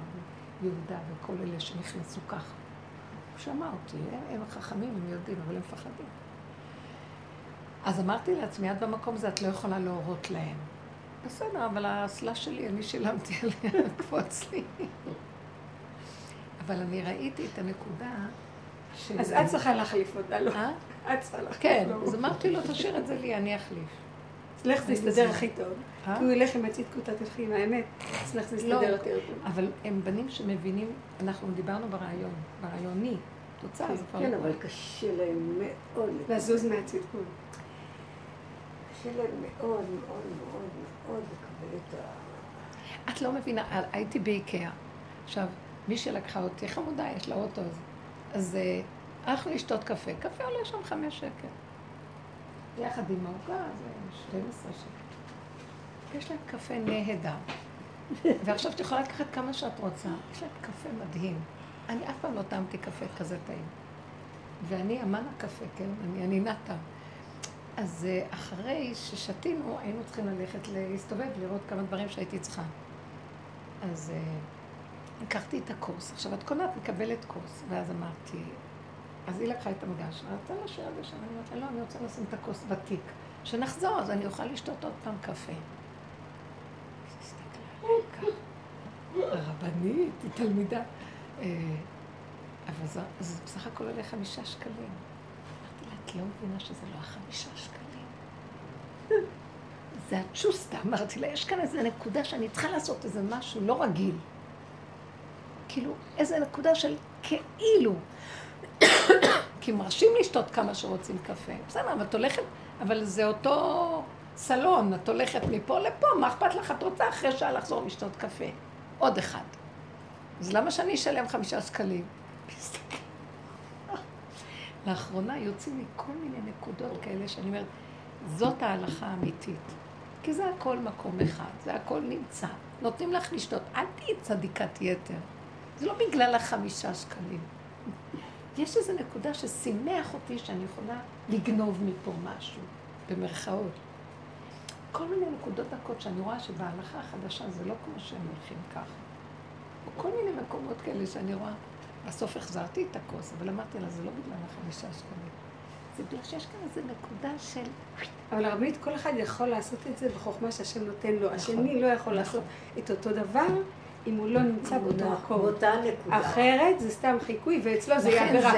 [0.64, 2.54] יהודה וכל אלה שנכנסו ככה.
[3.32, 3.98] הוא שמע אותי,
[4.30, 6.23] הם חכמים, הם יודעים, אבל הם מפחדים.
[7.86, 10.56] אז אמרתי לעצמי, עד במקום הזה את לא יכולה להורות להם.
[11.26, 14.64] בסדר, אבל האסלה שלי, אני שילמתי עליה, קפוץ לי.
[16.66, 18.12] אבל אני ראיתי את הנקודה
[18.96, 19.20] של...
[19.20, 20.52] אז את צריכה להחליף אותה, לא?
[20.52, 20.72] אה?
[21.14, 23.90] את צריכה להחליף כן, אז אמרתי לו, תשאיר את זה לי, אני אחליף.
[24.58, 25.68] אצלך זה יסתדר הכי טוב.
[26.08, 26.18] אה?
[26.18, 27.86] כי הוא ילך עם הצדקות, את תלכי עם האמת.
[28.24, 29.36] אצלך זה יסתדר לא, יותר טוב.
[29.46, 33.18] אבל הם בנים שמבינים, אנחנו דיברנו ברעיון, ברעיוני.
[33.62, 34.20] תוצאה זה כבר...
[34.20, 36.10] כן, אבל קשה להם מאוד.
[36.30, 37.26] לזוז מהצדקות.
[39.12, 40.70] להם מאוד מאוד מאוד
[41.08, 43.12] מאוד לקבל את ה...
[43.12, 44.72] את לא מבינה, הייתי באיקאה.
[45.24, 45.48] עכשיו,
[45.88, 47.62] מי שלקחה אותי, חמודה, יש לה אוטו,
[48.34, 48.82] אז אה,
[49.26, 50.12] הלכנו לשתות קפה.
[50.20, 51.48] קפה עולה שם חמש שקל.
[52.78, 56.18] יחד עם העוגה זה 12 שקל.
[56.18, 57.36] יש להם קפה נהדר.
[58.46, 60.10] ועכשיו את יכולה לקחת כמה שאת רוצה.
[60.32, 61.40] יש להם קפה מדהים.
[61.90, 63.66] אני אף פעם לא טעמתי קפה כזה טעים.
[64.68, 65.90] ואני אמן הקפה, כן?
[66.04, 66.76] אני, אני נטה.
[67.78, 72.64] אז אה, אחרי ששתינו, היינו צריכים ללכת להסתובב, לראות כמה דברים שהייתי צריכה.
[73.92, 74.34] אז אה,
[75.22, 76.12] לקחתי את הכוס.
[76.12, 77.64] עכשיו, את קונה, את מקבלת כוס.
[77.70, 78.44] ואז אמרתי,
[79.28, 82.34] אז היא לקחה את המגש, את זה שם, אני אומרת לא, אני רוצה לשים את
[82.34, 83.02] הכוס בתיק.
[83.44, 85.54] כשנחזור, אז אני אוכל לשתות עוד פעם קפה.
[89.16, 90.82] הרבנית, היא תלמידה.
[91.42, 91.46] אה,
[92.68, 93.00] אבל זה
[93.46, 94.90] בסך הכל עולה חמישה שקלים.
[96.16, 99.24] לא מבינה שזה לא החמישה שקלים.
[100.10, 104.16] זה הצ'וסטה, אמרתי לה, יש כאן איזו נקודה שאני צריכה לעשות איזה משהו לא רגיל.
[105.68, 107.94] כאילו, איזו נקודה של כאילו.
[109.62, 111.52] כי מרשים לשתות כמה שרוצים קפה.
[111.68, 112.44] בסדר, אבל את הולכת,
[112.82, 114.04] אבל זה אותו
[114.36, 116.72] סלון, את הולכת מפה לפה, מה אכפת לך?
[116.72, 118.46] את רוצה אחרי שעה לחזור לשתות קפה.
[119.00, 119.44] עוד אחד.
[120.40, 122.06] אז למה שאני אשלם חמישה שקלים?
[124.88, 127.66] לאחרונה יוצאים לי כל מיני נקודות כאלה שאני אומרת,
[128.36, 129.74] זאת ההלכה האמיתית.
[130.24, 132.48] כי זה הכל מקום אחד, זה הכל נמצא.
[132.82, 135.18] נותנים לך לשתות, אל תהיי צדיקת יתר.
[135.78, 137.40] זה לא בגלל החמישה שקלים.
[138.58, 142.62] יש איזו נקודה ששימח אותי שאני יכולה לגנוב מפה משהו,
[143.10, 143.72] במרכאות.
[144.92, 148.94] כל מיני נקודות דקות שאני רואה שבהלכה החדשה זה לא כמו שהם הולכים ככה.
[149.88, 151.54] או כל מיני מקומות כאלה שאני רואה,
[152.08, 155.30] בסוף החזרתי את הכוס, אבל אמרתי לה, זה לא בגלל החמישה שקלים.
[155.98, 157.64] זה בגלל שיש כאן איזו נקודה של...
[158.32, 161.26] אבל הרבנית, כל אחד יכול לעשות את זה בחוכמה שהשם נותן לו.
[161.26, 162.14] נכון, השני לא יכול נכון.
[162.14, 162.44] לעשות
[162.80, 163.48] את אותו דבר
[164.08, 165.42] אם הוא לא נמצא באותו מקום.
[165.42, 166.20] באותה נקודה.
[166.20, 168.54] אחרת זה סתם חיקוי, ואצלו זה יהיה עבירה.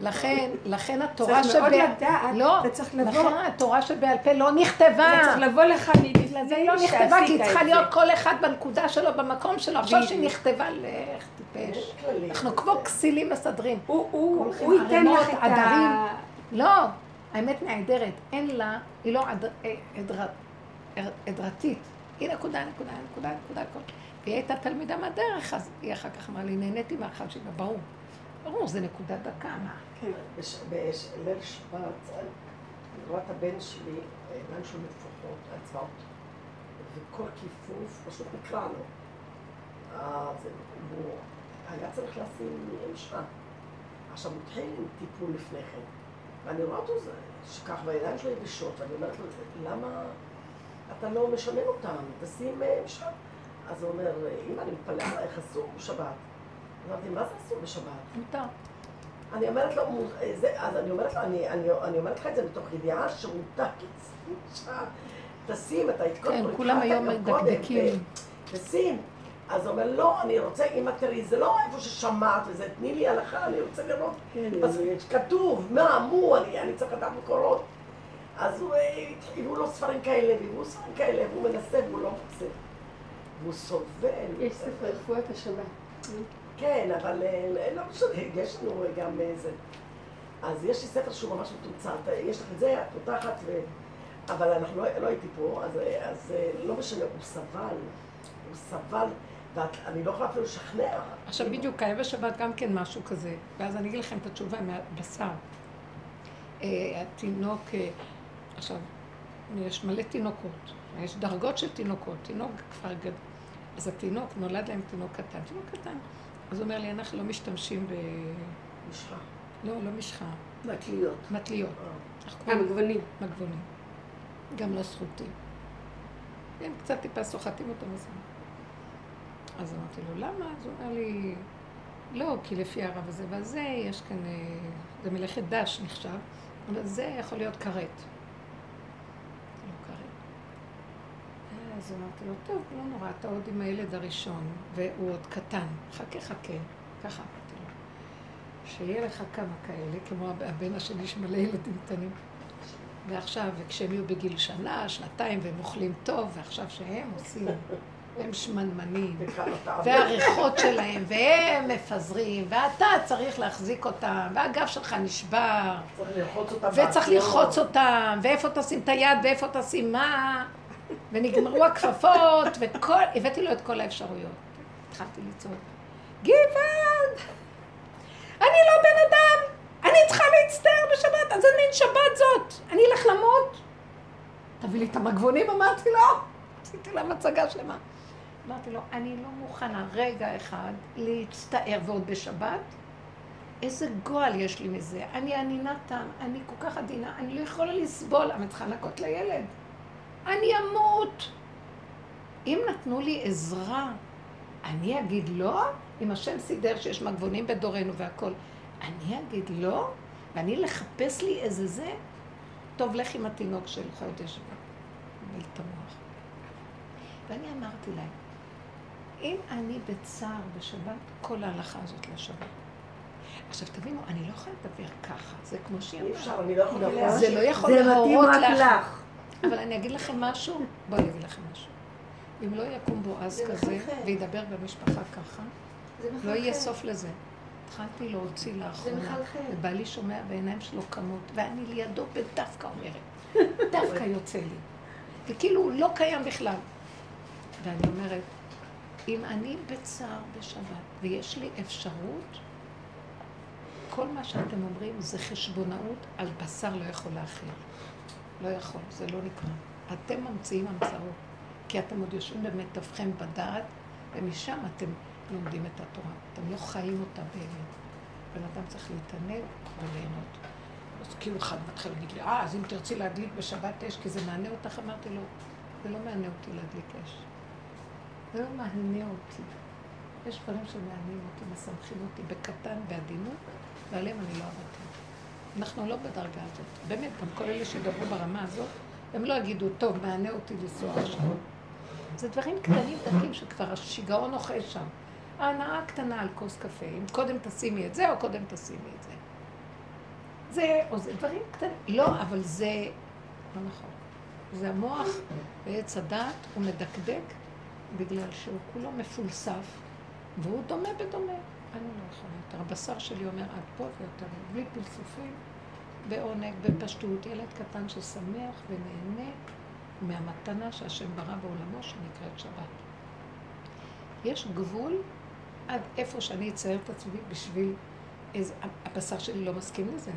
[0.00, 1.52] לכן, לכן התורה שבעל...
[1.52, 3.10] צריך מאוד לדעת, לא, אתה צריך לבוא...
[3.12, 5.10] לכן התורה שבעל פה לא נכתבה.
[5.16, 8.88] זה צריך לבוא לך מבפנים זה לא נכתבה, כי היא צריכה להיות כל אחד בנקודה
[8.88, 9.78] שלו, במקום שלו.
[9.78, 11.24] עכשיו שהיא נכתבה, לך
[11.56, 11.94] טיפש.
[12.30, 13.78] אנחנו כמו כסילים מסדרים.
[13.86, 16.06] הוא ייתן לך את ה...
[16.52, 16.86] לא,
[17.32, 18.14] האמת נהדרת.
[18.32, 19.24] אין לה, היא לא
[21.26, 21.78] עדרתית.
[22.20, 23.62] היא נקודה, נקודה, נקודה, נקודה.
[24.24, 27.78] והיא הייתה תלמידה מהדרך, אז היא אחר כך אמרה לי, נהניתי מהאחד שלה, ברור.
[28.44, 29.74] ברור, זה נקודה דקה, מה?
[30.00, 30.10] כן.
[30.68, 30.92] בליל
[31.42, 31.80] שבת,
[32.14, 34.00] אני רואה את הבן שלי,
[34.32, 35.88] עיניים שלו מפוחות, הצבעות,
[36.94, 38.84] וכל כיפוף פשוט נקרע לו.
[41.70, 43.20] היה צריך לשים משחה.
[44.12, 45.80] עכשיו הוא התחיל עם טיפול לפני כן,
[46.44, 46.92] ואני רואה אותו
[47.50, 49.24] שכך, והידיים שלו יבשות, ואני אומרת לו,
[49.70, 50.02] למה
[50.98, 51.96] אתה לא משנן אותם?
[52.24, 53.08] תשים משחה.
[53.70, 54.10] אז הוא אומר,
[54.50, 56.06] אמא, אני מתפלא עלייך, אסור בשבת.
[56.88, 57.84] אמרתי, מה זה אסור בשבת?
[58.16, 58.42] מותר.
[59.32, 59.82] אני אומרת לו,
[60.56, 63.66] אז אני אומרת לו, אני, אני, אני אומרת לך את זה מתוך ידיעה שמותר
[65.46, 68.04] תשים, אתה התקודם, כן, כולם היום מדקדקים.
[68.52, 69.02] תשים.
[69.48, 73.08] אז הוא אומר, לא, אני רוצה, אמא תראי, זה לא איפה ששמעת וזה, תני לי
[73.08, 74.14] הלכה, אני רוצה לראות.
[74.34, 77.64] כן, אז כתוב, מה, מו, אני, אני צריך לדעת מקורות.
[78.38, 78.74] אז הוא,
[79.32, 82.44] הביאו לו ספרים כאלה, והביאו ספרים כאלה, והוא מנסה והוא לא מוצא.
[83.42, 84.08] והוא סובל.
[84.38, 85.64] יש ספר רפואת השבת.
[86.56, 88.08] כן, אבל אה, לא משנה,
[88.42, 89.50] יש לנו גם איזה...
[90.42, 93.60] אז יש לי ספר שהוא ממש מתומצת, יש לך את זה, את פותחת, ו...
[94.28, 97.76] אבל אנחנו לא, לא הייתי פה, אז, אז אה, לא משנה, הוא סבל,
[98.48, 99.06] הוא סבל,
[99.56, 100.98] ואני לא יכולה אפילו לשכנע.
[101.26, 105.28] עכשיו בדיוק היה בשבת גם כן משהו כזה, ואז אני אגיד לכם את התשובה מהבשר.
[106.62, 107.88] אה, התינוק, אה,
[108.56, 108.76] עכשיו,
[109.58, 112.50] יש מלא תינוקות, יש דרגות של תינוקות, תינוק
[112.80, 113.12] כבר גדול.
[113.76, 115.96] אז התינוק, נולד להם תינוק קטן, תינוק קטן.
[116.52, 117.92] אז הוא אומר לי, אנחנו לא משתמשים ב...
[118.90, 119.16] משחה.
[119.64, 120.24] לא, לא משחה.
[120.64, 121.16] מטליות.
[121.30, 121.70] מטליות.
[122.48, 123.00] אה, מגוונים.
[123.20, 123.60] מגבונים.
[124.56, 125.30] גם לא סחוטים.
[126.60, 128.06] הם קצת טיפה סוחטים אותם אז...
[129.58, 130.52] אז אמרתי לו, למה?
[130.58, 131.34] אז הוא אומר לי,
[132.12, 134.58] לא, כי לפי הרב הזה והזה, יש כאן, אה,
[135.02, 136.18] זה מלאכת דש נחשב,
[136.70, 137.74] אבל זה יכול להיות כרת.
[139.66, 139.98] לא כרת.
[141.78, 146.20] אז אמרתי לו, טוב, לא נורא, אתה עוד עם הילד הראשון, והוא עוד קטן, חכה
[146.20, 146.52] חכה,
[147.04, 147.70] ככה אמרתי לו.
[148.64, 152.10] שיהיה לך כמה כאלה, כמו הבן השני שמלא ילדים קטנים.
[153.08, 157.48] ועכשיו, וכשהם יהיו בגיל שנה, שנתיים, והם אוכלים טוב, ועכשיו שהם עושים,
[158.20, 159.16] הם שמנמנים,
[159.84, 165.74] והריחות שלהם, והם מפזרים, ואתה צריך להחזיק אותם, והגב שלך נשבר.
[166.72, 167.08] וצריך.
[167.08, 170.44] ללחוץ אותם, ואיפה תשים את היד, ואיפה תשים מה,
[171.12, 174.32] ונגמרו הכפפות, וכל, הבאתי לו את כל האפשרויות.
[174.90, 175.54] התחלתי לצעוק,
[176.22, 177.26] גבעד,
[178.40, 182.54] אני לא בן אדם, אני צריכה להצטער בשבת, אז איזה מין שבת זאת?
[182.72, 183.56] אני אלך למות?
[184.60, 186.20] תביא לי את המגבונים, אמרתי לו.
[186.62, 187.76] עשיתי לה מצגה שלמה.
[188.46, 192.60] אמרתי לו, אני לא מוכנה רגע אחד להצטער, ועוד בשבת.
[193.62, 195.06] איזה גועל יש לי מזה.
[195.12, 199.44] אני ענינת טעם, אני כל כך עדינה, אני לא יכולה לסבול, אבל צריכה לנקות לילד.
[200.26, 201.30] אני אמות.
[202.46, 203.92] אם נתנו לי עזרה,
[204.64, 205.64] אני אגיד לא?
[206.00, 208.34] אם השם סידר שיש מגבונים בדורנו והכול,
[208.82, 209.90] אני אגיד לא?
[210.34, 211.92] ואני לחפש לי איזה זה?
[212.76, 215.94] טוב, לך עם התינוק של חודש ומילא את המוח.
[217.28, 218.25] ואני אמרתי להם,
[219.22, 222.46] אם אני בצער בשבת, כל ההלכה הזאת לא שווה.
[223.48, 226.18] עכשיו תבינו, אני לא יכולה לדבר ככה, זה כמו שהיא אי אמרה.
[226.18, 227.30] אפשר, אני לא יכולה לא, להמשיך.
[227.30, 228.62] זה לא יכול להורות לך.
[229.44, 231.70] אבל אני אגיד לכם משהו, בואי אני אגיד לכם משהו.
[232.42, 233.78] אם לא יקום בועז זה כזה.
[234.04, 235.42] וידבר במשפחה ככה,
[236.24, 236.54] לא יהיה.
[236.54, 237.08] סוף לזה.
[237.68, 239.16] התחלתי להוציא לאחרונה.
[239.52, 243.36] ובעלי שומע והעיניים שלו קמות, ואני לידו בדווקא אומרת,
[243.72, 244.56] דווקא יוצא לי.
[245.26, 246.56] וכאילו הוא לא קיים בכלל.
[247.64, 248.20] ואני אומרת,
[249.08, 252.38] אם אני בצער בשבת, ויש לי אפשרות,
[253.90, 257.48] כל מה שאתם אומרים זה חשבונאות על בשר לא יכול להכיל.
[258.42, 259.48] לא יכול, זה לא נקרא.
[259.92, 261.14] אתם ממציאים המצאות,
[261.68, 263.64] כי אתם עוד יושבים במיטבכם בדעת,
[264.14, 264.86] ומשם אתם
[265.30, 266.12] לומדים את התורה.
[266.32, 267.66] אתם לא חיים אותה באמת.
[268.34, 269.44] בן אדם צריך להתענג
[269.80, 270.36] וליהנות.
[271.00, 274.20] אז כאילו אחד מתחיל להגיד לי, אה, אז אם תרצי להדליק בשבת אש, כי זה
[274.26, 275.20] מענה אותך, אמרתי לו,
[275.82, 277.16] זה לא מענה אותי להדליק אש.
[278.34, 279.42] זה לא מענה אותי.
[280.26, 283.36] יש דברים שמעניינים אותי, משמחים אותי בקטן, בעדינות,
[283.90, 284.86] ועליהם אני לא עבדתי.
[285.58, 286.66] אנחנו לא בדרגה הזאת.
[286.88, 288.68] באמת, גם כל אלה שידברו ברמה הזאת,
[289.14, 291.20] הם לא יגידו, טוב, מענה אותי לנסוע עכשיו.
[292.16, 294.84] זה דברים קטנים דקים שכבר השיגעון אוכל שם.
[295.38, 299.10] ההנאה הקטנה על כוס קפה, אם קודם תשימי את זה או קודם תשימי את זה.
[300.50, 301.72] זה, או זה דברים קטנים.
[301.88, 302.88] לא, אבל זה
[303.56, 303.90] לא נכון.
[304.52, 305.08] זה המוח
[305.64, 307.22] בעץ הדעת, הוא מדקדק
[307.96, 309.80] בגלל שהוא כולו מפולסף,
[310.38, 311.32] והוא דומה בדומה.
[311.72, 312.60] אני לא יכולה יותר.
[312.60, 315.32] הבשר שלי אומר עד פה ויותר, בלי פלסופים,
[316.08, 319.30] בעונג, בפשטות, ילד קטן ששמח ונהנה
[320.02, 322.50] מהמתנה שהשם ברא בעולמו שנקראת שבת.
[324.24, 325.02] יש גבול
[325.68, 327.74] עד איפה שאני אצייר את עצמי בשביל
[328.34, 328.54] איזה...
[328.84, 330.10] הבשר שלי לא מסכים לזה.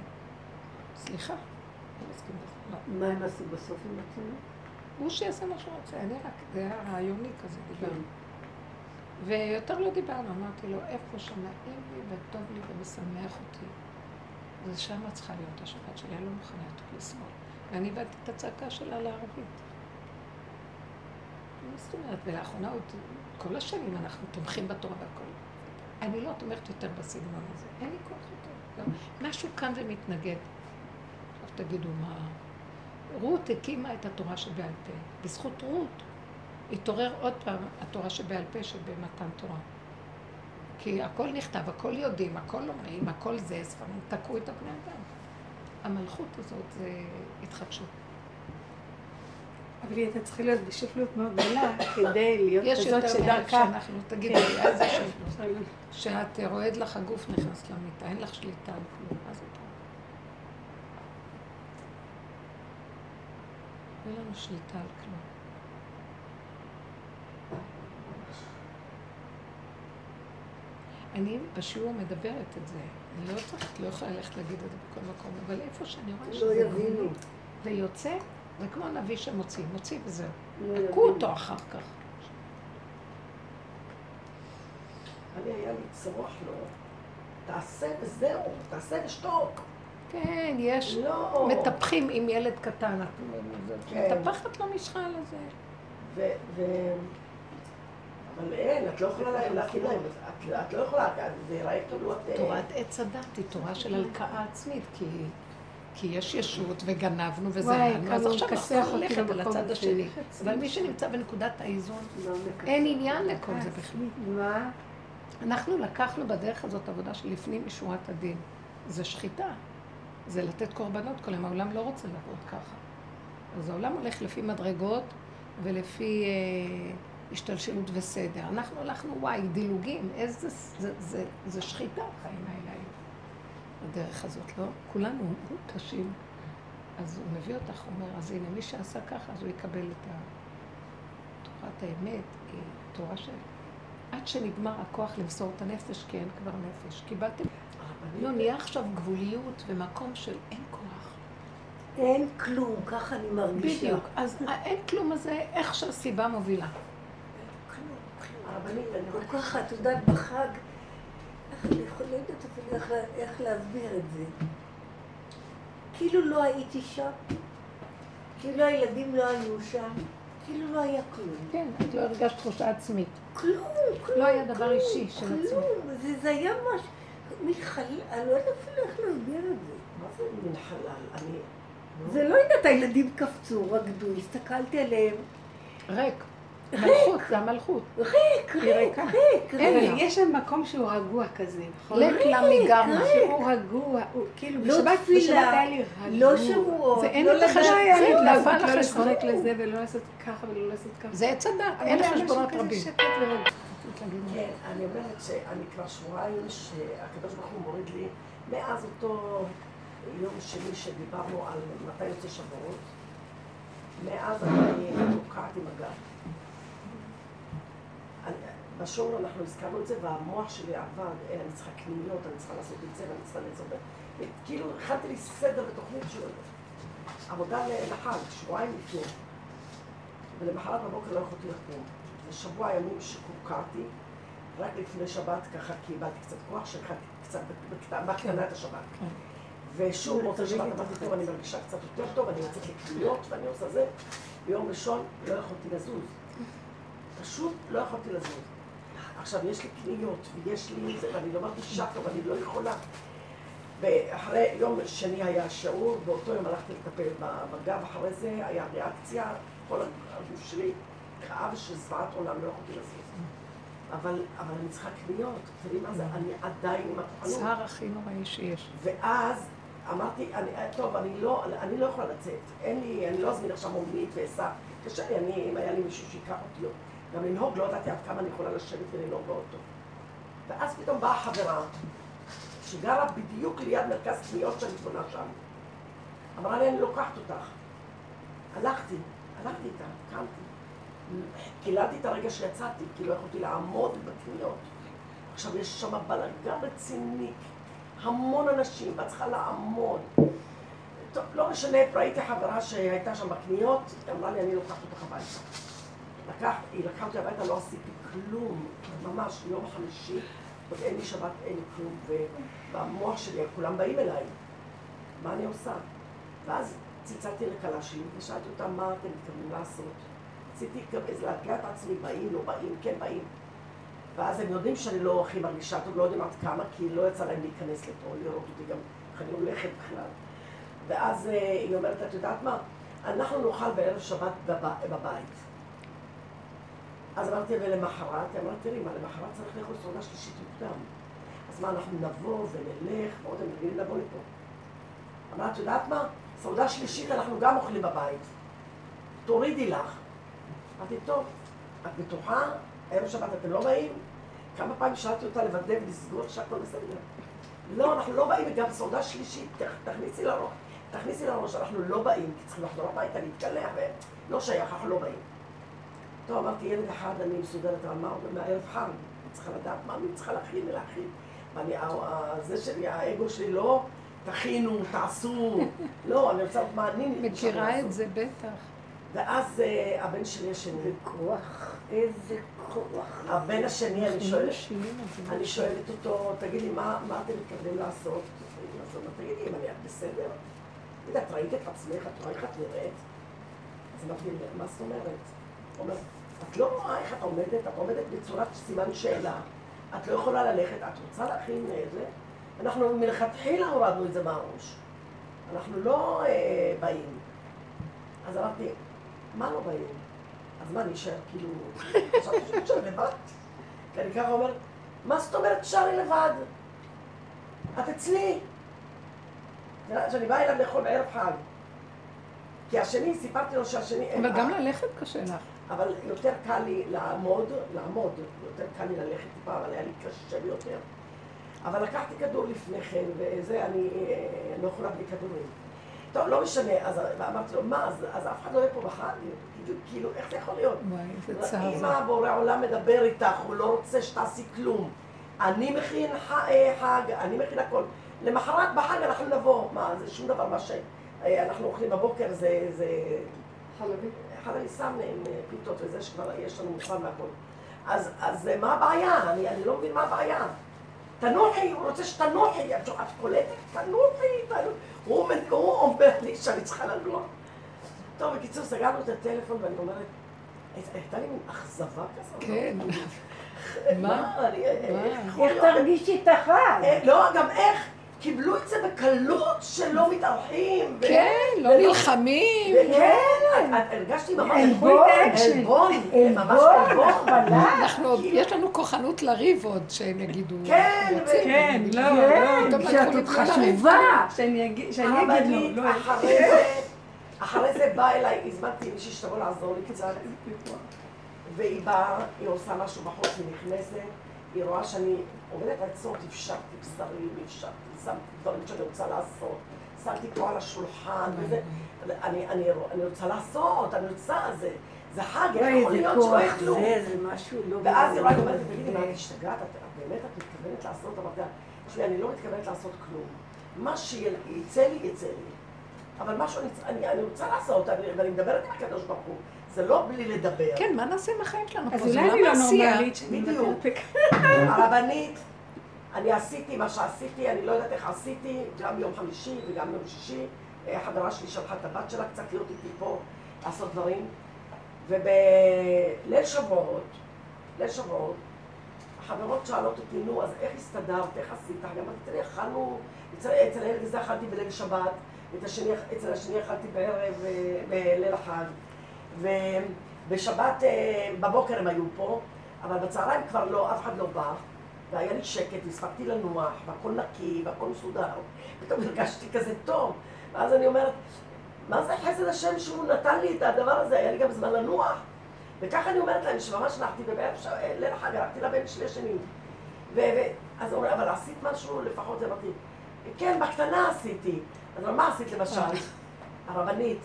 [0.95, 2.99] סליחה, לא מסכים לזה.
[2.99, 4.35] מה הם עשו בסוף עם עצמם?
[4.99, 8.03] הוא שיעשה מה שהוא רוצה, אני רק, זה היה רעיוני כזה, דיברנו.
[9.25, 13.65] ויותר לא דיברנו, אמרתי לו, איפה שנעים לי וטוב לי ומשמח אותי,
[14.65, 17.29] זה שם צריכה להיות השבת שלי, אני לא מוכנה יותר לשמאל.
[17.71, 19.61] ואני הבנתי את הצעקה שלה לערבית.
[21.71, 22.19] מה זאת אומרת?
[22.25, 22.81] ולאחרונה עוד,
[23.37, 25.29] כל השנים אנחנו תומכים בתורה והכל.
[26.01, 28.91] אני לא תומכת יותר בסגנון הזה, אין לי כוח יותר.
[29.29, 30.35] משהו קם ומתנגד.
[31.43, 32.27] עכשיו תגידו, מה...
[33.21, 34.93] רות הקימה את התורה שבעל פה.
[35.23, 36.03] בזכות רות
[36.71, 39.59] התעורר עוד פעם התורה שבעל פה שבמתן תורה.
[40.79, 45.01] כי הכל נכתב, הכל יודעים, הכל אומרים, הכל זה, ספרים תקעו את הבני אדם.
[45.83, 46.91] המלכות הזאת זה
[47.43, 47.87] התחדשות.
[49.87, 53.65] אבל היא הייתה צריכה להיות בשפלות מאוד גדולה כדי להיות יש כזאת יותר מעט שדרכה.
[53.71, 55.63] שאנחנו, תגידי לי, איזה שפלות?
[55.91, 59.19] שאת רועד לך הגוף נכנס למיטה, אין לך שליטה על כלום.
[59.27, 59.59] מה זה פה?
[64.09, 65.19] אין לנו שליטה על כלום.
[71.15, 72.79] אני בשיעור מדברת את זה.
[73.17, 76.27] אני לא צריכה, לא יכולה ללכת להגיד את זה בכל מקום, אבל איפה שאני רואה
[76.27, 76.79] לא שזה יבינו.
[76.79, 77.09] גבולי
[77.63, 78.17] ויוצא,
[78.59, 80.27] זה כמו נביא שמוציא, מוציא וזהו.
[80.61, 81.01] לא הכו יבינו.
[81.01, 81.83] אותו אחר כך.
[85.43, 86.53] אני היה לי צרוח לו,
[87.45, 89.61] תעשה וזהו, תעשה ושתוק.
[90.11, 91.49] כן, יש לא.
[91.51, 93.07] מטפחים עם ילד קטן, את
[93.89, 94.11] כן.
[94.19, 95.37] מטפחת לו משחה על הזה.
[96.15, 96.27] ו...
[96.55, 96.61] ו...
[98.37, 99.99] אבל אין, את לא יכולה לה- להכין להם,
[100.67, 101.07] את- לא יכולה,
[101.47, 102.17] זה ייראה כאילו את...
[102.29, 105.05] אה, תורת עץ הדת היא תורה של הלקאה עצמית, כי,
[105.95, 107.73] כי יש ישות וגנבנו וזה
[108.05, 109.71] כמה אז עכשיו אנחנו אותי ללכת על הצד.
[109.71, 110.07] השני.
[110.43, 111.97] אבל מי שנמצא בנקודת האיזון,
[112.67, 114.01] אין עניין לכל זה בכלל.
[114.27, 114.69] מה?
[115.43, 118.37] אנחנו לקחנו בדרך הזאת עבודה של לפנים משורת הדין.
[118.87, 119.47] זה שחיטה.
[120.29, 121.45] זה לתת קורבנות כל היום.
[121.45, 122.75] העולם לא רוצה לעבוד ככה.
[123.57, 125.03] אז העולם הולך לפי מדרגות
[125.63, 126.91] ולפי אה,
[127.31, 128.47] השתלשלות וסדר.
[128.49, 130.49] אנחנו הלכנו, וואי, דילוגים, איזה...
[130.79, 132.83] זה, זה, זה שחיטה החיים האלה היום.
[133.89, 134.65] הדרך הזאת, לא?
[134.93, 135.33] כולנו
[135.73, 136.13] קשים.
[137.03, 140.07] אז הוא מביא אותך, הוא אומר, אז הנה, מי שעשה ככה, אז הוא יקבל את.
[141.43, 142.61] תורת האמת היא
[142.93, 143.31] תורה של...
[144.11, 147.03] עד שנגמר הכוח למסור את הנפש, כי אין כבר נפש.
[147.07, 147.43] קיבלתם...
[148.21, 150.79] לא, נהיה עכשיו גבוליות ומקום של אין כוח.
[151.97, 153.85] אין כלום, ככה אני מרגישה.
[153.87, 154.03] בדיוק.
[154.15, 154.35] אז
[154.65, 156.67] אין כלום הזה, איך שהסיבה מובילה.
[157.75, 157.87] כלום,
[158.19, 158.55] כלום.
[158.55, 159.37] הרבנית, אני כל.
[159.37, 160.47] כך, את יודעת, בחג,
[161.51, 164.23] איך אני יכולה לדעת אפילו איך לה- איך להסביר את זה.
[165.97, 167.09] כאילו לא הייתי שם,
[168.41, 169.89] כאילו הילדים לא היו שם,
[170.45, 171.35] כאילו לא היה כלום.
[171.51, 173.07] כן, את לא הרגשת תחושה עצמית.
[173.33, 173.67] כלום,
[174.05, 174.19] כלום.
[174.19, 175.39] לא היה דבר כלום, אישי של כלום.
[175.43, 175.97] עצמי.
[176.01, 176.87] זה, זה היה משהו,
[177.41, 179.73] מין חלל, אני לא יודעת אפילו איך להסביר את זה.
[180.01, 181.21] מה זה מין חלל?
[181.21, 181.37] אני...
[182.13, 185.15] זה לא יודעת, הילדים קפצו, רקדו, הסתכלתי עליהם,
[185.89, 186.13] ריק.
[186.73, 187.83] מלכות, זה המלכות.
[187.97, 188.99] ריק, ריק.
[188.99, 189.91] ריק, ריק.
[189.97, 191.99] יש שם מקום שהוא רגוע כזה, נכון?
[191.99, 193.01] לק לה מגרמה.
[193.13, 196.29] שהוא רגוע, הוא כאילו, לא בשבת היה לי רגוע.
[196.31, 199.07] לא שבועות, לא לדעת, לא לשחק חשבון.
[199.23, 201.15] לזה ולא לעשות ככה ולא לעשות ככה.
[201.15, 202.79] זה עץ הדת, אין חשבונות רבים.
[203.99, 204.33] ורגוע.
[204.33, 208.07] כן, אני אומרת שאני כבר שבועיים שהקדוש ברוך הוא מוריד לי,
[208.51, 209.45] מאז אותו
[210.21, 212.79] יום שני שדיברנו על מתי יוצא שבועות,
[214.05, 215.93] מאז אני תוקעת עם הגב.
[218.81, 222.77] בשיעור אנחנו הזכרנו את זה, והמוח שלי עבד, אה, אני צריכה קניות, אני צריכה לעשות
[222.91, 223.79] את זה, ואני צריכה לעשות את
[224.19, 224.25] זה.
[224.45, 226.21] כאילו, הכנתי לי סדר ותוכנית של
[227.29, 229.01] עבודה לחג, שבועיים לפני.
[230.39, 231.83] ולמחרת בבוקר לא יכולתי לקום.
[232.29, 233.83] זה שבוע ימים שקורקעתי,
[234.59, 237.39] רק לפני שבת ככה קיבלתי קצת כוח, שהכנתי קצת
[237.71, 238.71] בקטנה- בקטנה את השבת.
[238.99, 239.05] כן.
[239.75, 243.69] ושוב מוצאי שבת אמרתי, טוב, אני מרגישה קצת יותר טוב, אני יוצאת לקניות ואני עושה
[243.69, 243.85] זה.
[244.45, 246.01] ביום ראשון לא יכולתי לזוז.
[247.21, 248.39] פשוט לא יכולתי לזוז.
[249.19, 252.73] עכשיו, יש לי קניות, ויש לי זה, ואני לא מרגישה טוב, אני לא יכולה.
[253.81, 257.09] ואחרי יום שני היה שיעור, באותו יום הלכתי לטפל
[257.51, 259.33] בגב, אחרי זה היה ריאקציה,
[259.69, 260.71] כל הגוף שלי
[261.27, 263.09] כאב של זוועת עולם, לא יכולתי לזוז.
[263.93, 266.05] אבל, אבל אני צריכה קניות, אתם יודעים מה זה?
[266.13, 267.39] אני עדיין עם הכוחנות.
[267.39, 268.69] צער הכי נוראי שיש.
[268.83, 269.45] ואז
[269.91, 272.39] אמרתי, אני, טוב, אני לא, אני לא יכולה לצאת.
[272.63, 274.49] אין לי, אני לא אזמין עכשיו מונית ואסע.
[274.85, 276.67] קשה לי, אני, אם היה לי מישהו שייקח אותי,
[277.15, 279.57] גם לנהוג, לא ידעתי עד כמה אני יכולה לשבת ולנהוג באוטו.
[280.47, 281.61] ואז פתאום באה חברה,
[282.65, 285.25] שגרה בדיוק ליד מרכז קניות שאני קונה שם.
[286.39, 287.45] אמרה לי, אני לוקחת אותך.
[288.55, 288.95] הלכתי,
[289.41, 290.48] הלכתי איתה, קמתי.
[291.63, 294.57] קיללתי את הרגע שיצאתי, כי לא יכולתי לעמוד בקניות.
[295.33, 297.31] עכשיו, יש שם בלאגן רציני,
[298.01, 300.01] המון אנשים, ואת צריכה לעמוד.
[301.13, 305.39] טוב, לא משנה, ראיתי חברה שהייתה שם בקניות, היא אמרה לי, אני לוקחת אותך הביתה.
[306.29, 308.67] לקח, היא לקחה אותי הביתה, לא עשיתי כלום,
[309.03, 310.19] ממש, יום חמישי,
[310.69, 311.99] עוד אין לי שבת, אין לי כלום,
[312.71, 314.23] ובמוח שלי, כולם באים אליי,
[315.23, 315.73] מה אני עושה?
[316.45, 319.85] ואז צלצלתי לכלה שלי ושאלתי אותה, מה אתם מתכוונים לעשות?
[320.59, 323.23] רציתי איזה להרגיע את עצמי, באים, לא באים, כן באים.
[324.15, 327.25] ואז הם יודעים שאני לא הכי מרגישה טוב, לא יודעים עד כמה, כי לא יצא
[327.25, 328.77] להם להיכנס לפה, לראות אותי גם,
[329.13, 330.09] איך אני הולכת בכלל.
[330.87, 332.57] ואז אה, היא אומרת, את יודעת מה?
[333.05, 335.25] אנחנו נאכל בערב שבת בב- בבית.
[337.17, 338.27] אז אמרתי, ולמחרת?
[338.33, 340.77] היא אמרה, תראי, מה, למחרת צריך לאכול סעודה שלישית מוקדם.
[341.49, 344.17] אז מה, אנחנו נבוא ונלך, ועוד הם רגילים לבוא לפה.
[345.35, 346.03] אמרה, את יודעת מה?
[346.41, 348.21] סעודה שלישית אנחנו גם אוכלים בבית.
[349.25, 349.95] תורידי לך.
[350.79, 351.23] אמרתי, טוב,
[351.85, 352.43] את בטוחה?
[352.91, 353.91] ערב שבת אתם לא באים?
[354.57, 356.79] כמה פעמים שאלתי אותה לוודא ולסגור שהכל בסדר.
[357.75, 360.51] לא, אנחנו לא באים, וגם סעודה שלישית, תכ- תכניסי לראש,
[360.91, 363.69] תכניסי לראש, אנחנו לא באים, כי צריכים לחזור הביתה, להתקלח,
[364.29, 365.15] ולא שייך, אנחנו לא באים.
[366.27, 368.79] טוב, אמרתי, ילד אחד, אני מסודרת, אבל מה מהערב חג?
[368.79, 371.07] אני צריכה לדעת מה אני צריכה להכין ולהכין.
[371.53, 371.73] ואני,
[372.41, 373.85] זה שלי, האגו שלי לא,
[374.25, 375.59] תכינו, תעשו.
[376.09, 377.85] לא, אני רוצה לדעת מה אני מכירה לעשות.
[377.85, 378.49] את זה בטח.
[379.13, 382.39] ואז אה, הבן שלי השני, כוח, איזה
[382.73, 383.23] כוח.
[383.27, 384.53] הבן השני, אני שואלת.
[385.29, 388.21] אני שואלת אותו, תגיד לי, מה, אתם מתכוונים לעשות?
[388.95, 390.27] אומר, תגידי, אם אני את בסדר?
[391.05, 392.93] תגיד, את ראית את עצמך, את רואה איך את נראית?
[393.99, 394.23] אז אמרתי,
[394.57, 395.19] מה זאת אומרת?
[395.79, 395.95] אומר,
[396.49, 399.33] את לא רואה איך את עומדת, את עומדת בצורת סימן שאלה.
[399.97, 402.05] את לא יכולה ללכת, את רוצה להכין זה?
[402.61, 404.75] אנחנו מלכתחילה הורדנו את זה מהראש.
[405.53, 407.19] אנחנו לא אה, באים.
[408.29, 408.67] אז אמרתי,
[409.39, 409.87] מה לא באים?
[410.61, 411.49] אז מה, אני אשאר כאילו...
[412.21, 413.11] חשבתי שאני אשאר לבד.
[413.93, 414.53] כי אני ככה אומרת,
[415.05, 416.31] מה זאת אומרת תשארי לבד?
[417.79, 418.39] את אצלי.
[419.85, 421.31] את יודעת שאני באה אליו לאכול בערב חג.
[422.69, 424.15] כי השני, סיפרתי לו שהשני...
[424.19, 425.33] אבל גם ללכת קשה לך.
[425.69, 428.11] אבל יותר קל לי לעמוד, לעמוד,
[428.45, 430.77] יותר קל לי ללכת טיפה, אבל היה לי קשה ביותר.
[431.65, 435.43] אבל לקחתי כדור לפני כן, וזה, אני אה, לא יכולה בלי כדורים.
[436.13, 436.99] טוב, לא משנה, אז
[437.31, 439.03] אמרתי לו, מה, אז, אז אף אחד לא יהיה פה בחג?
[439.65, 440.77] כאילו, כאילו, איך זה יכול להיות?
[440.89, 441.77] וואי, איזה צער זה.
[441.79, 444.89] אם הבורא עולם מדבר איתך, הוא לא רוצה שתעשי כלום.
[445.41, 447.83] אני מכין ח- אה, חג, אני מכין הכל.
[448.23, 449.67] למחרת בחג אנחנו נבוא.
[449.73, 452.67] מה, זה שום דבר מה שאנחנו אוכלים בבוקר, זה...
[452.77, 452.87] זה...
[453.79, 454.07] חלבי.
[454.43, 457.27] חלבי סם עם אה, פיתות וזה שכבר יש לנו מוכן והכל.
[457.87, 459.31] אז, אז אה, מה הבעיה?
[459.31, 460.47] אני, אני לא מבין מה הבעיה.
[461.19, 462.89] תנוחי, הוא רוצה שתנוחי, את,
[463.21, 463.45] קולטת?
[463.73, 464.63] תנוחי, תנוחי.
[465.05, 465.39] הוא, אומר-
[466.21, 467.21] לי שאני צריכה לנוח.
[468.17, 469.95] טוב, בקיצור, סגרנו את הטלפון ואני אומרת,
[470.93, 472.43] הייתה לי אכזבה כזאת.
[472.43, 472.77] כן.
[474.01, 474.35] מה?
[475.37, 475.61] איך?
[475.61, 476.81] תרגישי את החג?
[476.83, 477.85] אה, לא, גם איך?
[478.19, 480.97] קיבלו את זה בקלות שלא מתארחים.
[481.01, 482.75] כן, לא ולא- נלחמים.
[482.91, 483.15] וכן,
[483.73, 484.97] את- הרגשתי ממש עלבון,
[485.43, 485.87] עלבון,
[486.35, 486.59] ממש
[486.89, 487.57] עלבון, עלבון.
[487.81, 490.55] אנחנו עוד, יש לנו כוחנות לריב עוד, שהם יגידו.
[490.65, 491.17] כן.
[491.43, 493.99] כן, לא, כן, פתאום שאת עוד חשובה.
[494.35, 495.89] שאני אגיד לו, לא,
[497.41, 500.13] אחרי זה, באה אליי, הזמנתי מישהי שתבוא לעזור לי קצת,
[501.55, 503.91] והיא באה, היא עושה משהו בחוץ, היא נכנסת,
[504.55, 505.15] היא רואה שאני
[505.53, 507.73] עובדת על צורת, אפשרתי בשרים, אפשרתי,
[508.05, 509.57] שמתי דברים שאני רוצה לעשות,
[510.03, 511.61] שמתי פה על השולחן, וזה,
[512.23, 514.69] אני, אני, אני רוצה לעשות, אני רוצה, זה,
[515.15, 516.79] זה חג, איך יכול להיות שלא יהיה כלום?
[516.81, 517.77] זה, זה משהו לא...
[517.83, 519.57] ואז היא רואה, היא אומרת, תגידי, מה, את השתגעת?
[519.99, 521.15] באמת, את מתכוונת לעשות?
[521.23, 521.45] אמרתי לה,
[521.87, 523.23] תשמעי, אני לא מתכוונת לעשות כלום.
[523.77, 525.33] מה שיצא לי, יצא לי.
[526.19, 529.35] אבל משהו, אני- אני אני רוצה לעשות, אני- ואני מדברת עם הקדוש ברוך הוא.
[529.73, 530.65] זה לא בלי לדבר.
[530.75, 532.59] כן, מה נעשה עם החיים שלנו אז אולי אני למה לא?
[532.89, 533.67] נורמלית שאני בדיוק.
[533.67, 533.93] מוותרת.
[534.67, 535.39] הרבנית,
[536.13, 540.45] אני עשיתי מה שעשיתי, אני לא יודעת איך עשיתי, גם ביום חמישי וגם ביום שישי.
[540.87, 543.17] אה, חברה שלי שלחה את הבת שלה קצת להיות איתי פה,
[543.65, 544.27] לעשות דברים.
[545.07, 547.03] ובליל שבועות,
[547.79, 548.35] ליל שבועות,
[549.19, 551.81] החברות שואלות אותי, נו, אז איך הסתדרת, איך עשית?
[551.81, 552.99] גם אמרתי, תראי, אכלנו,
[553.37, 555.11] אצל אצל הילד הזה אכלתי בליל שבת,
[555.63, 558.65] השני, אצל השני אכלתי בערב, אה, בליל החג.
[559.39, 562.41] ובשבת, אה, בבוקר הם היו פה,
[562.83, 564.53] אבל בצהריים כבר לא, אף אחד לא בא,
[565.11, 568.27] והיה לי שקט, והספקתי לנוח, והכל נקי, והכל מסודר.
[568.85, 570.15] פתאום הרגשתי כזה טוב,
[570.51, 571.13] ואז אני אומרת,
[571.89, 575.19] מה זה חסד השם שהוא נתן לי את הדבר הזה, היה לי גם זמן לנוח.
[575.79, 577.55] וככה אני אומרת להם שממש נחתי, ובערב
[577.99, 579.33] ליל החג הלכתי לבן שלי השני.
[580.81, 582.67] אז הוא אומר, אבל עשית משהו לפחות, אמרתי,
[583.37, 584.59] כן, בקטנה עשיתי.
[584.97, 585.81] אז מה עשית למשל?
[586.67, 587.19] הרבנית,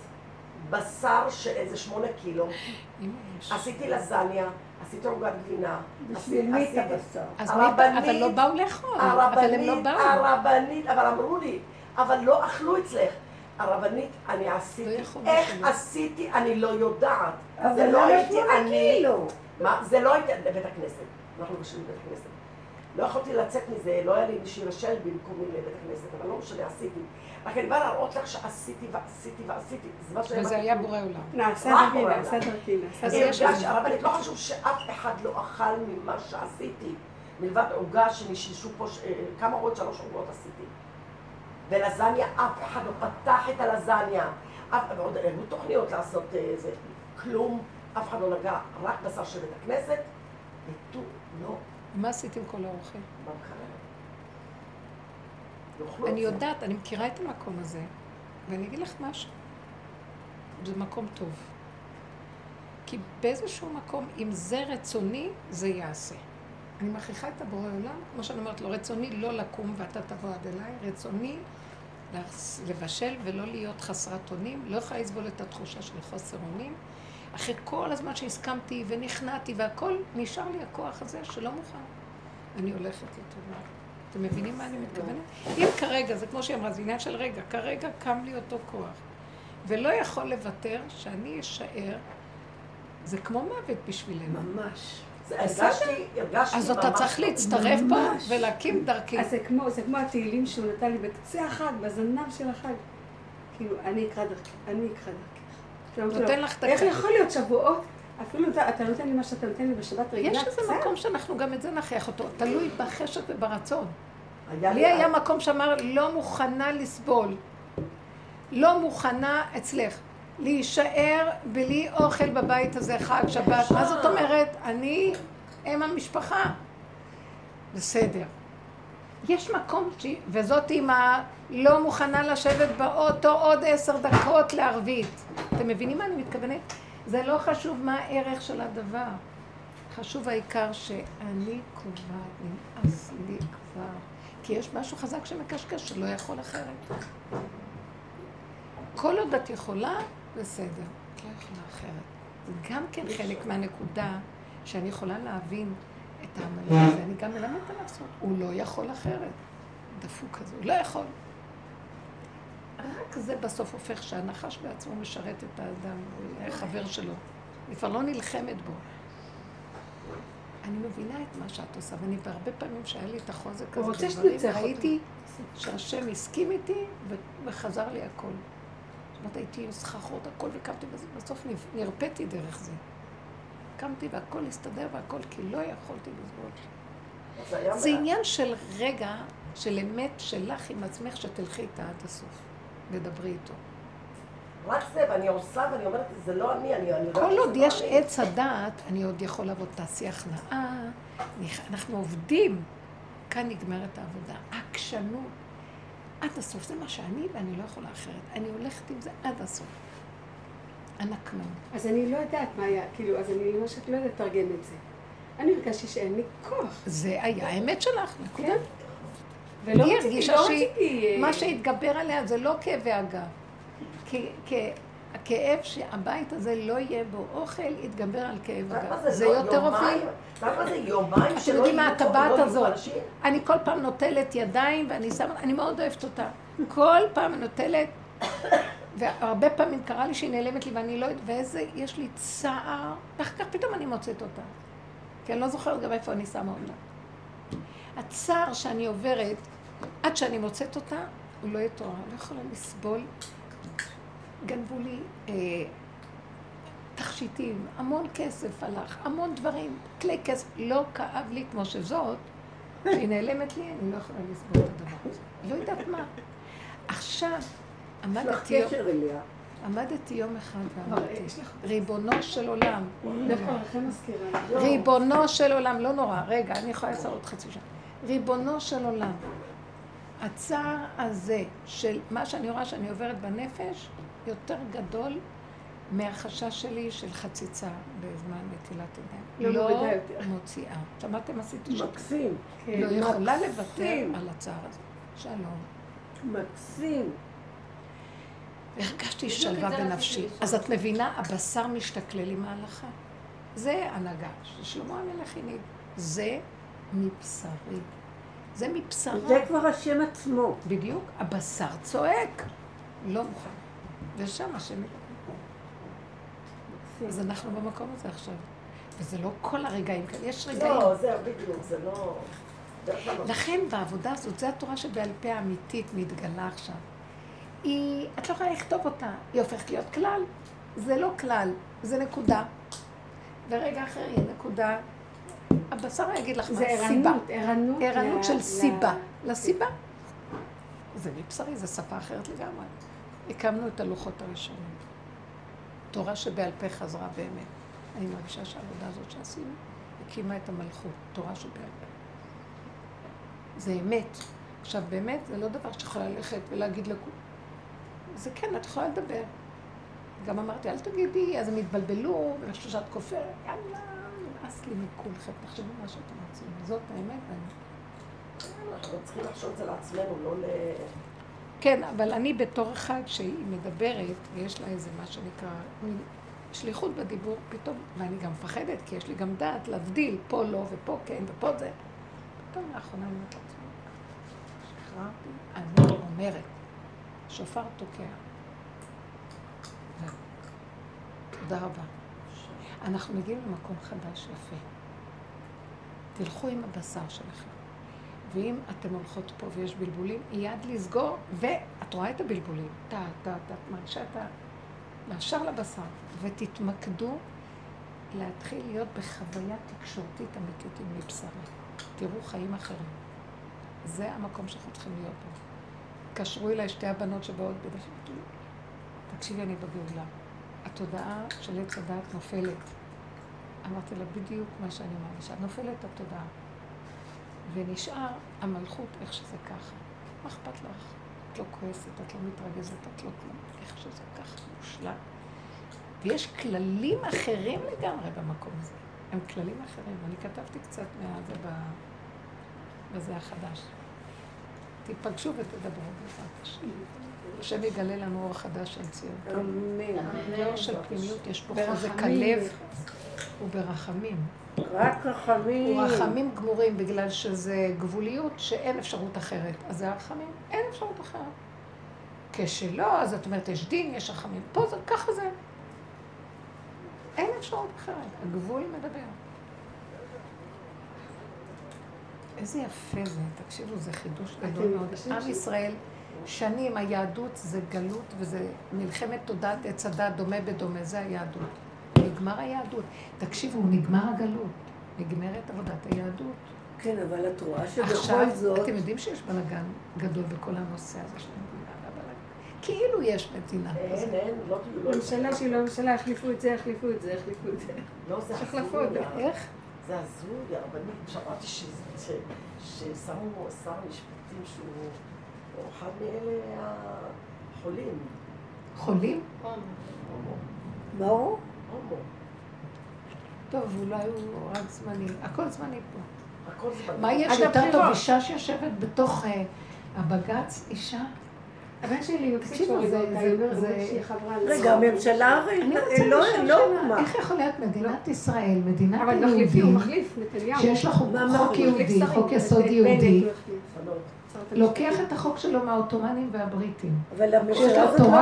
[0.71, 2.47] בשר של איזה שמונה קילו,
[3.51, 4.47] עשיתי לזניה,
[4.87, 5.81] עשיתי עוגת גבינה,
[6.11, 7.51] בשביל מי את הבשר?
[7.99, 9.99] אבל לא באו לאכול, אבל הם לא באו.
[9.99, 11.59] הרבנית, אבל אמרו לי,
[11.97, 13.13] אבל לא אכלו אצלך.
[13.59, 15.55] הרבנית, אני לא עשיתי, יכולו איך.
[15.63, 17.35] עשיתי, אני לא יודעת.
[17.75, 19.05] זה לא למה הייתי אני.
[19.61, 19.83] מה?
[19.85, 21.05] זה לא הייתי, בבית הכנסת.
[21.41, 22.29] אנחנו יושבים בבית הכנסת.
[22.97, 26.67] לא יכולתי לצאת מזה, לא היה לי מי שיבשל במקומי לבית הכנסת, אבל לא משנה,
[26.67, 27.01] עשיתי.
[27.45, 29.89] רק אני באה להראות לך שעשיתי ועשיתי ועשיתי.
[30.09, 31.21] זה מה שהיה וזה היה בורא עולם.
[31.35, 32.05] נעשה דרכי.
[32.05, 33.45] נעשה דרכי, נעשה אז דרכי.
[33.47, 36.95] איזה- הרבנית, לא חשוב שאף אחד לא אכל ממה שעשיתי,
[37.41, 40.63] מלבד עוגה שנשלשו פה, אה, כמה עוד שלוש עוגות עשיתי.
[41.69, 44.25] ולזניה, אף אחד לא פתח את הלזניה.
[44.71, 46.71] אף, ועוד היו תוכניות לעשות אה, זה,
[47.23, 47.63] כלום,
[47.99, 49.99] אף אחד לא נגע, רק בשר של בית הכנסת,
[50.67, 50.99] ותו
[51.43, 51.55] לא
[51.95, 52.99] מה עשית עם כל האוכל?
[53.25, 53.65] במחנה.
[56.07, 56.21] אני.
[56.21, 57.83] יודעת, אני מכירה את המקום הזה,
[58.49, 59.31] ואני אגיד לך משהו.
[60.65, 61.29] זה מקום טוב.
[62.87, 66.15] כי באיזשהו מקום, אם זה רצוני, זה יעשה.
[66.81, 70.47] אני מכריחה את הבורא עולם, כמו שאני אומרת לו, רצוני לא לקום ואתה תבוא עד
[70.47, 71.37] אליי, רצוני
[72.67, 76.75] לבשל ולא להיות חסרת אונים, לא יכולה לסבול את התחושה של חוסר אונים.
[77.35, 81.79] אחרי כל הזמן שהסכמתי ונכנעתי והכל, נשאר לי הכוח הזה שלא מוכן.
[82.59, 83.84] אני הולכת לטובה.
[84.15, 85.59] אתם מבינים מה אני מתכוונת?
[85.59, 88.89] אם כרגע, זה כמו שהיא אמרה, זה עניין של רגע, כרגע קם לי אותו כוח,
[89.67, 91.97] ולא יכול לוותר שאני אשאר,
[93.05, 94.41] זה כמו מוות בשבילנו.
[94.55, 95.01] ממש.
[95.29, 97.27] זה- הרגשתי, הרגשתי אז אתה צריך לא.
[97.27, 97.97] להצטרף פה.
[98.29, 99.21] ולהקים דרכי.
[99.21, 102.73] אז זה כמו, זה כמו התהילים שהוא נתן לי בקצה החג, בזנב של החג.
[103.57, 105.99] כאילו, אני אקרא דרכי, אני אקרא דרכך.
[105.99, 106.95] אמרתי לו, נותן לך את איך הכוח.
[106.99, 107.83] יכול להיות שבועות?
[108.23, 110.33] אפילו אתה, נותן לי מה שאתה נותן לי בשבת רגילה.
[110.33, 110.73] יש איזה.
[110.81, 113.87] מקום שאנחנו גם את זה נכריח אותו, תלוי בחשק וברצון.
[114.61, 117.37] לי היה מקום שאמר, לא מוכנה לסבול.
[118.53, 119.99] לא מוכנה אצלך.
[120.39, 123.71] להישאר בלי אוכל בבית הזה חג שבת.
[123.71, 124.57] מה זאת אומרת?
[124.65, 125.13] אני
[125.67, 126.43] אם המשפחה.
[127.75, 128.25] בסדר.
[129.29, 130.07] יש מקום, ש...
[130.29, 131.19] וזאת אימא
[131.51, 135.25] לא מוכנה לשבת באוטו עוד עשר דקות לערבית.
[135.55, 136.73] אתם מבינים מה אני מתכוונת?
[137.07, 139.09] זה לא חשוב מה הערך של הדבר.
[139.95, 142.55] חשוב העיקר שאני קובעת,
[142.85, 143.85] נמאס לי כבר.
[144.43, 147.01] כי יש משהו חזק שמקשקש שלא יכול אחרת.
[148.95, 149.95] כל עוד את יכולה,
[150.37, 150.67] בסדר.
[150.69, 151.91] את לא יכולה אחרת.
[152.47, 154.19] זה גם כן חלק מהנקודה
[154.65, 155.75] שאני יכולה להבין
[156.23, 157.03] את העמלה הזה.
[157.03, 158.09] אני גם מלמדת זאת.
[158.21, 159.33] הוא לא יכול אחרת.
[160.01, 161.05] דפוק כזה, הוא לא יכול.
[163.01, 165.97] רק זה בסוף הופך שהנחש בעצמו משרת את האדם,
[166.45, 167.13] הוא חבר שלו.
[167.69, 168.73] אני כבר לא נלחמת בו.
[170.65, 174.53] אני מבינה את מה שאת עושה, ואני בהרבה פעמים שהיה לי את החוזק הזה.
[174.53, 174.99] ראיתי
[175.57, 176.85] שהשם הסכים איתי
[177.45, 178.27] וחזר לי הכל.
[178.27, 182.73] זאת אומרת, הייתי עם סחרחורת הכל וקמתי בזה, בסוף נרפאתי דרך זה.
[183.77, 186.51] קמתי והכל הסתדר והכל, כי לא יכולתי לסבול.
[187.79, 187.89] זה.
[187.89, 189.17] עניין של רגע,
[189.55, 192.41] של אמת שלך עם עצמך, שתלכי איתה עד הסוף.
[192.91, 193.55] ודברי איתו.
[194.67, 197.83] רק זה, ואני עושה ואני אומרת, זה לא אני, אני כל עוד לא יש.
[197.87, 200.91] עץ הדעת, אני עוד יכול לעבוד תעשי הכנעה,
[201.71, 202.63] אנחנו עובדים,
[203.31, 204.35] כאן נגמרת העבודה.
[204.53, 205.31] העקשנות,
[206.21, 208.15] עד הסוף, זה מה שאני ואני לא יכולה אחרת.
[208.35, 209.67] אני הולכת עם זה עד הסוף.
[210.99, 211.47] הנקמנות.
[211.75, 214.75] אז אני לא יודעת מה היה, כאילו, אז אני ממש לא יודעת לתרגם את זה.
[215.39, 216.83] אני הרגשתי שאין לי כוח.
[216.87, 218.49] זה היה האמת שלך, נקודה.
[218.49, 218.59] כן.
[219.65, 221.07] ולא היא רציתי, הרגישה לא שהיא- רציתי...
[221.15, 223.21] אה, מה שהתגבר עליה זה לא כאבי הגב.
[224.07, 224.71] כי- כי
[225.15, 229.11] הכאב שהבית הזה לא יהיה בו אוכל, יתגבר על כאב למה הגב.
[229.11, 229.59] זה לא יותר?
[229.67, 229.99] הוביל.
[230.43, 232.73] למה זה יומיים אתם שלא יודעים מה יהיו פה הטבעת ולא יהיו הזאת?
[232.73, 232.93] אנשים?
[233.25, 236.27] אני כל פעם נוטלת ידיים ואני שמה, אני מאוד אוהבת אותה.
[236.69, 237.89] כל פעם אני נוטלת,
[238.97, 243.35] והרבה פעמים קרה לי שהיא נעלמת לי ואני לא יודעת, ואיזה, יש לי צער, ואחר
[243.39, 244.43] כך פתאום אני מוצאת אותה.
[245.27, 246.73] כי אני לא זוכרת גם איפה אני שמה אותה.
[247.97, 249.37] הצער שאני עוברת,
[250.05, 251.05] עד שאני מוצאת אותה,
[251.43, 251.91] הוא לא יתואר.
[251.91, 253.01] אני לא יכולה לסבול.
[254.47, 254.99] גנבו לי
[255.29, 255.35] אה,
[256.95, 260.47] תכשיטים, המון כסף הלך, המון דברים, כלי כסף.
[260.57, 262.17] לא כאב לי כמו שזאת,
[262.85, 265.21] כשהיא נעלמת לי, אני לא יכולה לסבול את הדבר הזה.
[265.49, 266.05] לא יודעת מה.
[266.89, 267.53] עכשיו, יש לך
[268.05, 269.21] עמדתי יום, קשר אליה.
[269.65, 271.23] עמדתי יום אחד ואמרתי.
[271.65, 272.83] ריבונו של עולם.
[273.05, 273.35] לא.
[274.51, 277.63] ריבונו של עולם, לא נורא, רגע, אני יכולה לעשות עוד חצי שעה.
[278.07, 279.13] ריבונו של עולם,
[280.25, 283.89] הצער הזה של מה שאני רואה שאני עוברת בנפש,
[284.27, 285.19] יותר גדול
[285.93, 287.69] מהחשש שלי של חציצה
[288.01, 289.55] בזמן נטילת ידיים.
[289.55, 289.87] לא לא.
[290.27, 290.77] מוציאה.
[291.01, 291.41] שמעתם?
[291.41, 291.85] עשיתי שם.
[291.85, 292.37] מקסים,
[292.67, 292.81] כן.
[292.81, 293.37] לא יכולה.
[293.37, 294.79] לוותר על הצער הזה.
[295.17, 295.63] שלום.
[296.25, 297.11] מקסים.
[298.77, 300.27] והרגשתי בדיוק שלווה בנפשי.
[300.41, 302.87] אז את מבינה, הבשר משתכלל עם ההלכה.
[303.57, 305.61] זה הנהגה ששלמה המלך הנהיג.
[305.97, 306.39] זה
[306.93, 307.81] מבשרי.
[308.55, 309.21] זה מבשרה.
[309.29, 310.57] זה כבר השם עצמו.
[310.69, 311.03] בדיוק.
[311.19, 312.43] הבשר צועק.
[313.07, 313.51] לא מוכן.
[314.17, 314.83] ושם השם.
[317.09, 318.35] אז אנחנו במקום הזה עכשיו.
[318.99, 320.73] וזה לא כל הרגעים כאלה, יש רגעים.
[320.73, 322.17] לא, זהו, בדיוק, זה לא...
[322.89, 326.75] אגב, לכן בעבודה הזאת, זו התורה שבעל פה האמיתית מתגלה עכשיו.
[327.65, 330.23] היא, את לא יכולה לכתוב אותה, היא הופכת להיות כלל.
[330.77, 331.51] זה לא כלל,
[331.83, 332.45] זה נקודה.
[333.49, 334.79] ורגע אחר יהיה נקודה.
[335.71, 337.11] הבשר יגיד לך מה זה הסיבה.
[337.11, 337.83] ערנות, ערנות.
[337.83, 338.95] ערנות של סיבה.
[339.25, 339.67] לסיבה.
[340.97, 342.65] זה מבשרי, זה שפה אחרת לגמרי.
[343.31, 344.75] הקמנו את הלוחות הראשונים.
[345.91, 347.47] תורה שבעל פה חזרה באמת.
[347.97, 349.51] אני מרגישה שהעבודה הזאת שעשינו
[350.07, 351.87] הקימה את המלכות, תורה שבעל פה.
[353.59, 354.19] זה אמת.
[354.61, 357.17] עכשיו, באמת, זה לא דבר שיכולה ללכת ולהגיד לכולם.
[358.17, 359.23] זה כן, את יכולה לדבר.
[360.27, 363.79] גם אמרתי, אל תגידי, אז הם יתבלבלו, ואיך שאת כופרת, יאללה,
[364.55, 366.49] נמאס לי מכולכם, תחשבו מה שאתם רוצים.
[366.65, 368.73] זאת האמת, ואני...
[368.73, 370.45] אנחנו צריכים לחשוב את זה לעצמנו, לא ל...
[371.61, 375.51] כן, אבל אני בתור אחד שהיא מדברת, ויש לה איזה מה שנקרא,
[376.53, 380.99] שליחות בדיבור, פתאום, ואני גם מפחדת, כי יש לי גם דעת להבדיל, פה לא, ופה
[381.07, 381.71] כן, ופה זה.
[382.51, 383.67] פתאום לאחרונה אני אומרת לעצמי,
[384.69, 386.45] שחררתי, אני אומרת,
[387.29, 388.05] שופר תוקע.
[391.31, 391.94] תודה רבה.
[392.85, 394.57] אנחנו מגיעים למקום חדש יפה.
[396.17, 397.49] תלכו עם הבשר שלכם.
[398.35, 402.69] ואם אתם הולכות פה ויש בלבולים, יד לסגור, ואת רואה את הבלבולים.
[402.89, 404.27] טה, טה, טה, מרגישה את ה...
[405.19, 405.83] ישר לבשר,
[406.23, 407.17] ותתמקדו
[408.19, 411.29] להתחיל להיות בחוויה תקשורתית אמיתית עם מבשרי.
[411.97, 412.89] תראו חיים אחרים.
[413.85, 415.31] זה המקום שאנחנו צריכים להיות בו.
[416.13, 418.15] התקשרו אליי שתי הבנות שבאות בדרך כלל,
[419.17, 420.05] תקשיבי, אני בגאולה.
[420.75, 422.71] התודעה של עץ הדעת נופלת.
[423.67, 425.35] אמרתי לה בדיוק מה שאני מרגישה.
[425.41, 426.25] נופלת התודעה.
[427.55, 428.09] ונשאר
[428.41, 429.75] המלכות איך שזה ככה.
[430.23, 430.95] מה אכפת לך?
[431.33, 433.37] את לא כועסת, את לא מתרגזת, את לא כלום.
[433.63, 434.95] איך שזה ככה, מושלם.
[436.03, 438.73] ויש כללים אחרים לגמרי במקום הזה.
[439.13, 439.97] הם כללים אחרים.
[440.07, 441.33] אני כתבתי קצת מהזה.
[442.95, 443.63] בזה החדש.
[444.85, 446.69] תיפגשו ותדברו בעזרת השם.
[447.41, 449.15] השם יגלה לנו אור חדש של ציון.
[449.35, 449.99] אמן.
[450.47, 452.53] אור של פנימיות, יש פה חוזק הלב
[453.45, 454.17] וברחמים.
[454.73, 455.77] רק רחמים.
[455.77, 459.55] הוא רחמים גמורים בגלל שזה גבוליות שאין אפשרות אחרת.
[459.69, 461.23] אז זה הרחמים, אין אפשרות אחרת.
[462.33, 464.43] כשלא, אז את אומרת, יש דין, יש רחמים.
[464.53, 465.31] פה זה, ככה זה.
[467.17, 467.97] אין אפשרות אחרת.
[468.23, 469.05] הגבול מדבר.
[472.45, 474.89] איזה יפה זה, תקשיבו, זה חידוש גדול מאוד.
[475.11, 475.73] עם ישראל,
[476.27, 481.49] שנים, היהדות זה גלות וזה מלחמת תודעת עץ הדת דומה בדומה, זה היהדות.
[481.99, 482.85] נגמר היהדות.
[483.19, 484.51] תקשיבו, נגמר הגלות.
[484.99, 486.35] נגמרת עבודת היהדות.
[486.79, 488.59] כן, אבל את רואה עכשיו, שבכל זאת...
[488.59, 489.65] אתם יודעים שיש בלאגן
[489.99, 491.65] גדול בכל הנושא הזה של המדינה.
[492.63, 494.09] כאילו יש מדינה כזאת.
[494.09, 497.15] אין, אין, לא תהיו, לא ממשלה שהיא לא ממשלה, החליפו את זה, החליפו את זה,
[497.15, 497.73] החליפו את זה.
[498.11, 498.89] לא, זה יש החלפות.
[499.19, 499.47] איך?
[499.87, 500.95] זה הזוי, הרבנית.
[501.07, 501.47] שמעתי
[502.65, 504.67] ששמו שר המשפטים שהוא
[505.57, 506.41] הוא אחד מאלה
[507.55, 507.99] החולים.
[508.77, 509.21] חולים?
[509.43, 509.55] הומו.
[510.99, 511.39] מה הוא?
[511.73, 511.97] הומו.
[513.51, 515.07] טוב, אולי הוא רק זמני.
[515.23, 516.01] הכל זמני פה.
[516.53, 516.99] הכל זה...
[517.01, 517.83] מה יש יותר טוב.
[517.89, 519.45] אישה שיושבת בתוך אה,
[519.97, 521.01] הבג"ץ, אישה?
[521.85, 522.97] הבן שלי מפסיק אותה,
[523.87, 525.71] שהיא חברה רגע, הממשלה הרי
[526.07, 526.65] לא לא.
[526.65, 526.99] הוקמה.
[527.01, 529.79] איך יכול להיות מדינת ישראל, מדינת היהודים.
[530.59, 531.09] שיש לה חוק?
[531.59, 533.25] יהודי, חוק יסוד יהודי,
[534.53, 534.95] לוקח.
[535.07, 536.93] את החוק שלו מהעות'מאנים והבריטים.
[537.17, 538.15] אבל שיש הממשלה לה הזאת לא תקום.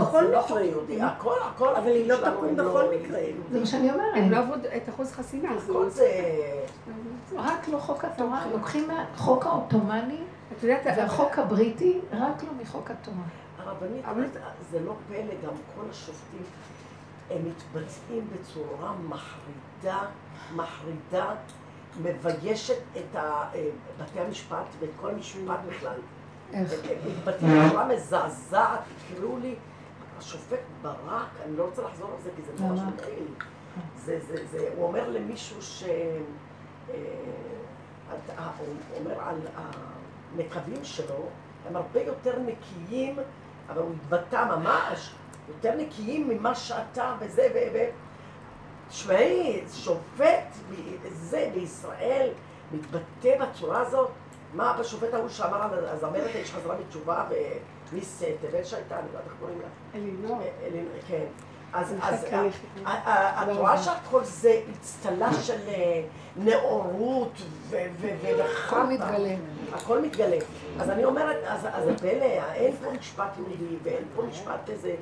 [0.00, 0.62] בכל זה לא מקרה.
[0.64, 1.74] יהודי, הכל, הכל.
[1.76, 3.18] אבל היא לא תקום בכל לא- מקרה.
[3.52, 4.32] זה מה שאני הם לא אומרת.
[4.44, 5.48] עברו את אחוז חסימה.
[5.56, 6.06] אז הכל זה...
[7.36, 10.18] רק לא חוק התורה, לוקחים מהחוק העות'מאני
[10.56, 13.16] את יודעת, והחוק הבריטי, רק לא מחוק התורה.
[13.58, 14.26] הרבנית, אבל-
[14.70, 16.42] זה לא פלא, גם כל השופטים,
[17.30, 19.98] הם מתבצעים בצורה מחרידה,
[20.54, 21.34] מחרידה,
[22.02, 23.48] מביישת את אה,
[24.00, 25.98] בתי המשפט ואת כל המשפט בכלל.
[26.52, 26.72] איך?
[27.06, 28.80] מתבטאים בצורה מזעזעת,
[29.12, 29.54] תקראו לי,
[30.18, 32.80] השופט ברק, אני לא רוצה לחזור על זה כי זה ממש?
[32.80, 33.26] מגעיל.
[33.96, 35.84] זה, זה, זה, הוא אומר למישהו ש...
[35.84, 36.96] אה,
[38.14, 38.66] את- ה- הוא
[38.98, 39.36] אומר על
[40.34, 41.26] המקבים שלו,
[41.68, 43.18] הם הרבה יותר נקיים,
[43.68, 45.14] אבל הוא התבטא ממש,
[45.48, 47.58] יותר נקיים ממה שאתה וזה, ו...
[47.74, 47.78] ו...
[48.88, 50.54] תשמעי, שופט
[51.12, 52.30] זה בישראל
[52.72, 54.10] מתבטא בצורה הזאת?
[54.54, 57.24] מה בשופט ההוא שאמר על הזמרת האיש חזרה בתשובה
[57.92, 59.66] ומיס תבל שהייתה, אני לא יודעת איך קוראים לה.
[59.94, 60.42] אלינור.
[60.66, 61.24] אלין- כן.
[61.72, 62.86] אז, זה אז חקר ה- יחיד.
[62.86, 63.78] ה- ה- את לא רואה.
[63.82, 66.02] שהכל זה אצטלה של אה,
[66.36, 67.32] נאורות
[67.70, 68.08] ו- ו-
[68.66, 68.82] הכל.
[68.82, 69.34] מתגלה.
[69.72, 70.36] הכל מתגלה.
[70.80, 72.24] אז אני אומרת, אז אז זה פלא,
[72.54, 74.94] אין פה משפט יהודי ואין פה משפט איזה,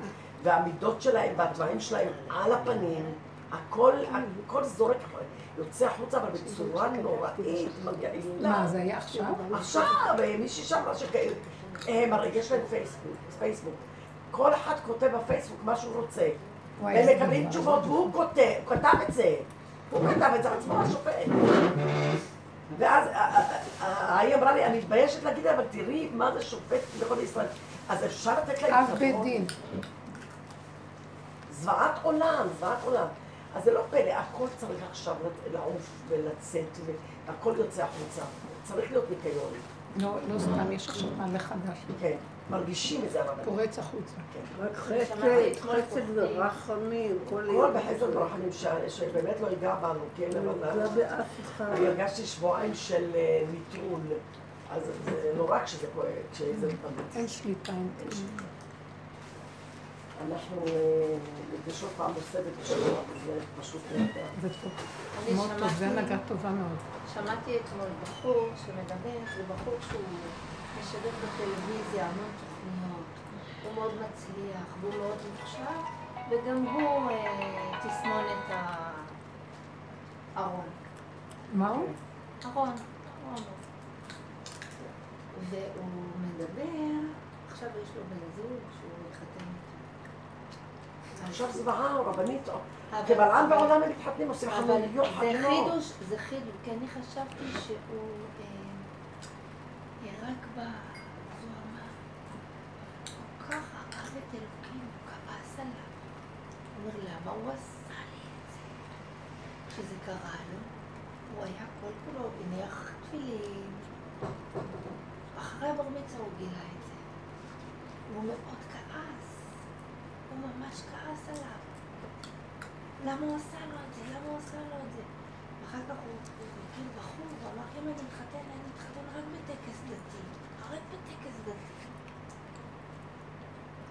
[0.43, 3.05] והמידות שלהם והדברים שלהם על הפנים,
[3.51, 3.93] הכל,
[4.63, 4.97] זורק,
[5.57, 8.49] יוצא החוצה, אבל בצורה נוראית, מגעילה.
[8.49, 9.25] מה, זה היה עכשיו?
[9.53, 9.83] עכשיו,
[10.19, 10.63] אה, מישהי
[10.95, 11.31] שכאלה,
[11.87, 13.73] הם הרי יש להם פייסבוק, פייסבוק.
[14.31, 16.27] כל אחד כותב בפייסבוק מה שהוא רוצה.
[16.83, 17.49] והם איזה מקבלים.
[17.49, 19.35] תשובות, והוא כותב, כתב את זה.
[19.91, 21.11] הוא כתב את זה עצמו, השופט.
[22.77, 23.41] ואז אה,
[23.81, 27.45] אה, ההיא אמרה לי, אני מתביישת להגיד, אבל תראי מה זה שופט כביכול בישראל.
[27.89, 29.45] אז אפשר לתת להם אב בית דין.
[31.51, 33.07] זוועת עולם, זוועת עולם.
[33.55, 35.15] אז זה לא פלא, הכל צריך עכשיו
[35.53, 36.77] לעוף ולצאת,
[37.27, 38.21] והכל יוצא החוצה.
[38.63, 39.51] צריך להיות ניקיון.
[39.95, 41.77] לא, לא סתם, יש עכשיו מעלה חדש.
[41.99, 42.15] כן.
[42.49, 43.45] מרגישים את זה הרבנים.
[43.45, 44.15] פורץ החוצה.
[44.59, 44.71] רק
[45.07, 46.01] שמעתי חסד.
[46.15, 51.25] ורחמים, כל הכל בחסד ורחמים ש- שבאמת לא ייגע בנו, כן, לא אבל יפגע באף
[51.41, 51.65] אחד.
[51.65, 53.99] אני הרגשתי שבועיים של אה, נטרול,
[54.71, 57.15] אז זה נורא כשזה כואב, כשזה מתאמץ.
[57.15, 57.73] אין שליטה.
[60.27, 61.15] אנחנו אה,
[61.53, 64.25] נפגשות פעם נוספת בשבוע, זה פשוט נהדר.
[64.41, 64.71] זה טוב.
[65.35, 66.77] מאוד טוב, זה הנהגה טובה מאוד.
[67.13, 70.01] שמעתי אתמול בחור שמדבר, זה בחור שהוא
[70.79, 73.05] משדר בטלוויזיה המון תוכניות,
[73.63, 75.81] הוא מאוד מצליח והוא מאוד מוכשר,
[76.29, 78.45] וגם הוא אה, תסמונת
[80.35, 80.65] הארון.
[81.53, 81.87] מה הוא?
[82.45, 82.69] ארון,
[83.25, 83.43] ארון.
[85.49, 85.85] והוא
[86.21, 87.07] מדבר,
[87.51, 91.29] עכשיו יש לו בן זוג שהוא מתחתן איתו.
[91.29, 92.49] עכשיו זוועה, רבנית,
[93.07, 95.71] כבלעם בעולם הם מתחתנים, עושים אבל חנויות, זה חתונות.
[95.71, 98.26] חידוש, זה חידוש, כי אני חשבתי שהוא
[100.27, 100.59] רק ב...
[100.59, 100.65] הוא
[103.49, 105.73] ככה אהב את אלוקים, הוא כעס עליו.
[106.75, 108.59] הוא אומר, למה הוא עשה לי את זה?
[109.67, 110.57] כשזה קרה לו,
[111.35, 113.71] הוא היה כל כולו הניח תפילין.
[115.37, 116.93] אחרי הבר מצווה הוא גילה את זה.
[118.15, 119.41] הוא מאוד כעס,
[120.29, 121.59] הוא ממש כעס עליו.
[123.05, 124.01] למה הוא עשה לו את זה?
[124.07, 125.01] למה הוא עשה לו את זה?
[125.61, 130.17] ואחר כך הוא הוא הכיר בחור, ואמר, אם אני אתחתן, אני אתחתן רק בטקס דתי.
[130.71, 131.87] רק בטקס דתי.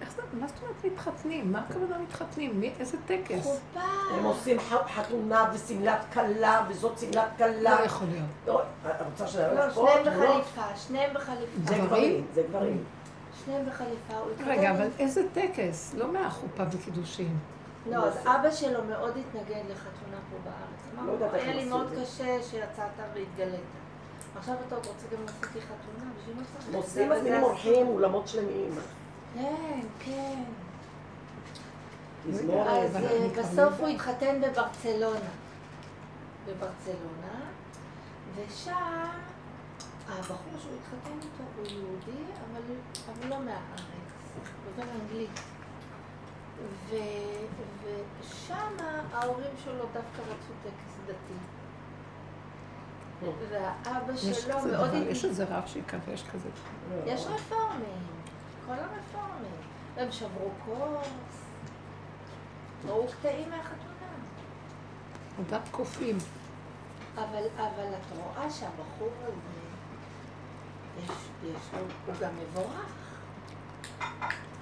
[0.01, 1.51] איך זה, מה זאת אומרת מתחתנים?
[1.51, 2.59] מה הכוונה מתחתנים?
[2.59, 3.43] מי, איזה טקס?
[3.43, 3.79] חופה!
[4.11, 4.57] הם עושים
[4.95, 7.79] חתונה ושמלת כלה, וזאת שמלת כלה.
[7.79, 8.25] לא יכול להיות.
[8.47, 9.87] לא, את רוצה שאני לא, פה?
[10.03, 10.19] שניהם?
[10.19, 11.51] בחליפה, שניהם בחליפה.
[11.65, 12.83] זה גברים, זה גברים.
[13.45, 14.13] שניהם בחליפה.
[14.45, 15.93] רגע, אבל איזה טקס?
[15.97, 17.37] לא מהחופה וקידושים.
[17.89, 20.95] לא, אז אבא שלו מאוד התנגד לחתונה פה בארץ.
[20.95, 23.59] לא אמר, יודעת איך היה לי מאוד קשה שיצאת והתגלית.
[24.35, 27.09] עכשיו אתה רוצה גם לעשות לי חתונה, בשביל מה צריך?
[27.09, 28.69] מזמינים זה אורחים, אולמות שלמים.
[29.37, 30.43] כן, כן.
[32.29, 35.29] אז אבל אה, בסוף לא הוא התחתן בברצלונה.
[36.47, 37.39] בברצלונה,
[38.35, 39.07] ושם
[40.09, 42.61] הבחור שהוא התחתן איתו הוא יהודי, אבל,
[43.05, 45.39] אבל לא מהארץ, הוא דובר אנגלית.
[46.89, 46.95] ו,
[47.83, 48.75] ושם
[49.13, 51.37] ההורים שלו דווקא רצו טקס דתי.
[53.49, 54.89] והאבא יש שלו מאוד...
[54.93, 56.49] יש איזה רב שיכבש כזה.
[57.05, 58.16] יש רפורמים,
[58.67, 59.61] כל הרפורמים.
[59.95, 61.45] והם שברו כוס,
[62.85, 64.07] ראו קטעים מהחתונה.
[65.37, 66.17] עודת קופים.
[67.15, 69.67] אבל, אבל את רואה שהבחור הזה,
[70.97, 71.11] יש,
[71.43, 72.93] יש לו, הוא גם מבורך.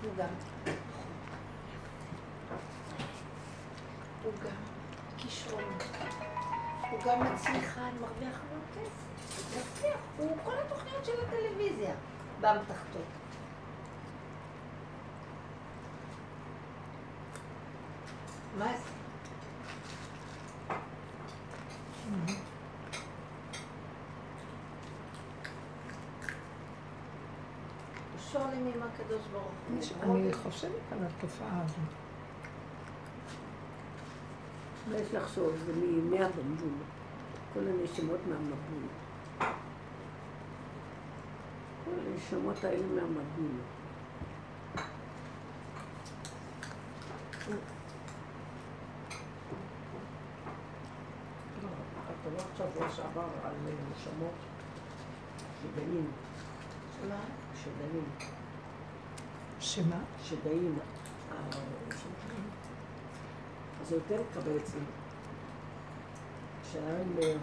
[0.01, 0.27] הוא גם...
[4.23, 4.55] הוא גם
[5.17, 5.65] כישרוני.
[6.91, 9.05] הוא גם מצליחן, מרוויח המון כסף.
[9.81, 11.93] הוא הוא כל התוכניות של הטלוויזיה
[12.41, 12.99] באמתחתו.
[28.31, 29.51] שואלים עם הקדוש ברוך
[30.03, 30.15] הוא.
[30.15, 31.77] אני חושבת על התופעה הזאת.
[34.89, 35.53] מה יש לחשוב?
[35.65, 36.69] זה מימי המבול.
[37.53, 38.87] כל הנשמות מהמבול.
[41.85, 43.57] כל הנשמות האלה מהמבול.
[51.63, 51.69] לא,
[52.09, 53.53] את אמרת שבוע שעבר על
[54.05, 54.31] נשמות
[55.61, 56.11] שדאים,
[57.09, 57.15] מה?
[57.63, 58.05] שדאים,
[59.59, 59.99] שמה?
[60.23, 60.77] שדאים.
[61.31, 61.37] אה.
[63.81, 64.79] אז זה יותר מתקבל אצלי.
[66.71, 67.17] שהיה עם...
[67.23, 67.35] אה,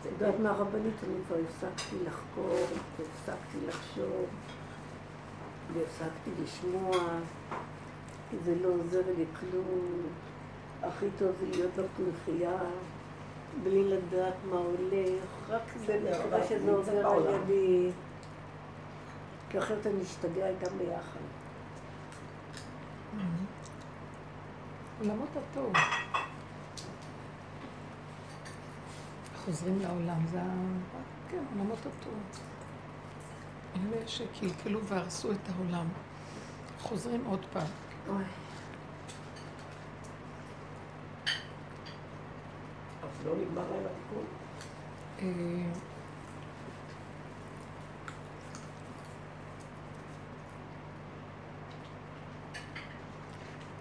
[0.00, 0.94] את יודעת מה הרבנית?
[1.04, 2.58] אני כבר הפסקתי לחקור,
[2.98, 4.26] והפסקתי לחשוב,
[5.74, 6.90] והפסקתי לשמוע,
[8.30, 10.02] כי זה לא עוזר לי כלום.
[10.88, 12.58] הכי טוב זה להיות בפלחייה,
[13.62, 17.06] בלי לדעת מה הולך, רק זה מקווה אבל שזה עובר.
[17.06, 17.90] על ידי,
[19.50, 21.20] כי אחרת אני אשתגע איתם ביחד.
[25.00, 25.72] עולמות הטוב.
[29.44, 30.46] חוזרים לעולם, זה ה...
[31.30, 32.14] כן, עולמות הטוב.
[33.76, 35.86] אלה שקלקלו והרסו את העולם.
[36.80, 37.66] חוזרים עוד פעם.
[38.08, 38.24] אוי,
[43.02, 44.24] אז לא נגמר להם התיקון.
[45.18, 45.26] אה,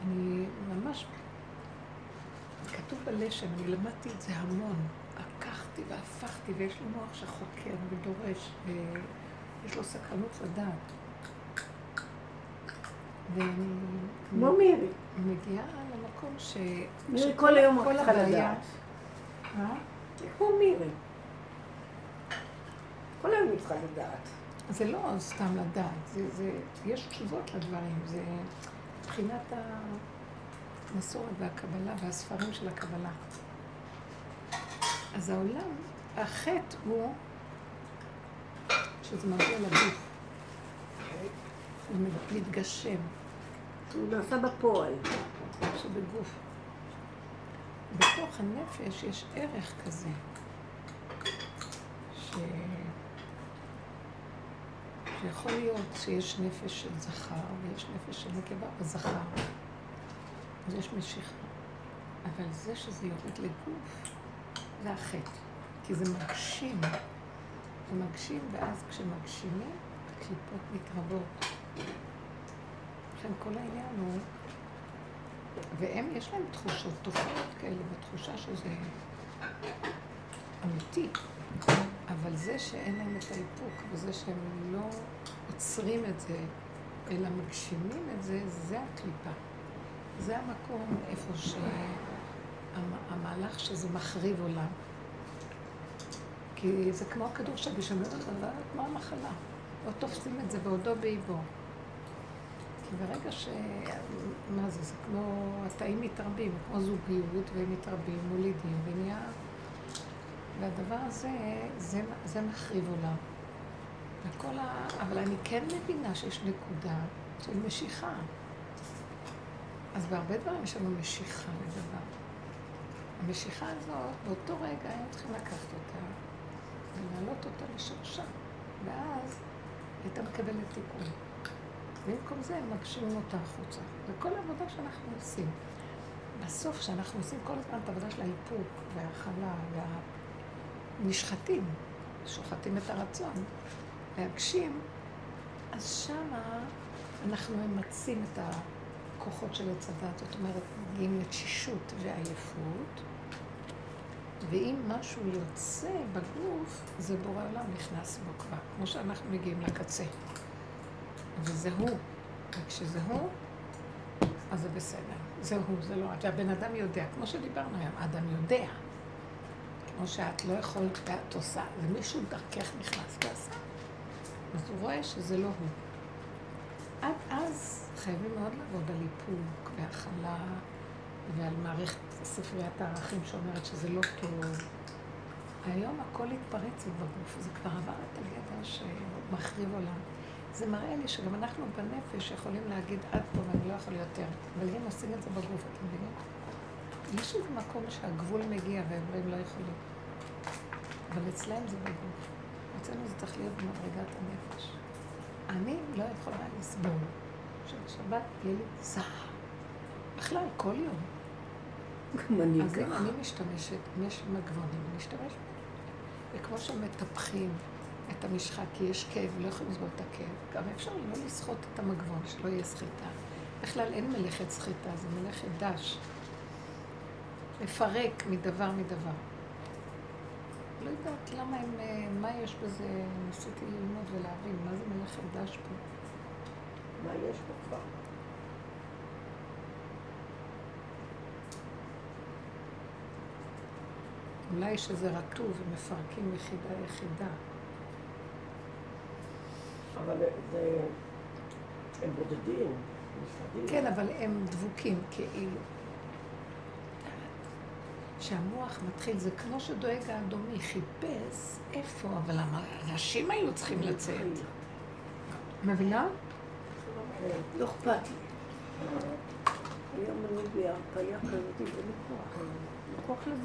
[0.04, 1.06] אני ממש,
[2.74, 4.76] כתוב בלשם, אני למדתי את זה המון.
[5.40, 10.92] לקחת והפכתי ויש לו מוח שחוקר ודורש, ויש לו סקרנות לדעת.
[13.34, 13.66] ואני
[14.30, 14.88] כמו מירי.
[15.26, 16.58] מגיעה למקום ש...
[17.10, 18.58] מירי כל היום רק צריכה לדעת.
[19.58, 19.76] מה?
[20.38, 20.90] כמו מירי.
[23.22, 24.30] כל היום היא צריכה לדעת.
[24.70, 26.52] זה לא סתם לדעת, זה, זה,
[26.86, 28.24] יש תשובות לדברים, זה
[29.02, 29.42] מבחינת
[30.94, 33.10] המסורת והקבלה והספרים של הקבלה.
[35.16, 35.70] אז העולם,
[36.18, 37.14] החטא הוא
[39.04, 40.08] שזה מגיע לגוף,
[41.90, 41.98] הוא
[42.36, 42.96] מתגשם,
[43.94, 44.94] הוא נעשה בפועל.
[45.78, 46.45] שבגוף.
[47.96, 50.10] בתוך הנפש יש ערך כזה,
[52.16, 52.36] ש...
[55.22, 59.20] שיכול להיות שיש נפש של זכר ויש נפש של נקבה בזכר,
[60.68, 61.32] אז יש משיכה.
[62.26, 64.12] אבל זה שזה יורד לגוף,
[64.84, 65.32] זה החטא.
[65.88, 66.82] כי זה מגשים.
[67.90, 69.72] זה מגשים, ואז כשמגשימים,
[70.16, 71.46] הקליפות מתרבות.
[73.18, 74.20] לכן כל העניין הוא...
[75.80, 78.70] והם, יש להם תחושות, תופעות כאלה, בתחושה שזה
[80.66, 81.08] אמיתי.
[82.08, 84.90] אבל זה שאין להם את האיפוק, וזה שהם לא
[85.54, 86.38] עוצרים את זה,
[87.12, 89.32] אלא מגשימים את זה, זה הקליפה.
[90.20, 91.34] זה המקום איפה
[93.14, 94.68] שהמהלך שזה מחריב עולם.
[96.56, 99.30] כי זה כמו הכדור שבשם לא דבר, כמו המחלה.
[99.86, 101.38] עוד תופסים את זה בעודו באיבו.
[102.90, 103.48] כי ברגע ש...
[104.56, 104.84] מה זה?
[104.84, 105.52] זה כמו...
[105.66, 109.20] התאים מתרבים, כמו זוגיות, והם מתרבים, מולידים, ונהיה...
[110.60, 111.30] והדבר הזה,
[111.78, 113.16] זה, זה מחריב עולם.
[114.28, 114.88] וכל ה...
[115.02, 116.98] אבל אני כן מבינה שיש נקודה
[117.42, 118.14] של משיכה.
[119.96, 122.04] אז בהרבה דברים יש לנו משיכה לדבר.
[123.24, 126.06] המשיכה הזאת, באותו רגע היינו צריכים לקחת אותה
[126.96, 128.24] ולהעלות אותה לשורשה.
[128.86, 129.40] ואז
[130.04, 131.12] הייתה מקבלת תיקון.
[132.08, 133.80] במקום זה הם מגשימים אותה החוצה.
[134.08, 135.50] וכל העבודה שאנחנו עושים.
[136.46, 139.54] בסוף, כשאנחנו עושים כל הזמן את העבודה של האיפוק וההכלה
[141.02, 141.64] והנשחטים,
[142.28, 143.34] שוחטים את הרצון
[144.18, 144.80] להגשים,
[145.72, 146.60] אז שמה
[147.30, 150.20] אנחנו ממצים את הכוחות של עץ הדת.
[150.20, 150.64] זאת אומרת,
[150.94, 153.02] מגיעים לתשישות ועייפות,
[154.50, 160.04] ואם משהו יוצא בגוף, זה בורא עולם נכנס בו כבר, כמו שאנחנו מגיעים לקצה.
[161.44, 161.98] וזה הוא.
[162.60, 163.30] וכשזה הוא,
[164.52, 165.16] אז זה בסדר.
[165.42, 166.24] זה הוא, זה לא את.
[166.24, 168.68] והבן אדם יודע, כמו שדיברנו היום, האדם יודע.
[169.98, 173.52] כמו שאת לא יכולת ואת עושה, ומישהו דרכך נכנס ועשה.
[174.56, 175.68] אז הוא רואה שזה לא הוא.
[177.02, 180.38] עד אז חייבים מאוד לעבוד על איפוק והכלה
[181.38, 184.46] ועל מערכת ספריית הערכים שאומרת שזה לא טוב.
[185.66, 190.15] היום הכל התפרץ בגוף, זה כבר עבר את הגדר שמחריב עולם.
[190.56, 194.26] זה מראה לי שגם אנחנו בנפש יכולים להגיד עד פה ואני לא יכול יותר,
[194.60, 196.12] אבל הם עושים את זה בגוף, אתם מבינים?
[197.14, 199.74] יש איזה מקום שהגבול מגיע והם לא יכולים.
[201.12, 202.30] אבל אצלם זה בגוף.
[202.82, 204.72] אצלנו זה צריך להיות במדרגת הנפש.
[205.50, 206.92] אני לא יכולה לסבול
[207.68, 209.04] שבשבת יהיה לי זעם.
[210.18, 210.96] בכלל, כל יום.
[212.16, 212.98] גם אני אז אם ככה.
[212.98, 215.34] אני משתמשת, אם יש מגבונים, אני אשתמש.
[216.34, 217.50] וכמו שמטפחים
[218.12, 221.80] את המשחה, כי יש כאב, לא יכולים לסבול את הכאב, גם אפשר לא לסחוט את
[221.80, 223.08] המגבון, שלא יהיה סחיטה.
[223.62, 225.98] בכלל אין מלאכת סחיטה, זה מלאכת דש.
[227.62, 229.16] לפרק מדבר מדבר.
[230.84, 235.58] לא יודעת למה הם, אה, מה יש בזה, ניסיתי ללמוד ולהבין, מה זה מלאכת דש
[235.58, 235.76] פה.
[237.06, 237.80] מה יש פה כבר?
[244.56, 247.28] אולי שזה רטוב ומפרקים יחידה יחידה.
[250.04, 250.18] אבל
[250.52, 250.80] זה...
[252.04, 252.72] הם בודדים.
[253.68, 255.60] כן, אבל הם דבוקים, כאילו.
[258.20, 264.40] שהמוח מתחיל, זה כמו שדואג האדומי, חיפש איפה, אבל הנשים היו צריכים לצאת.
[265.64, 266.08] מבינה?
[267.58, 268.16] לא אכפת לי.
[269.98, 272.40] היום אני בהרפאיה כזאת, אין לי כוח.
[272.40, 272.48] אין
[272.98, 273.32] לי כוח לזה.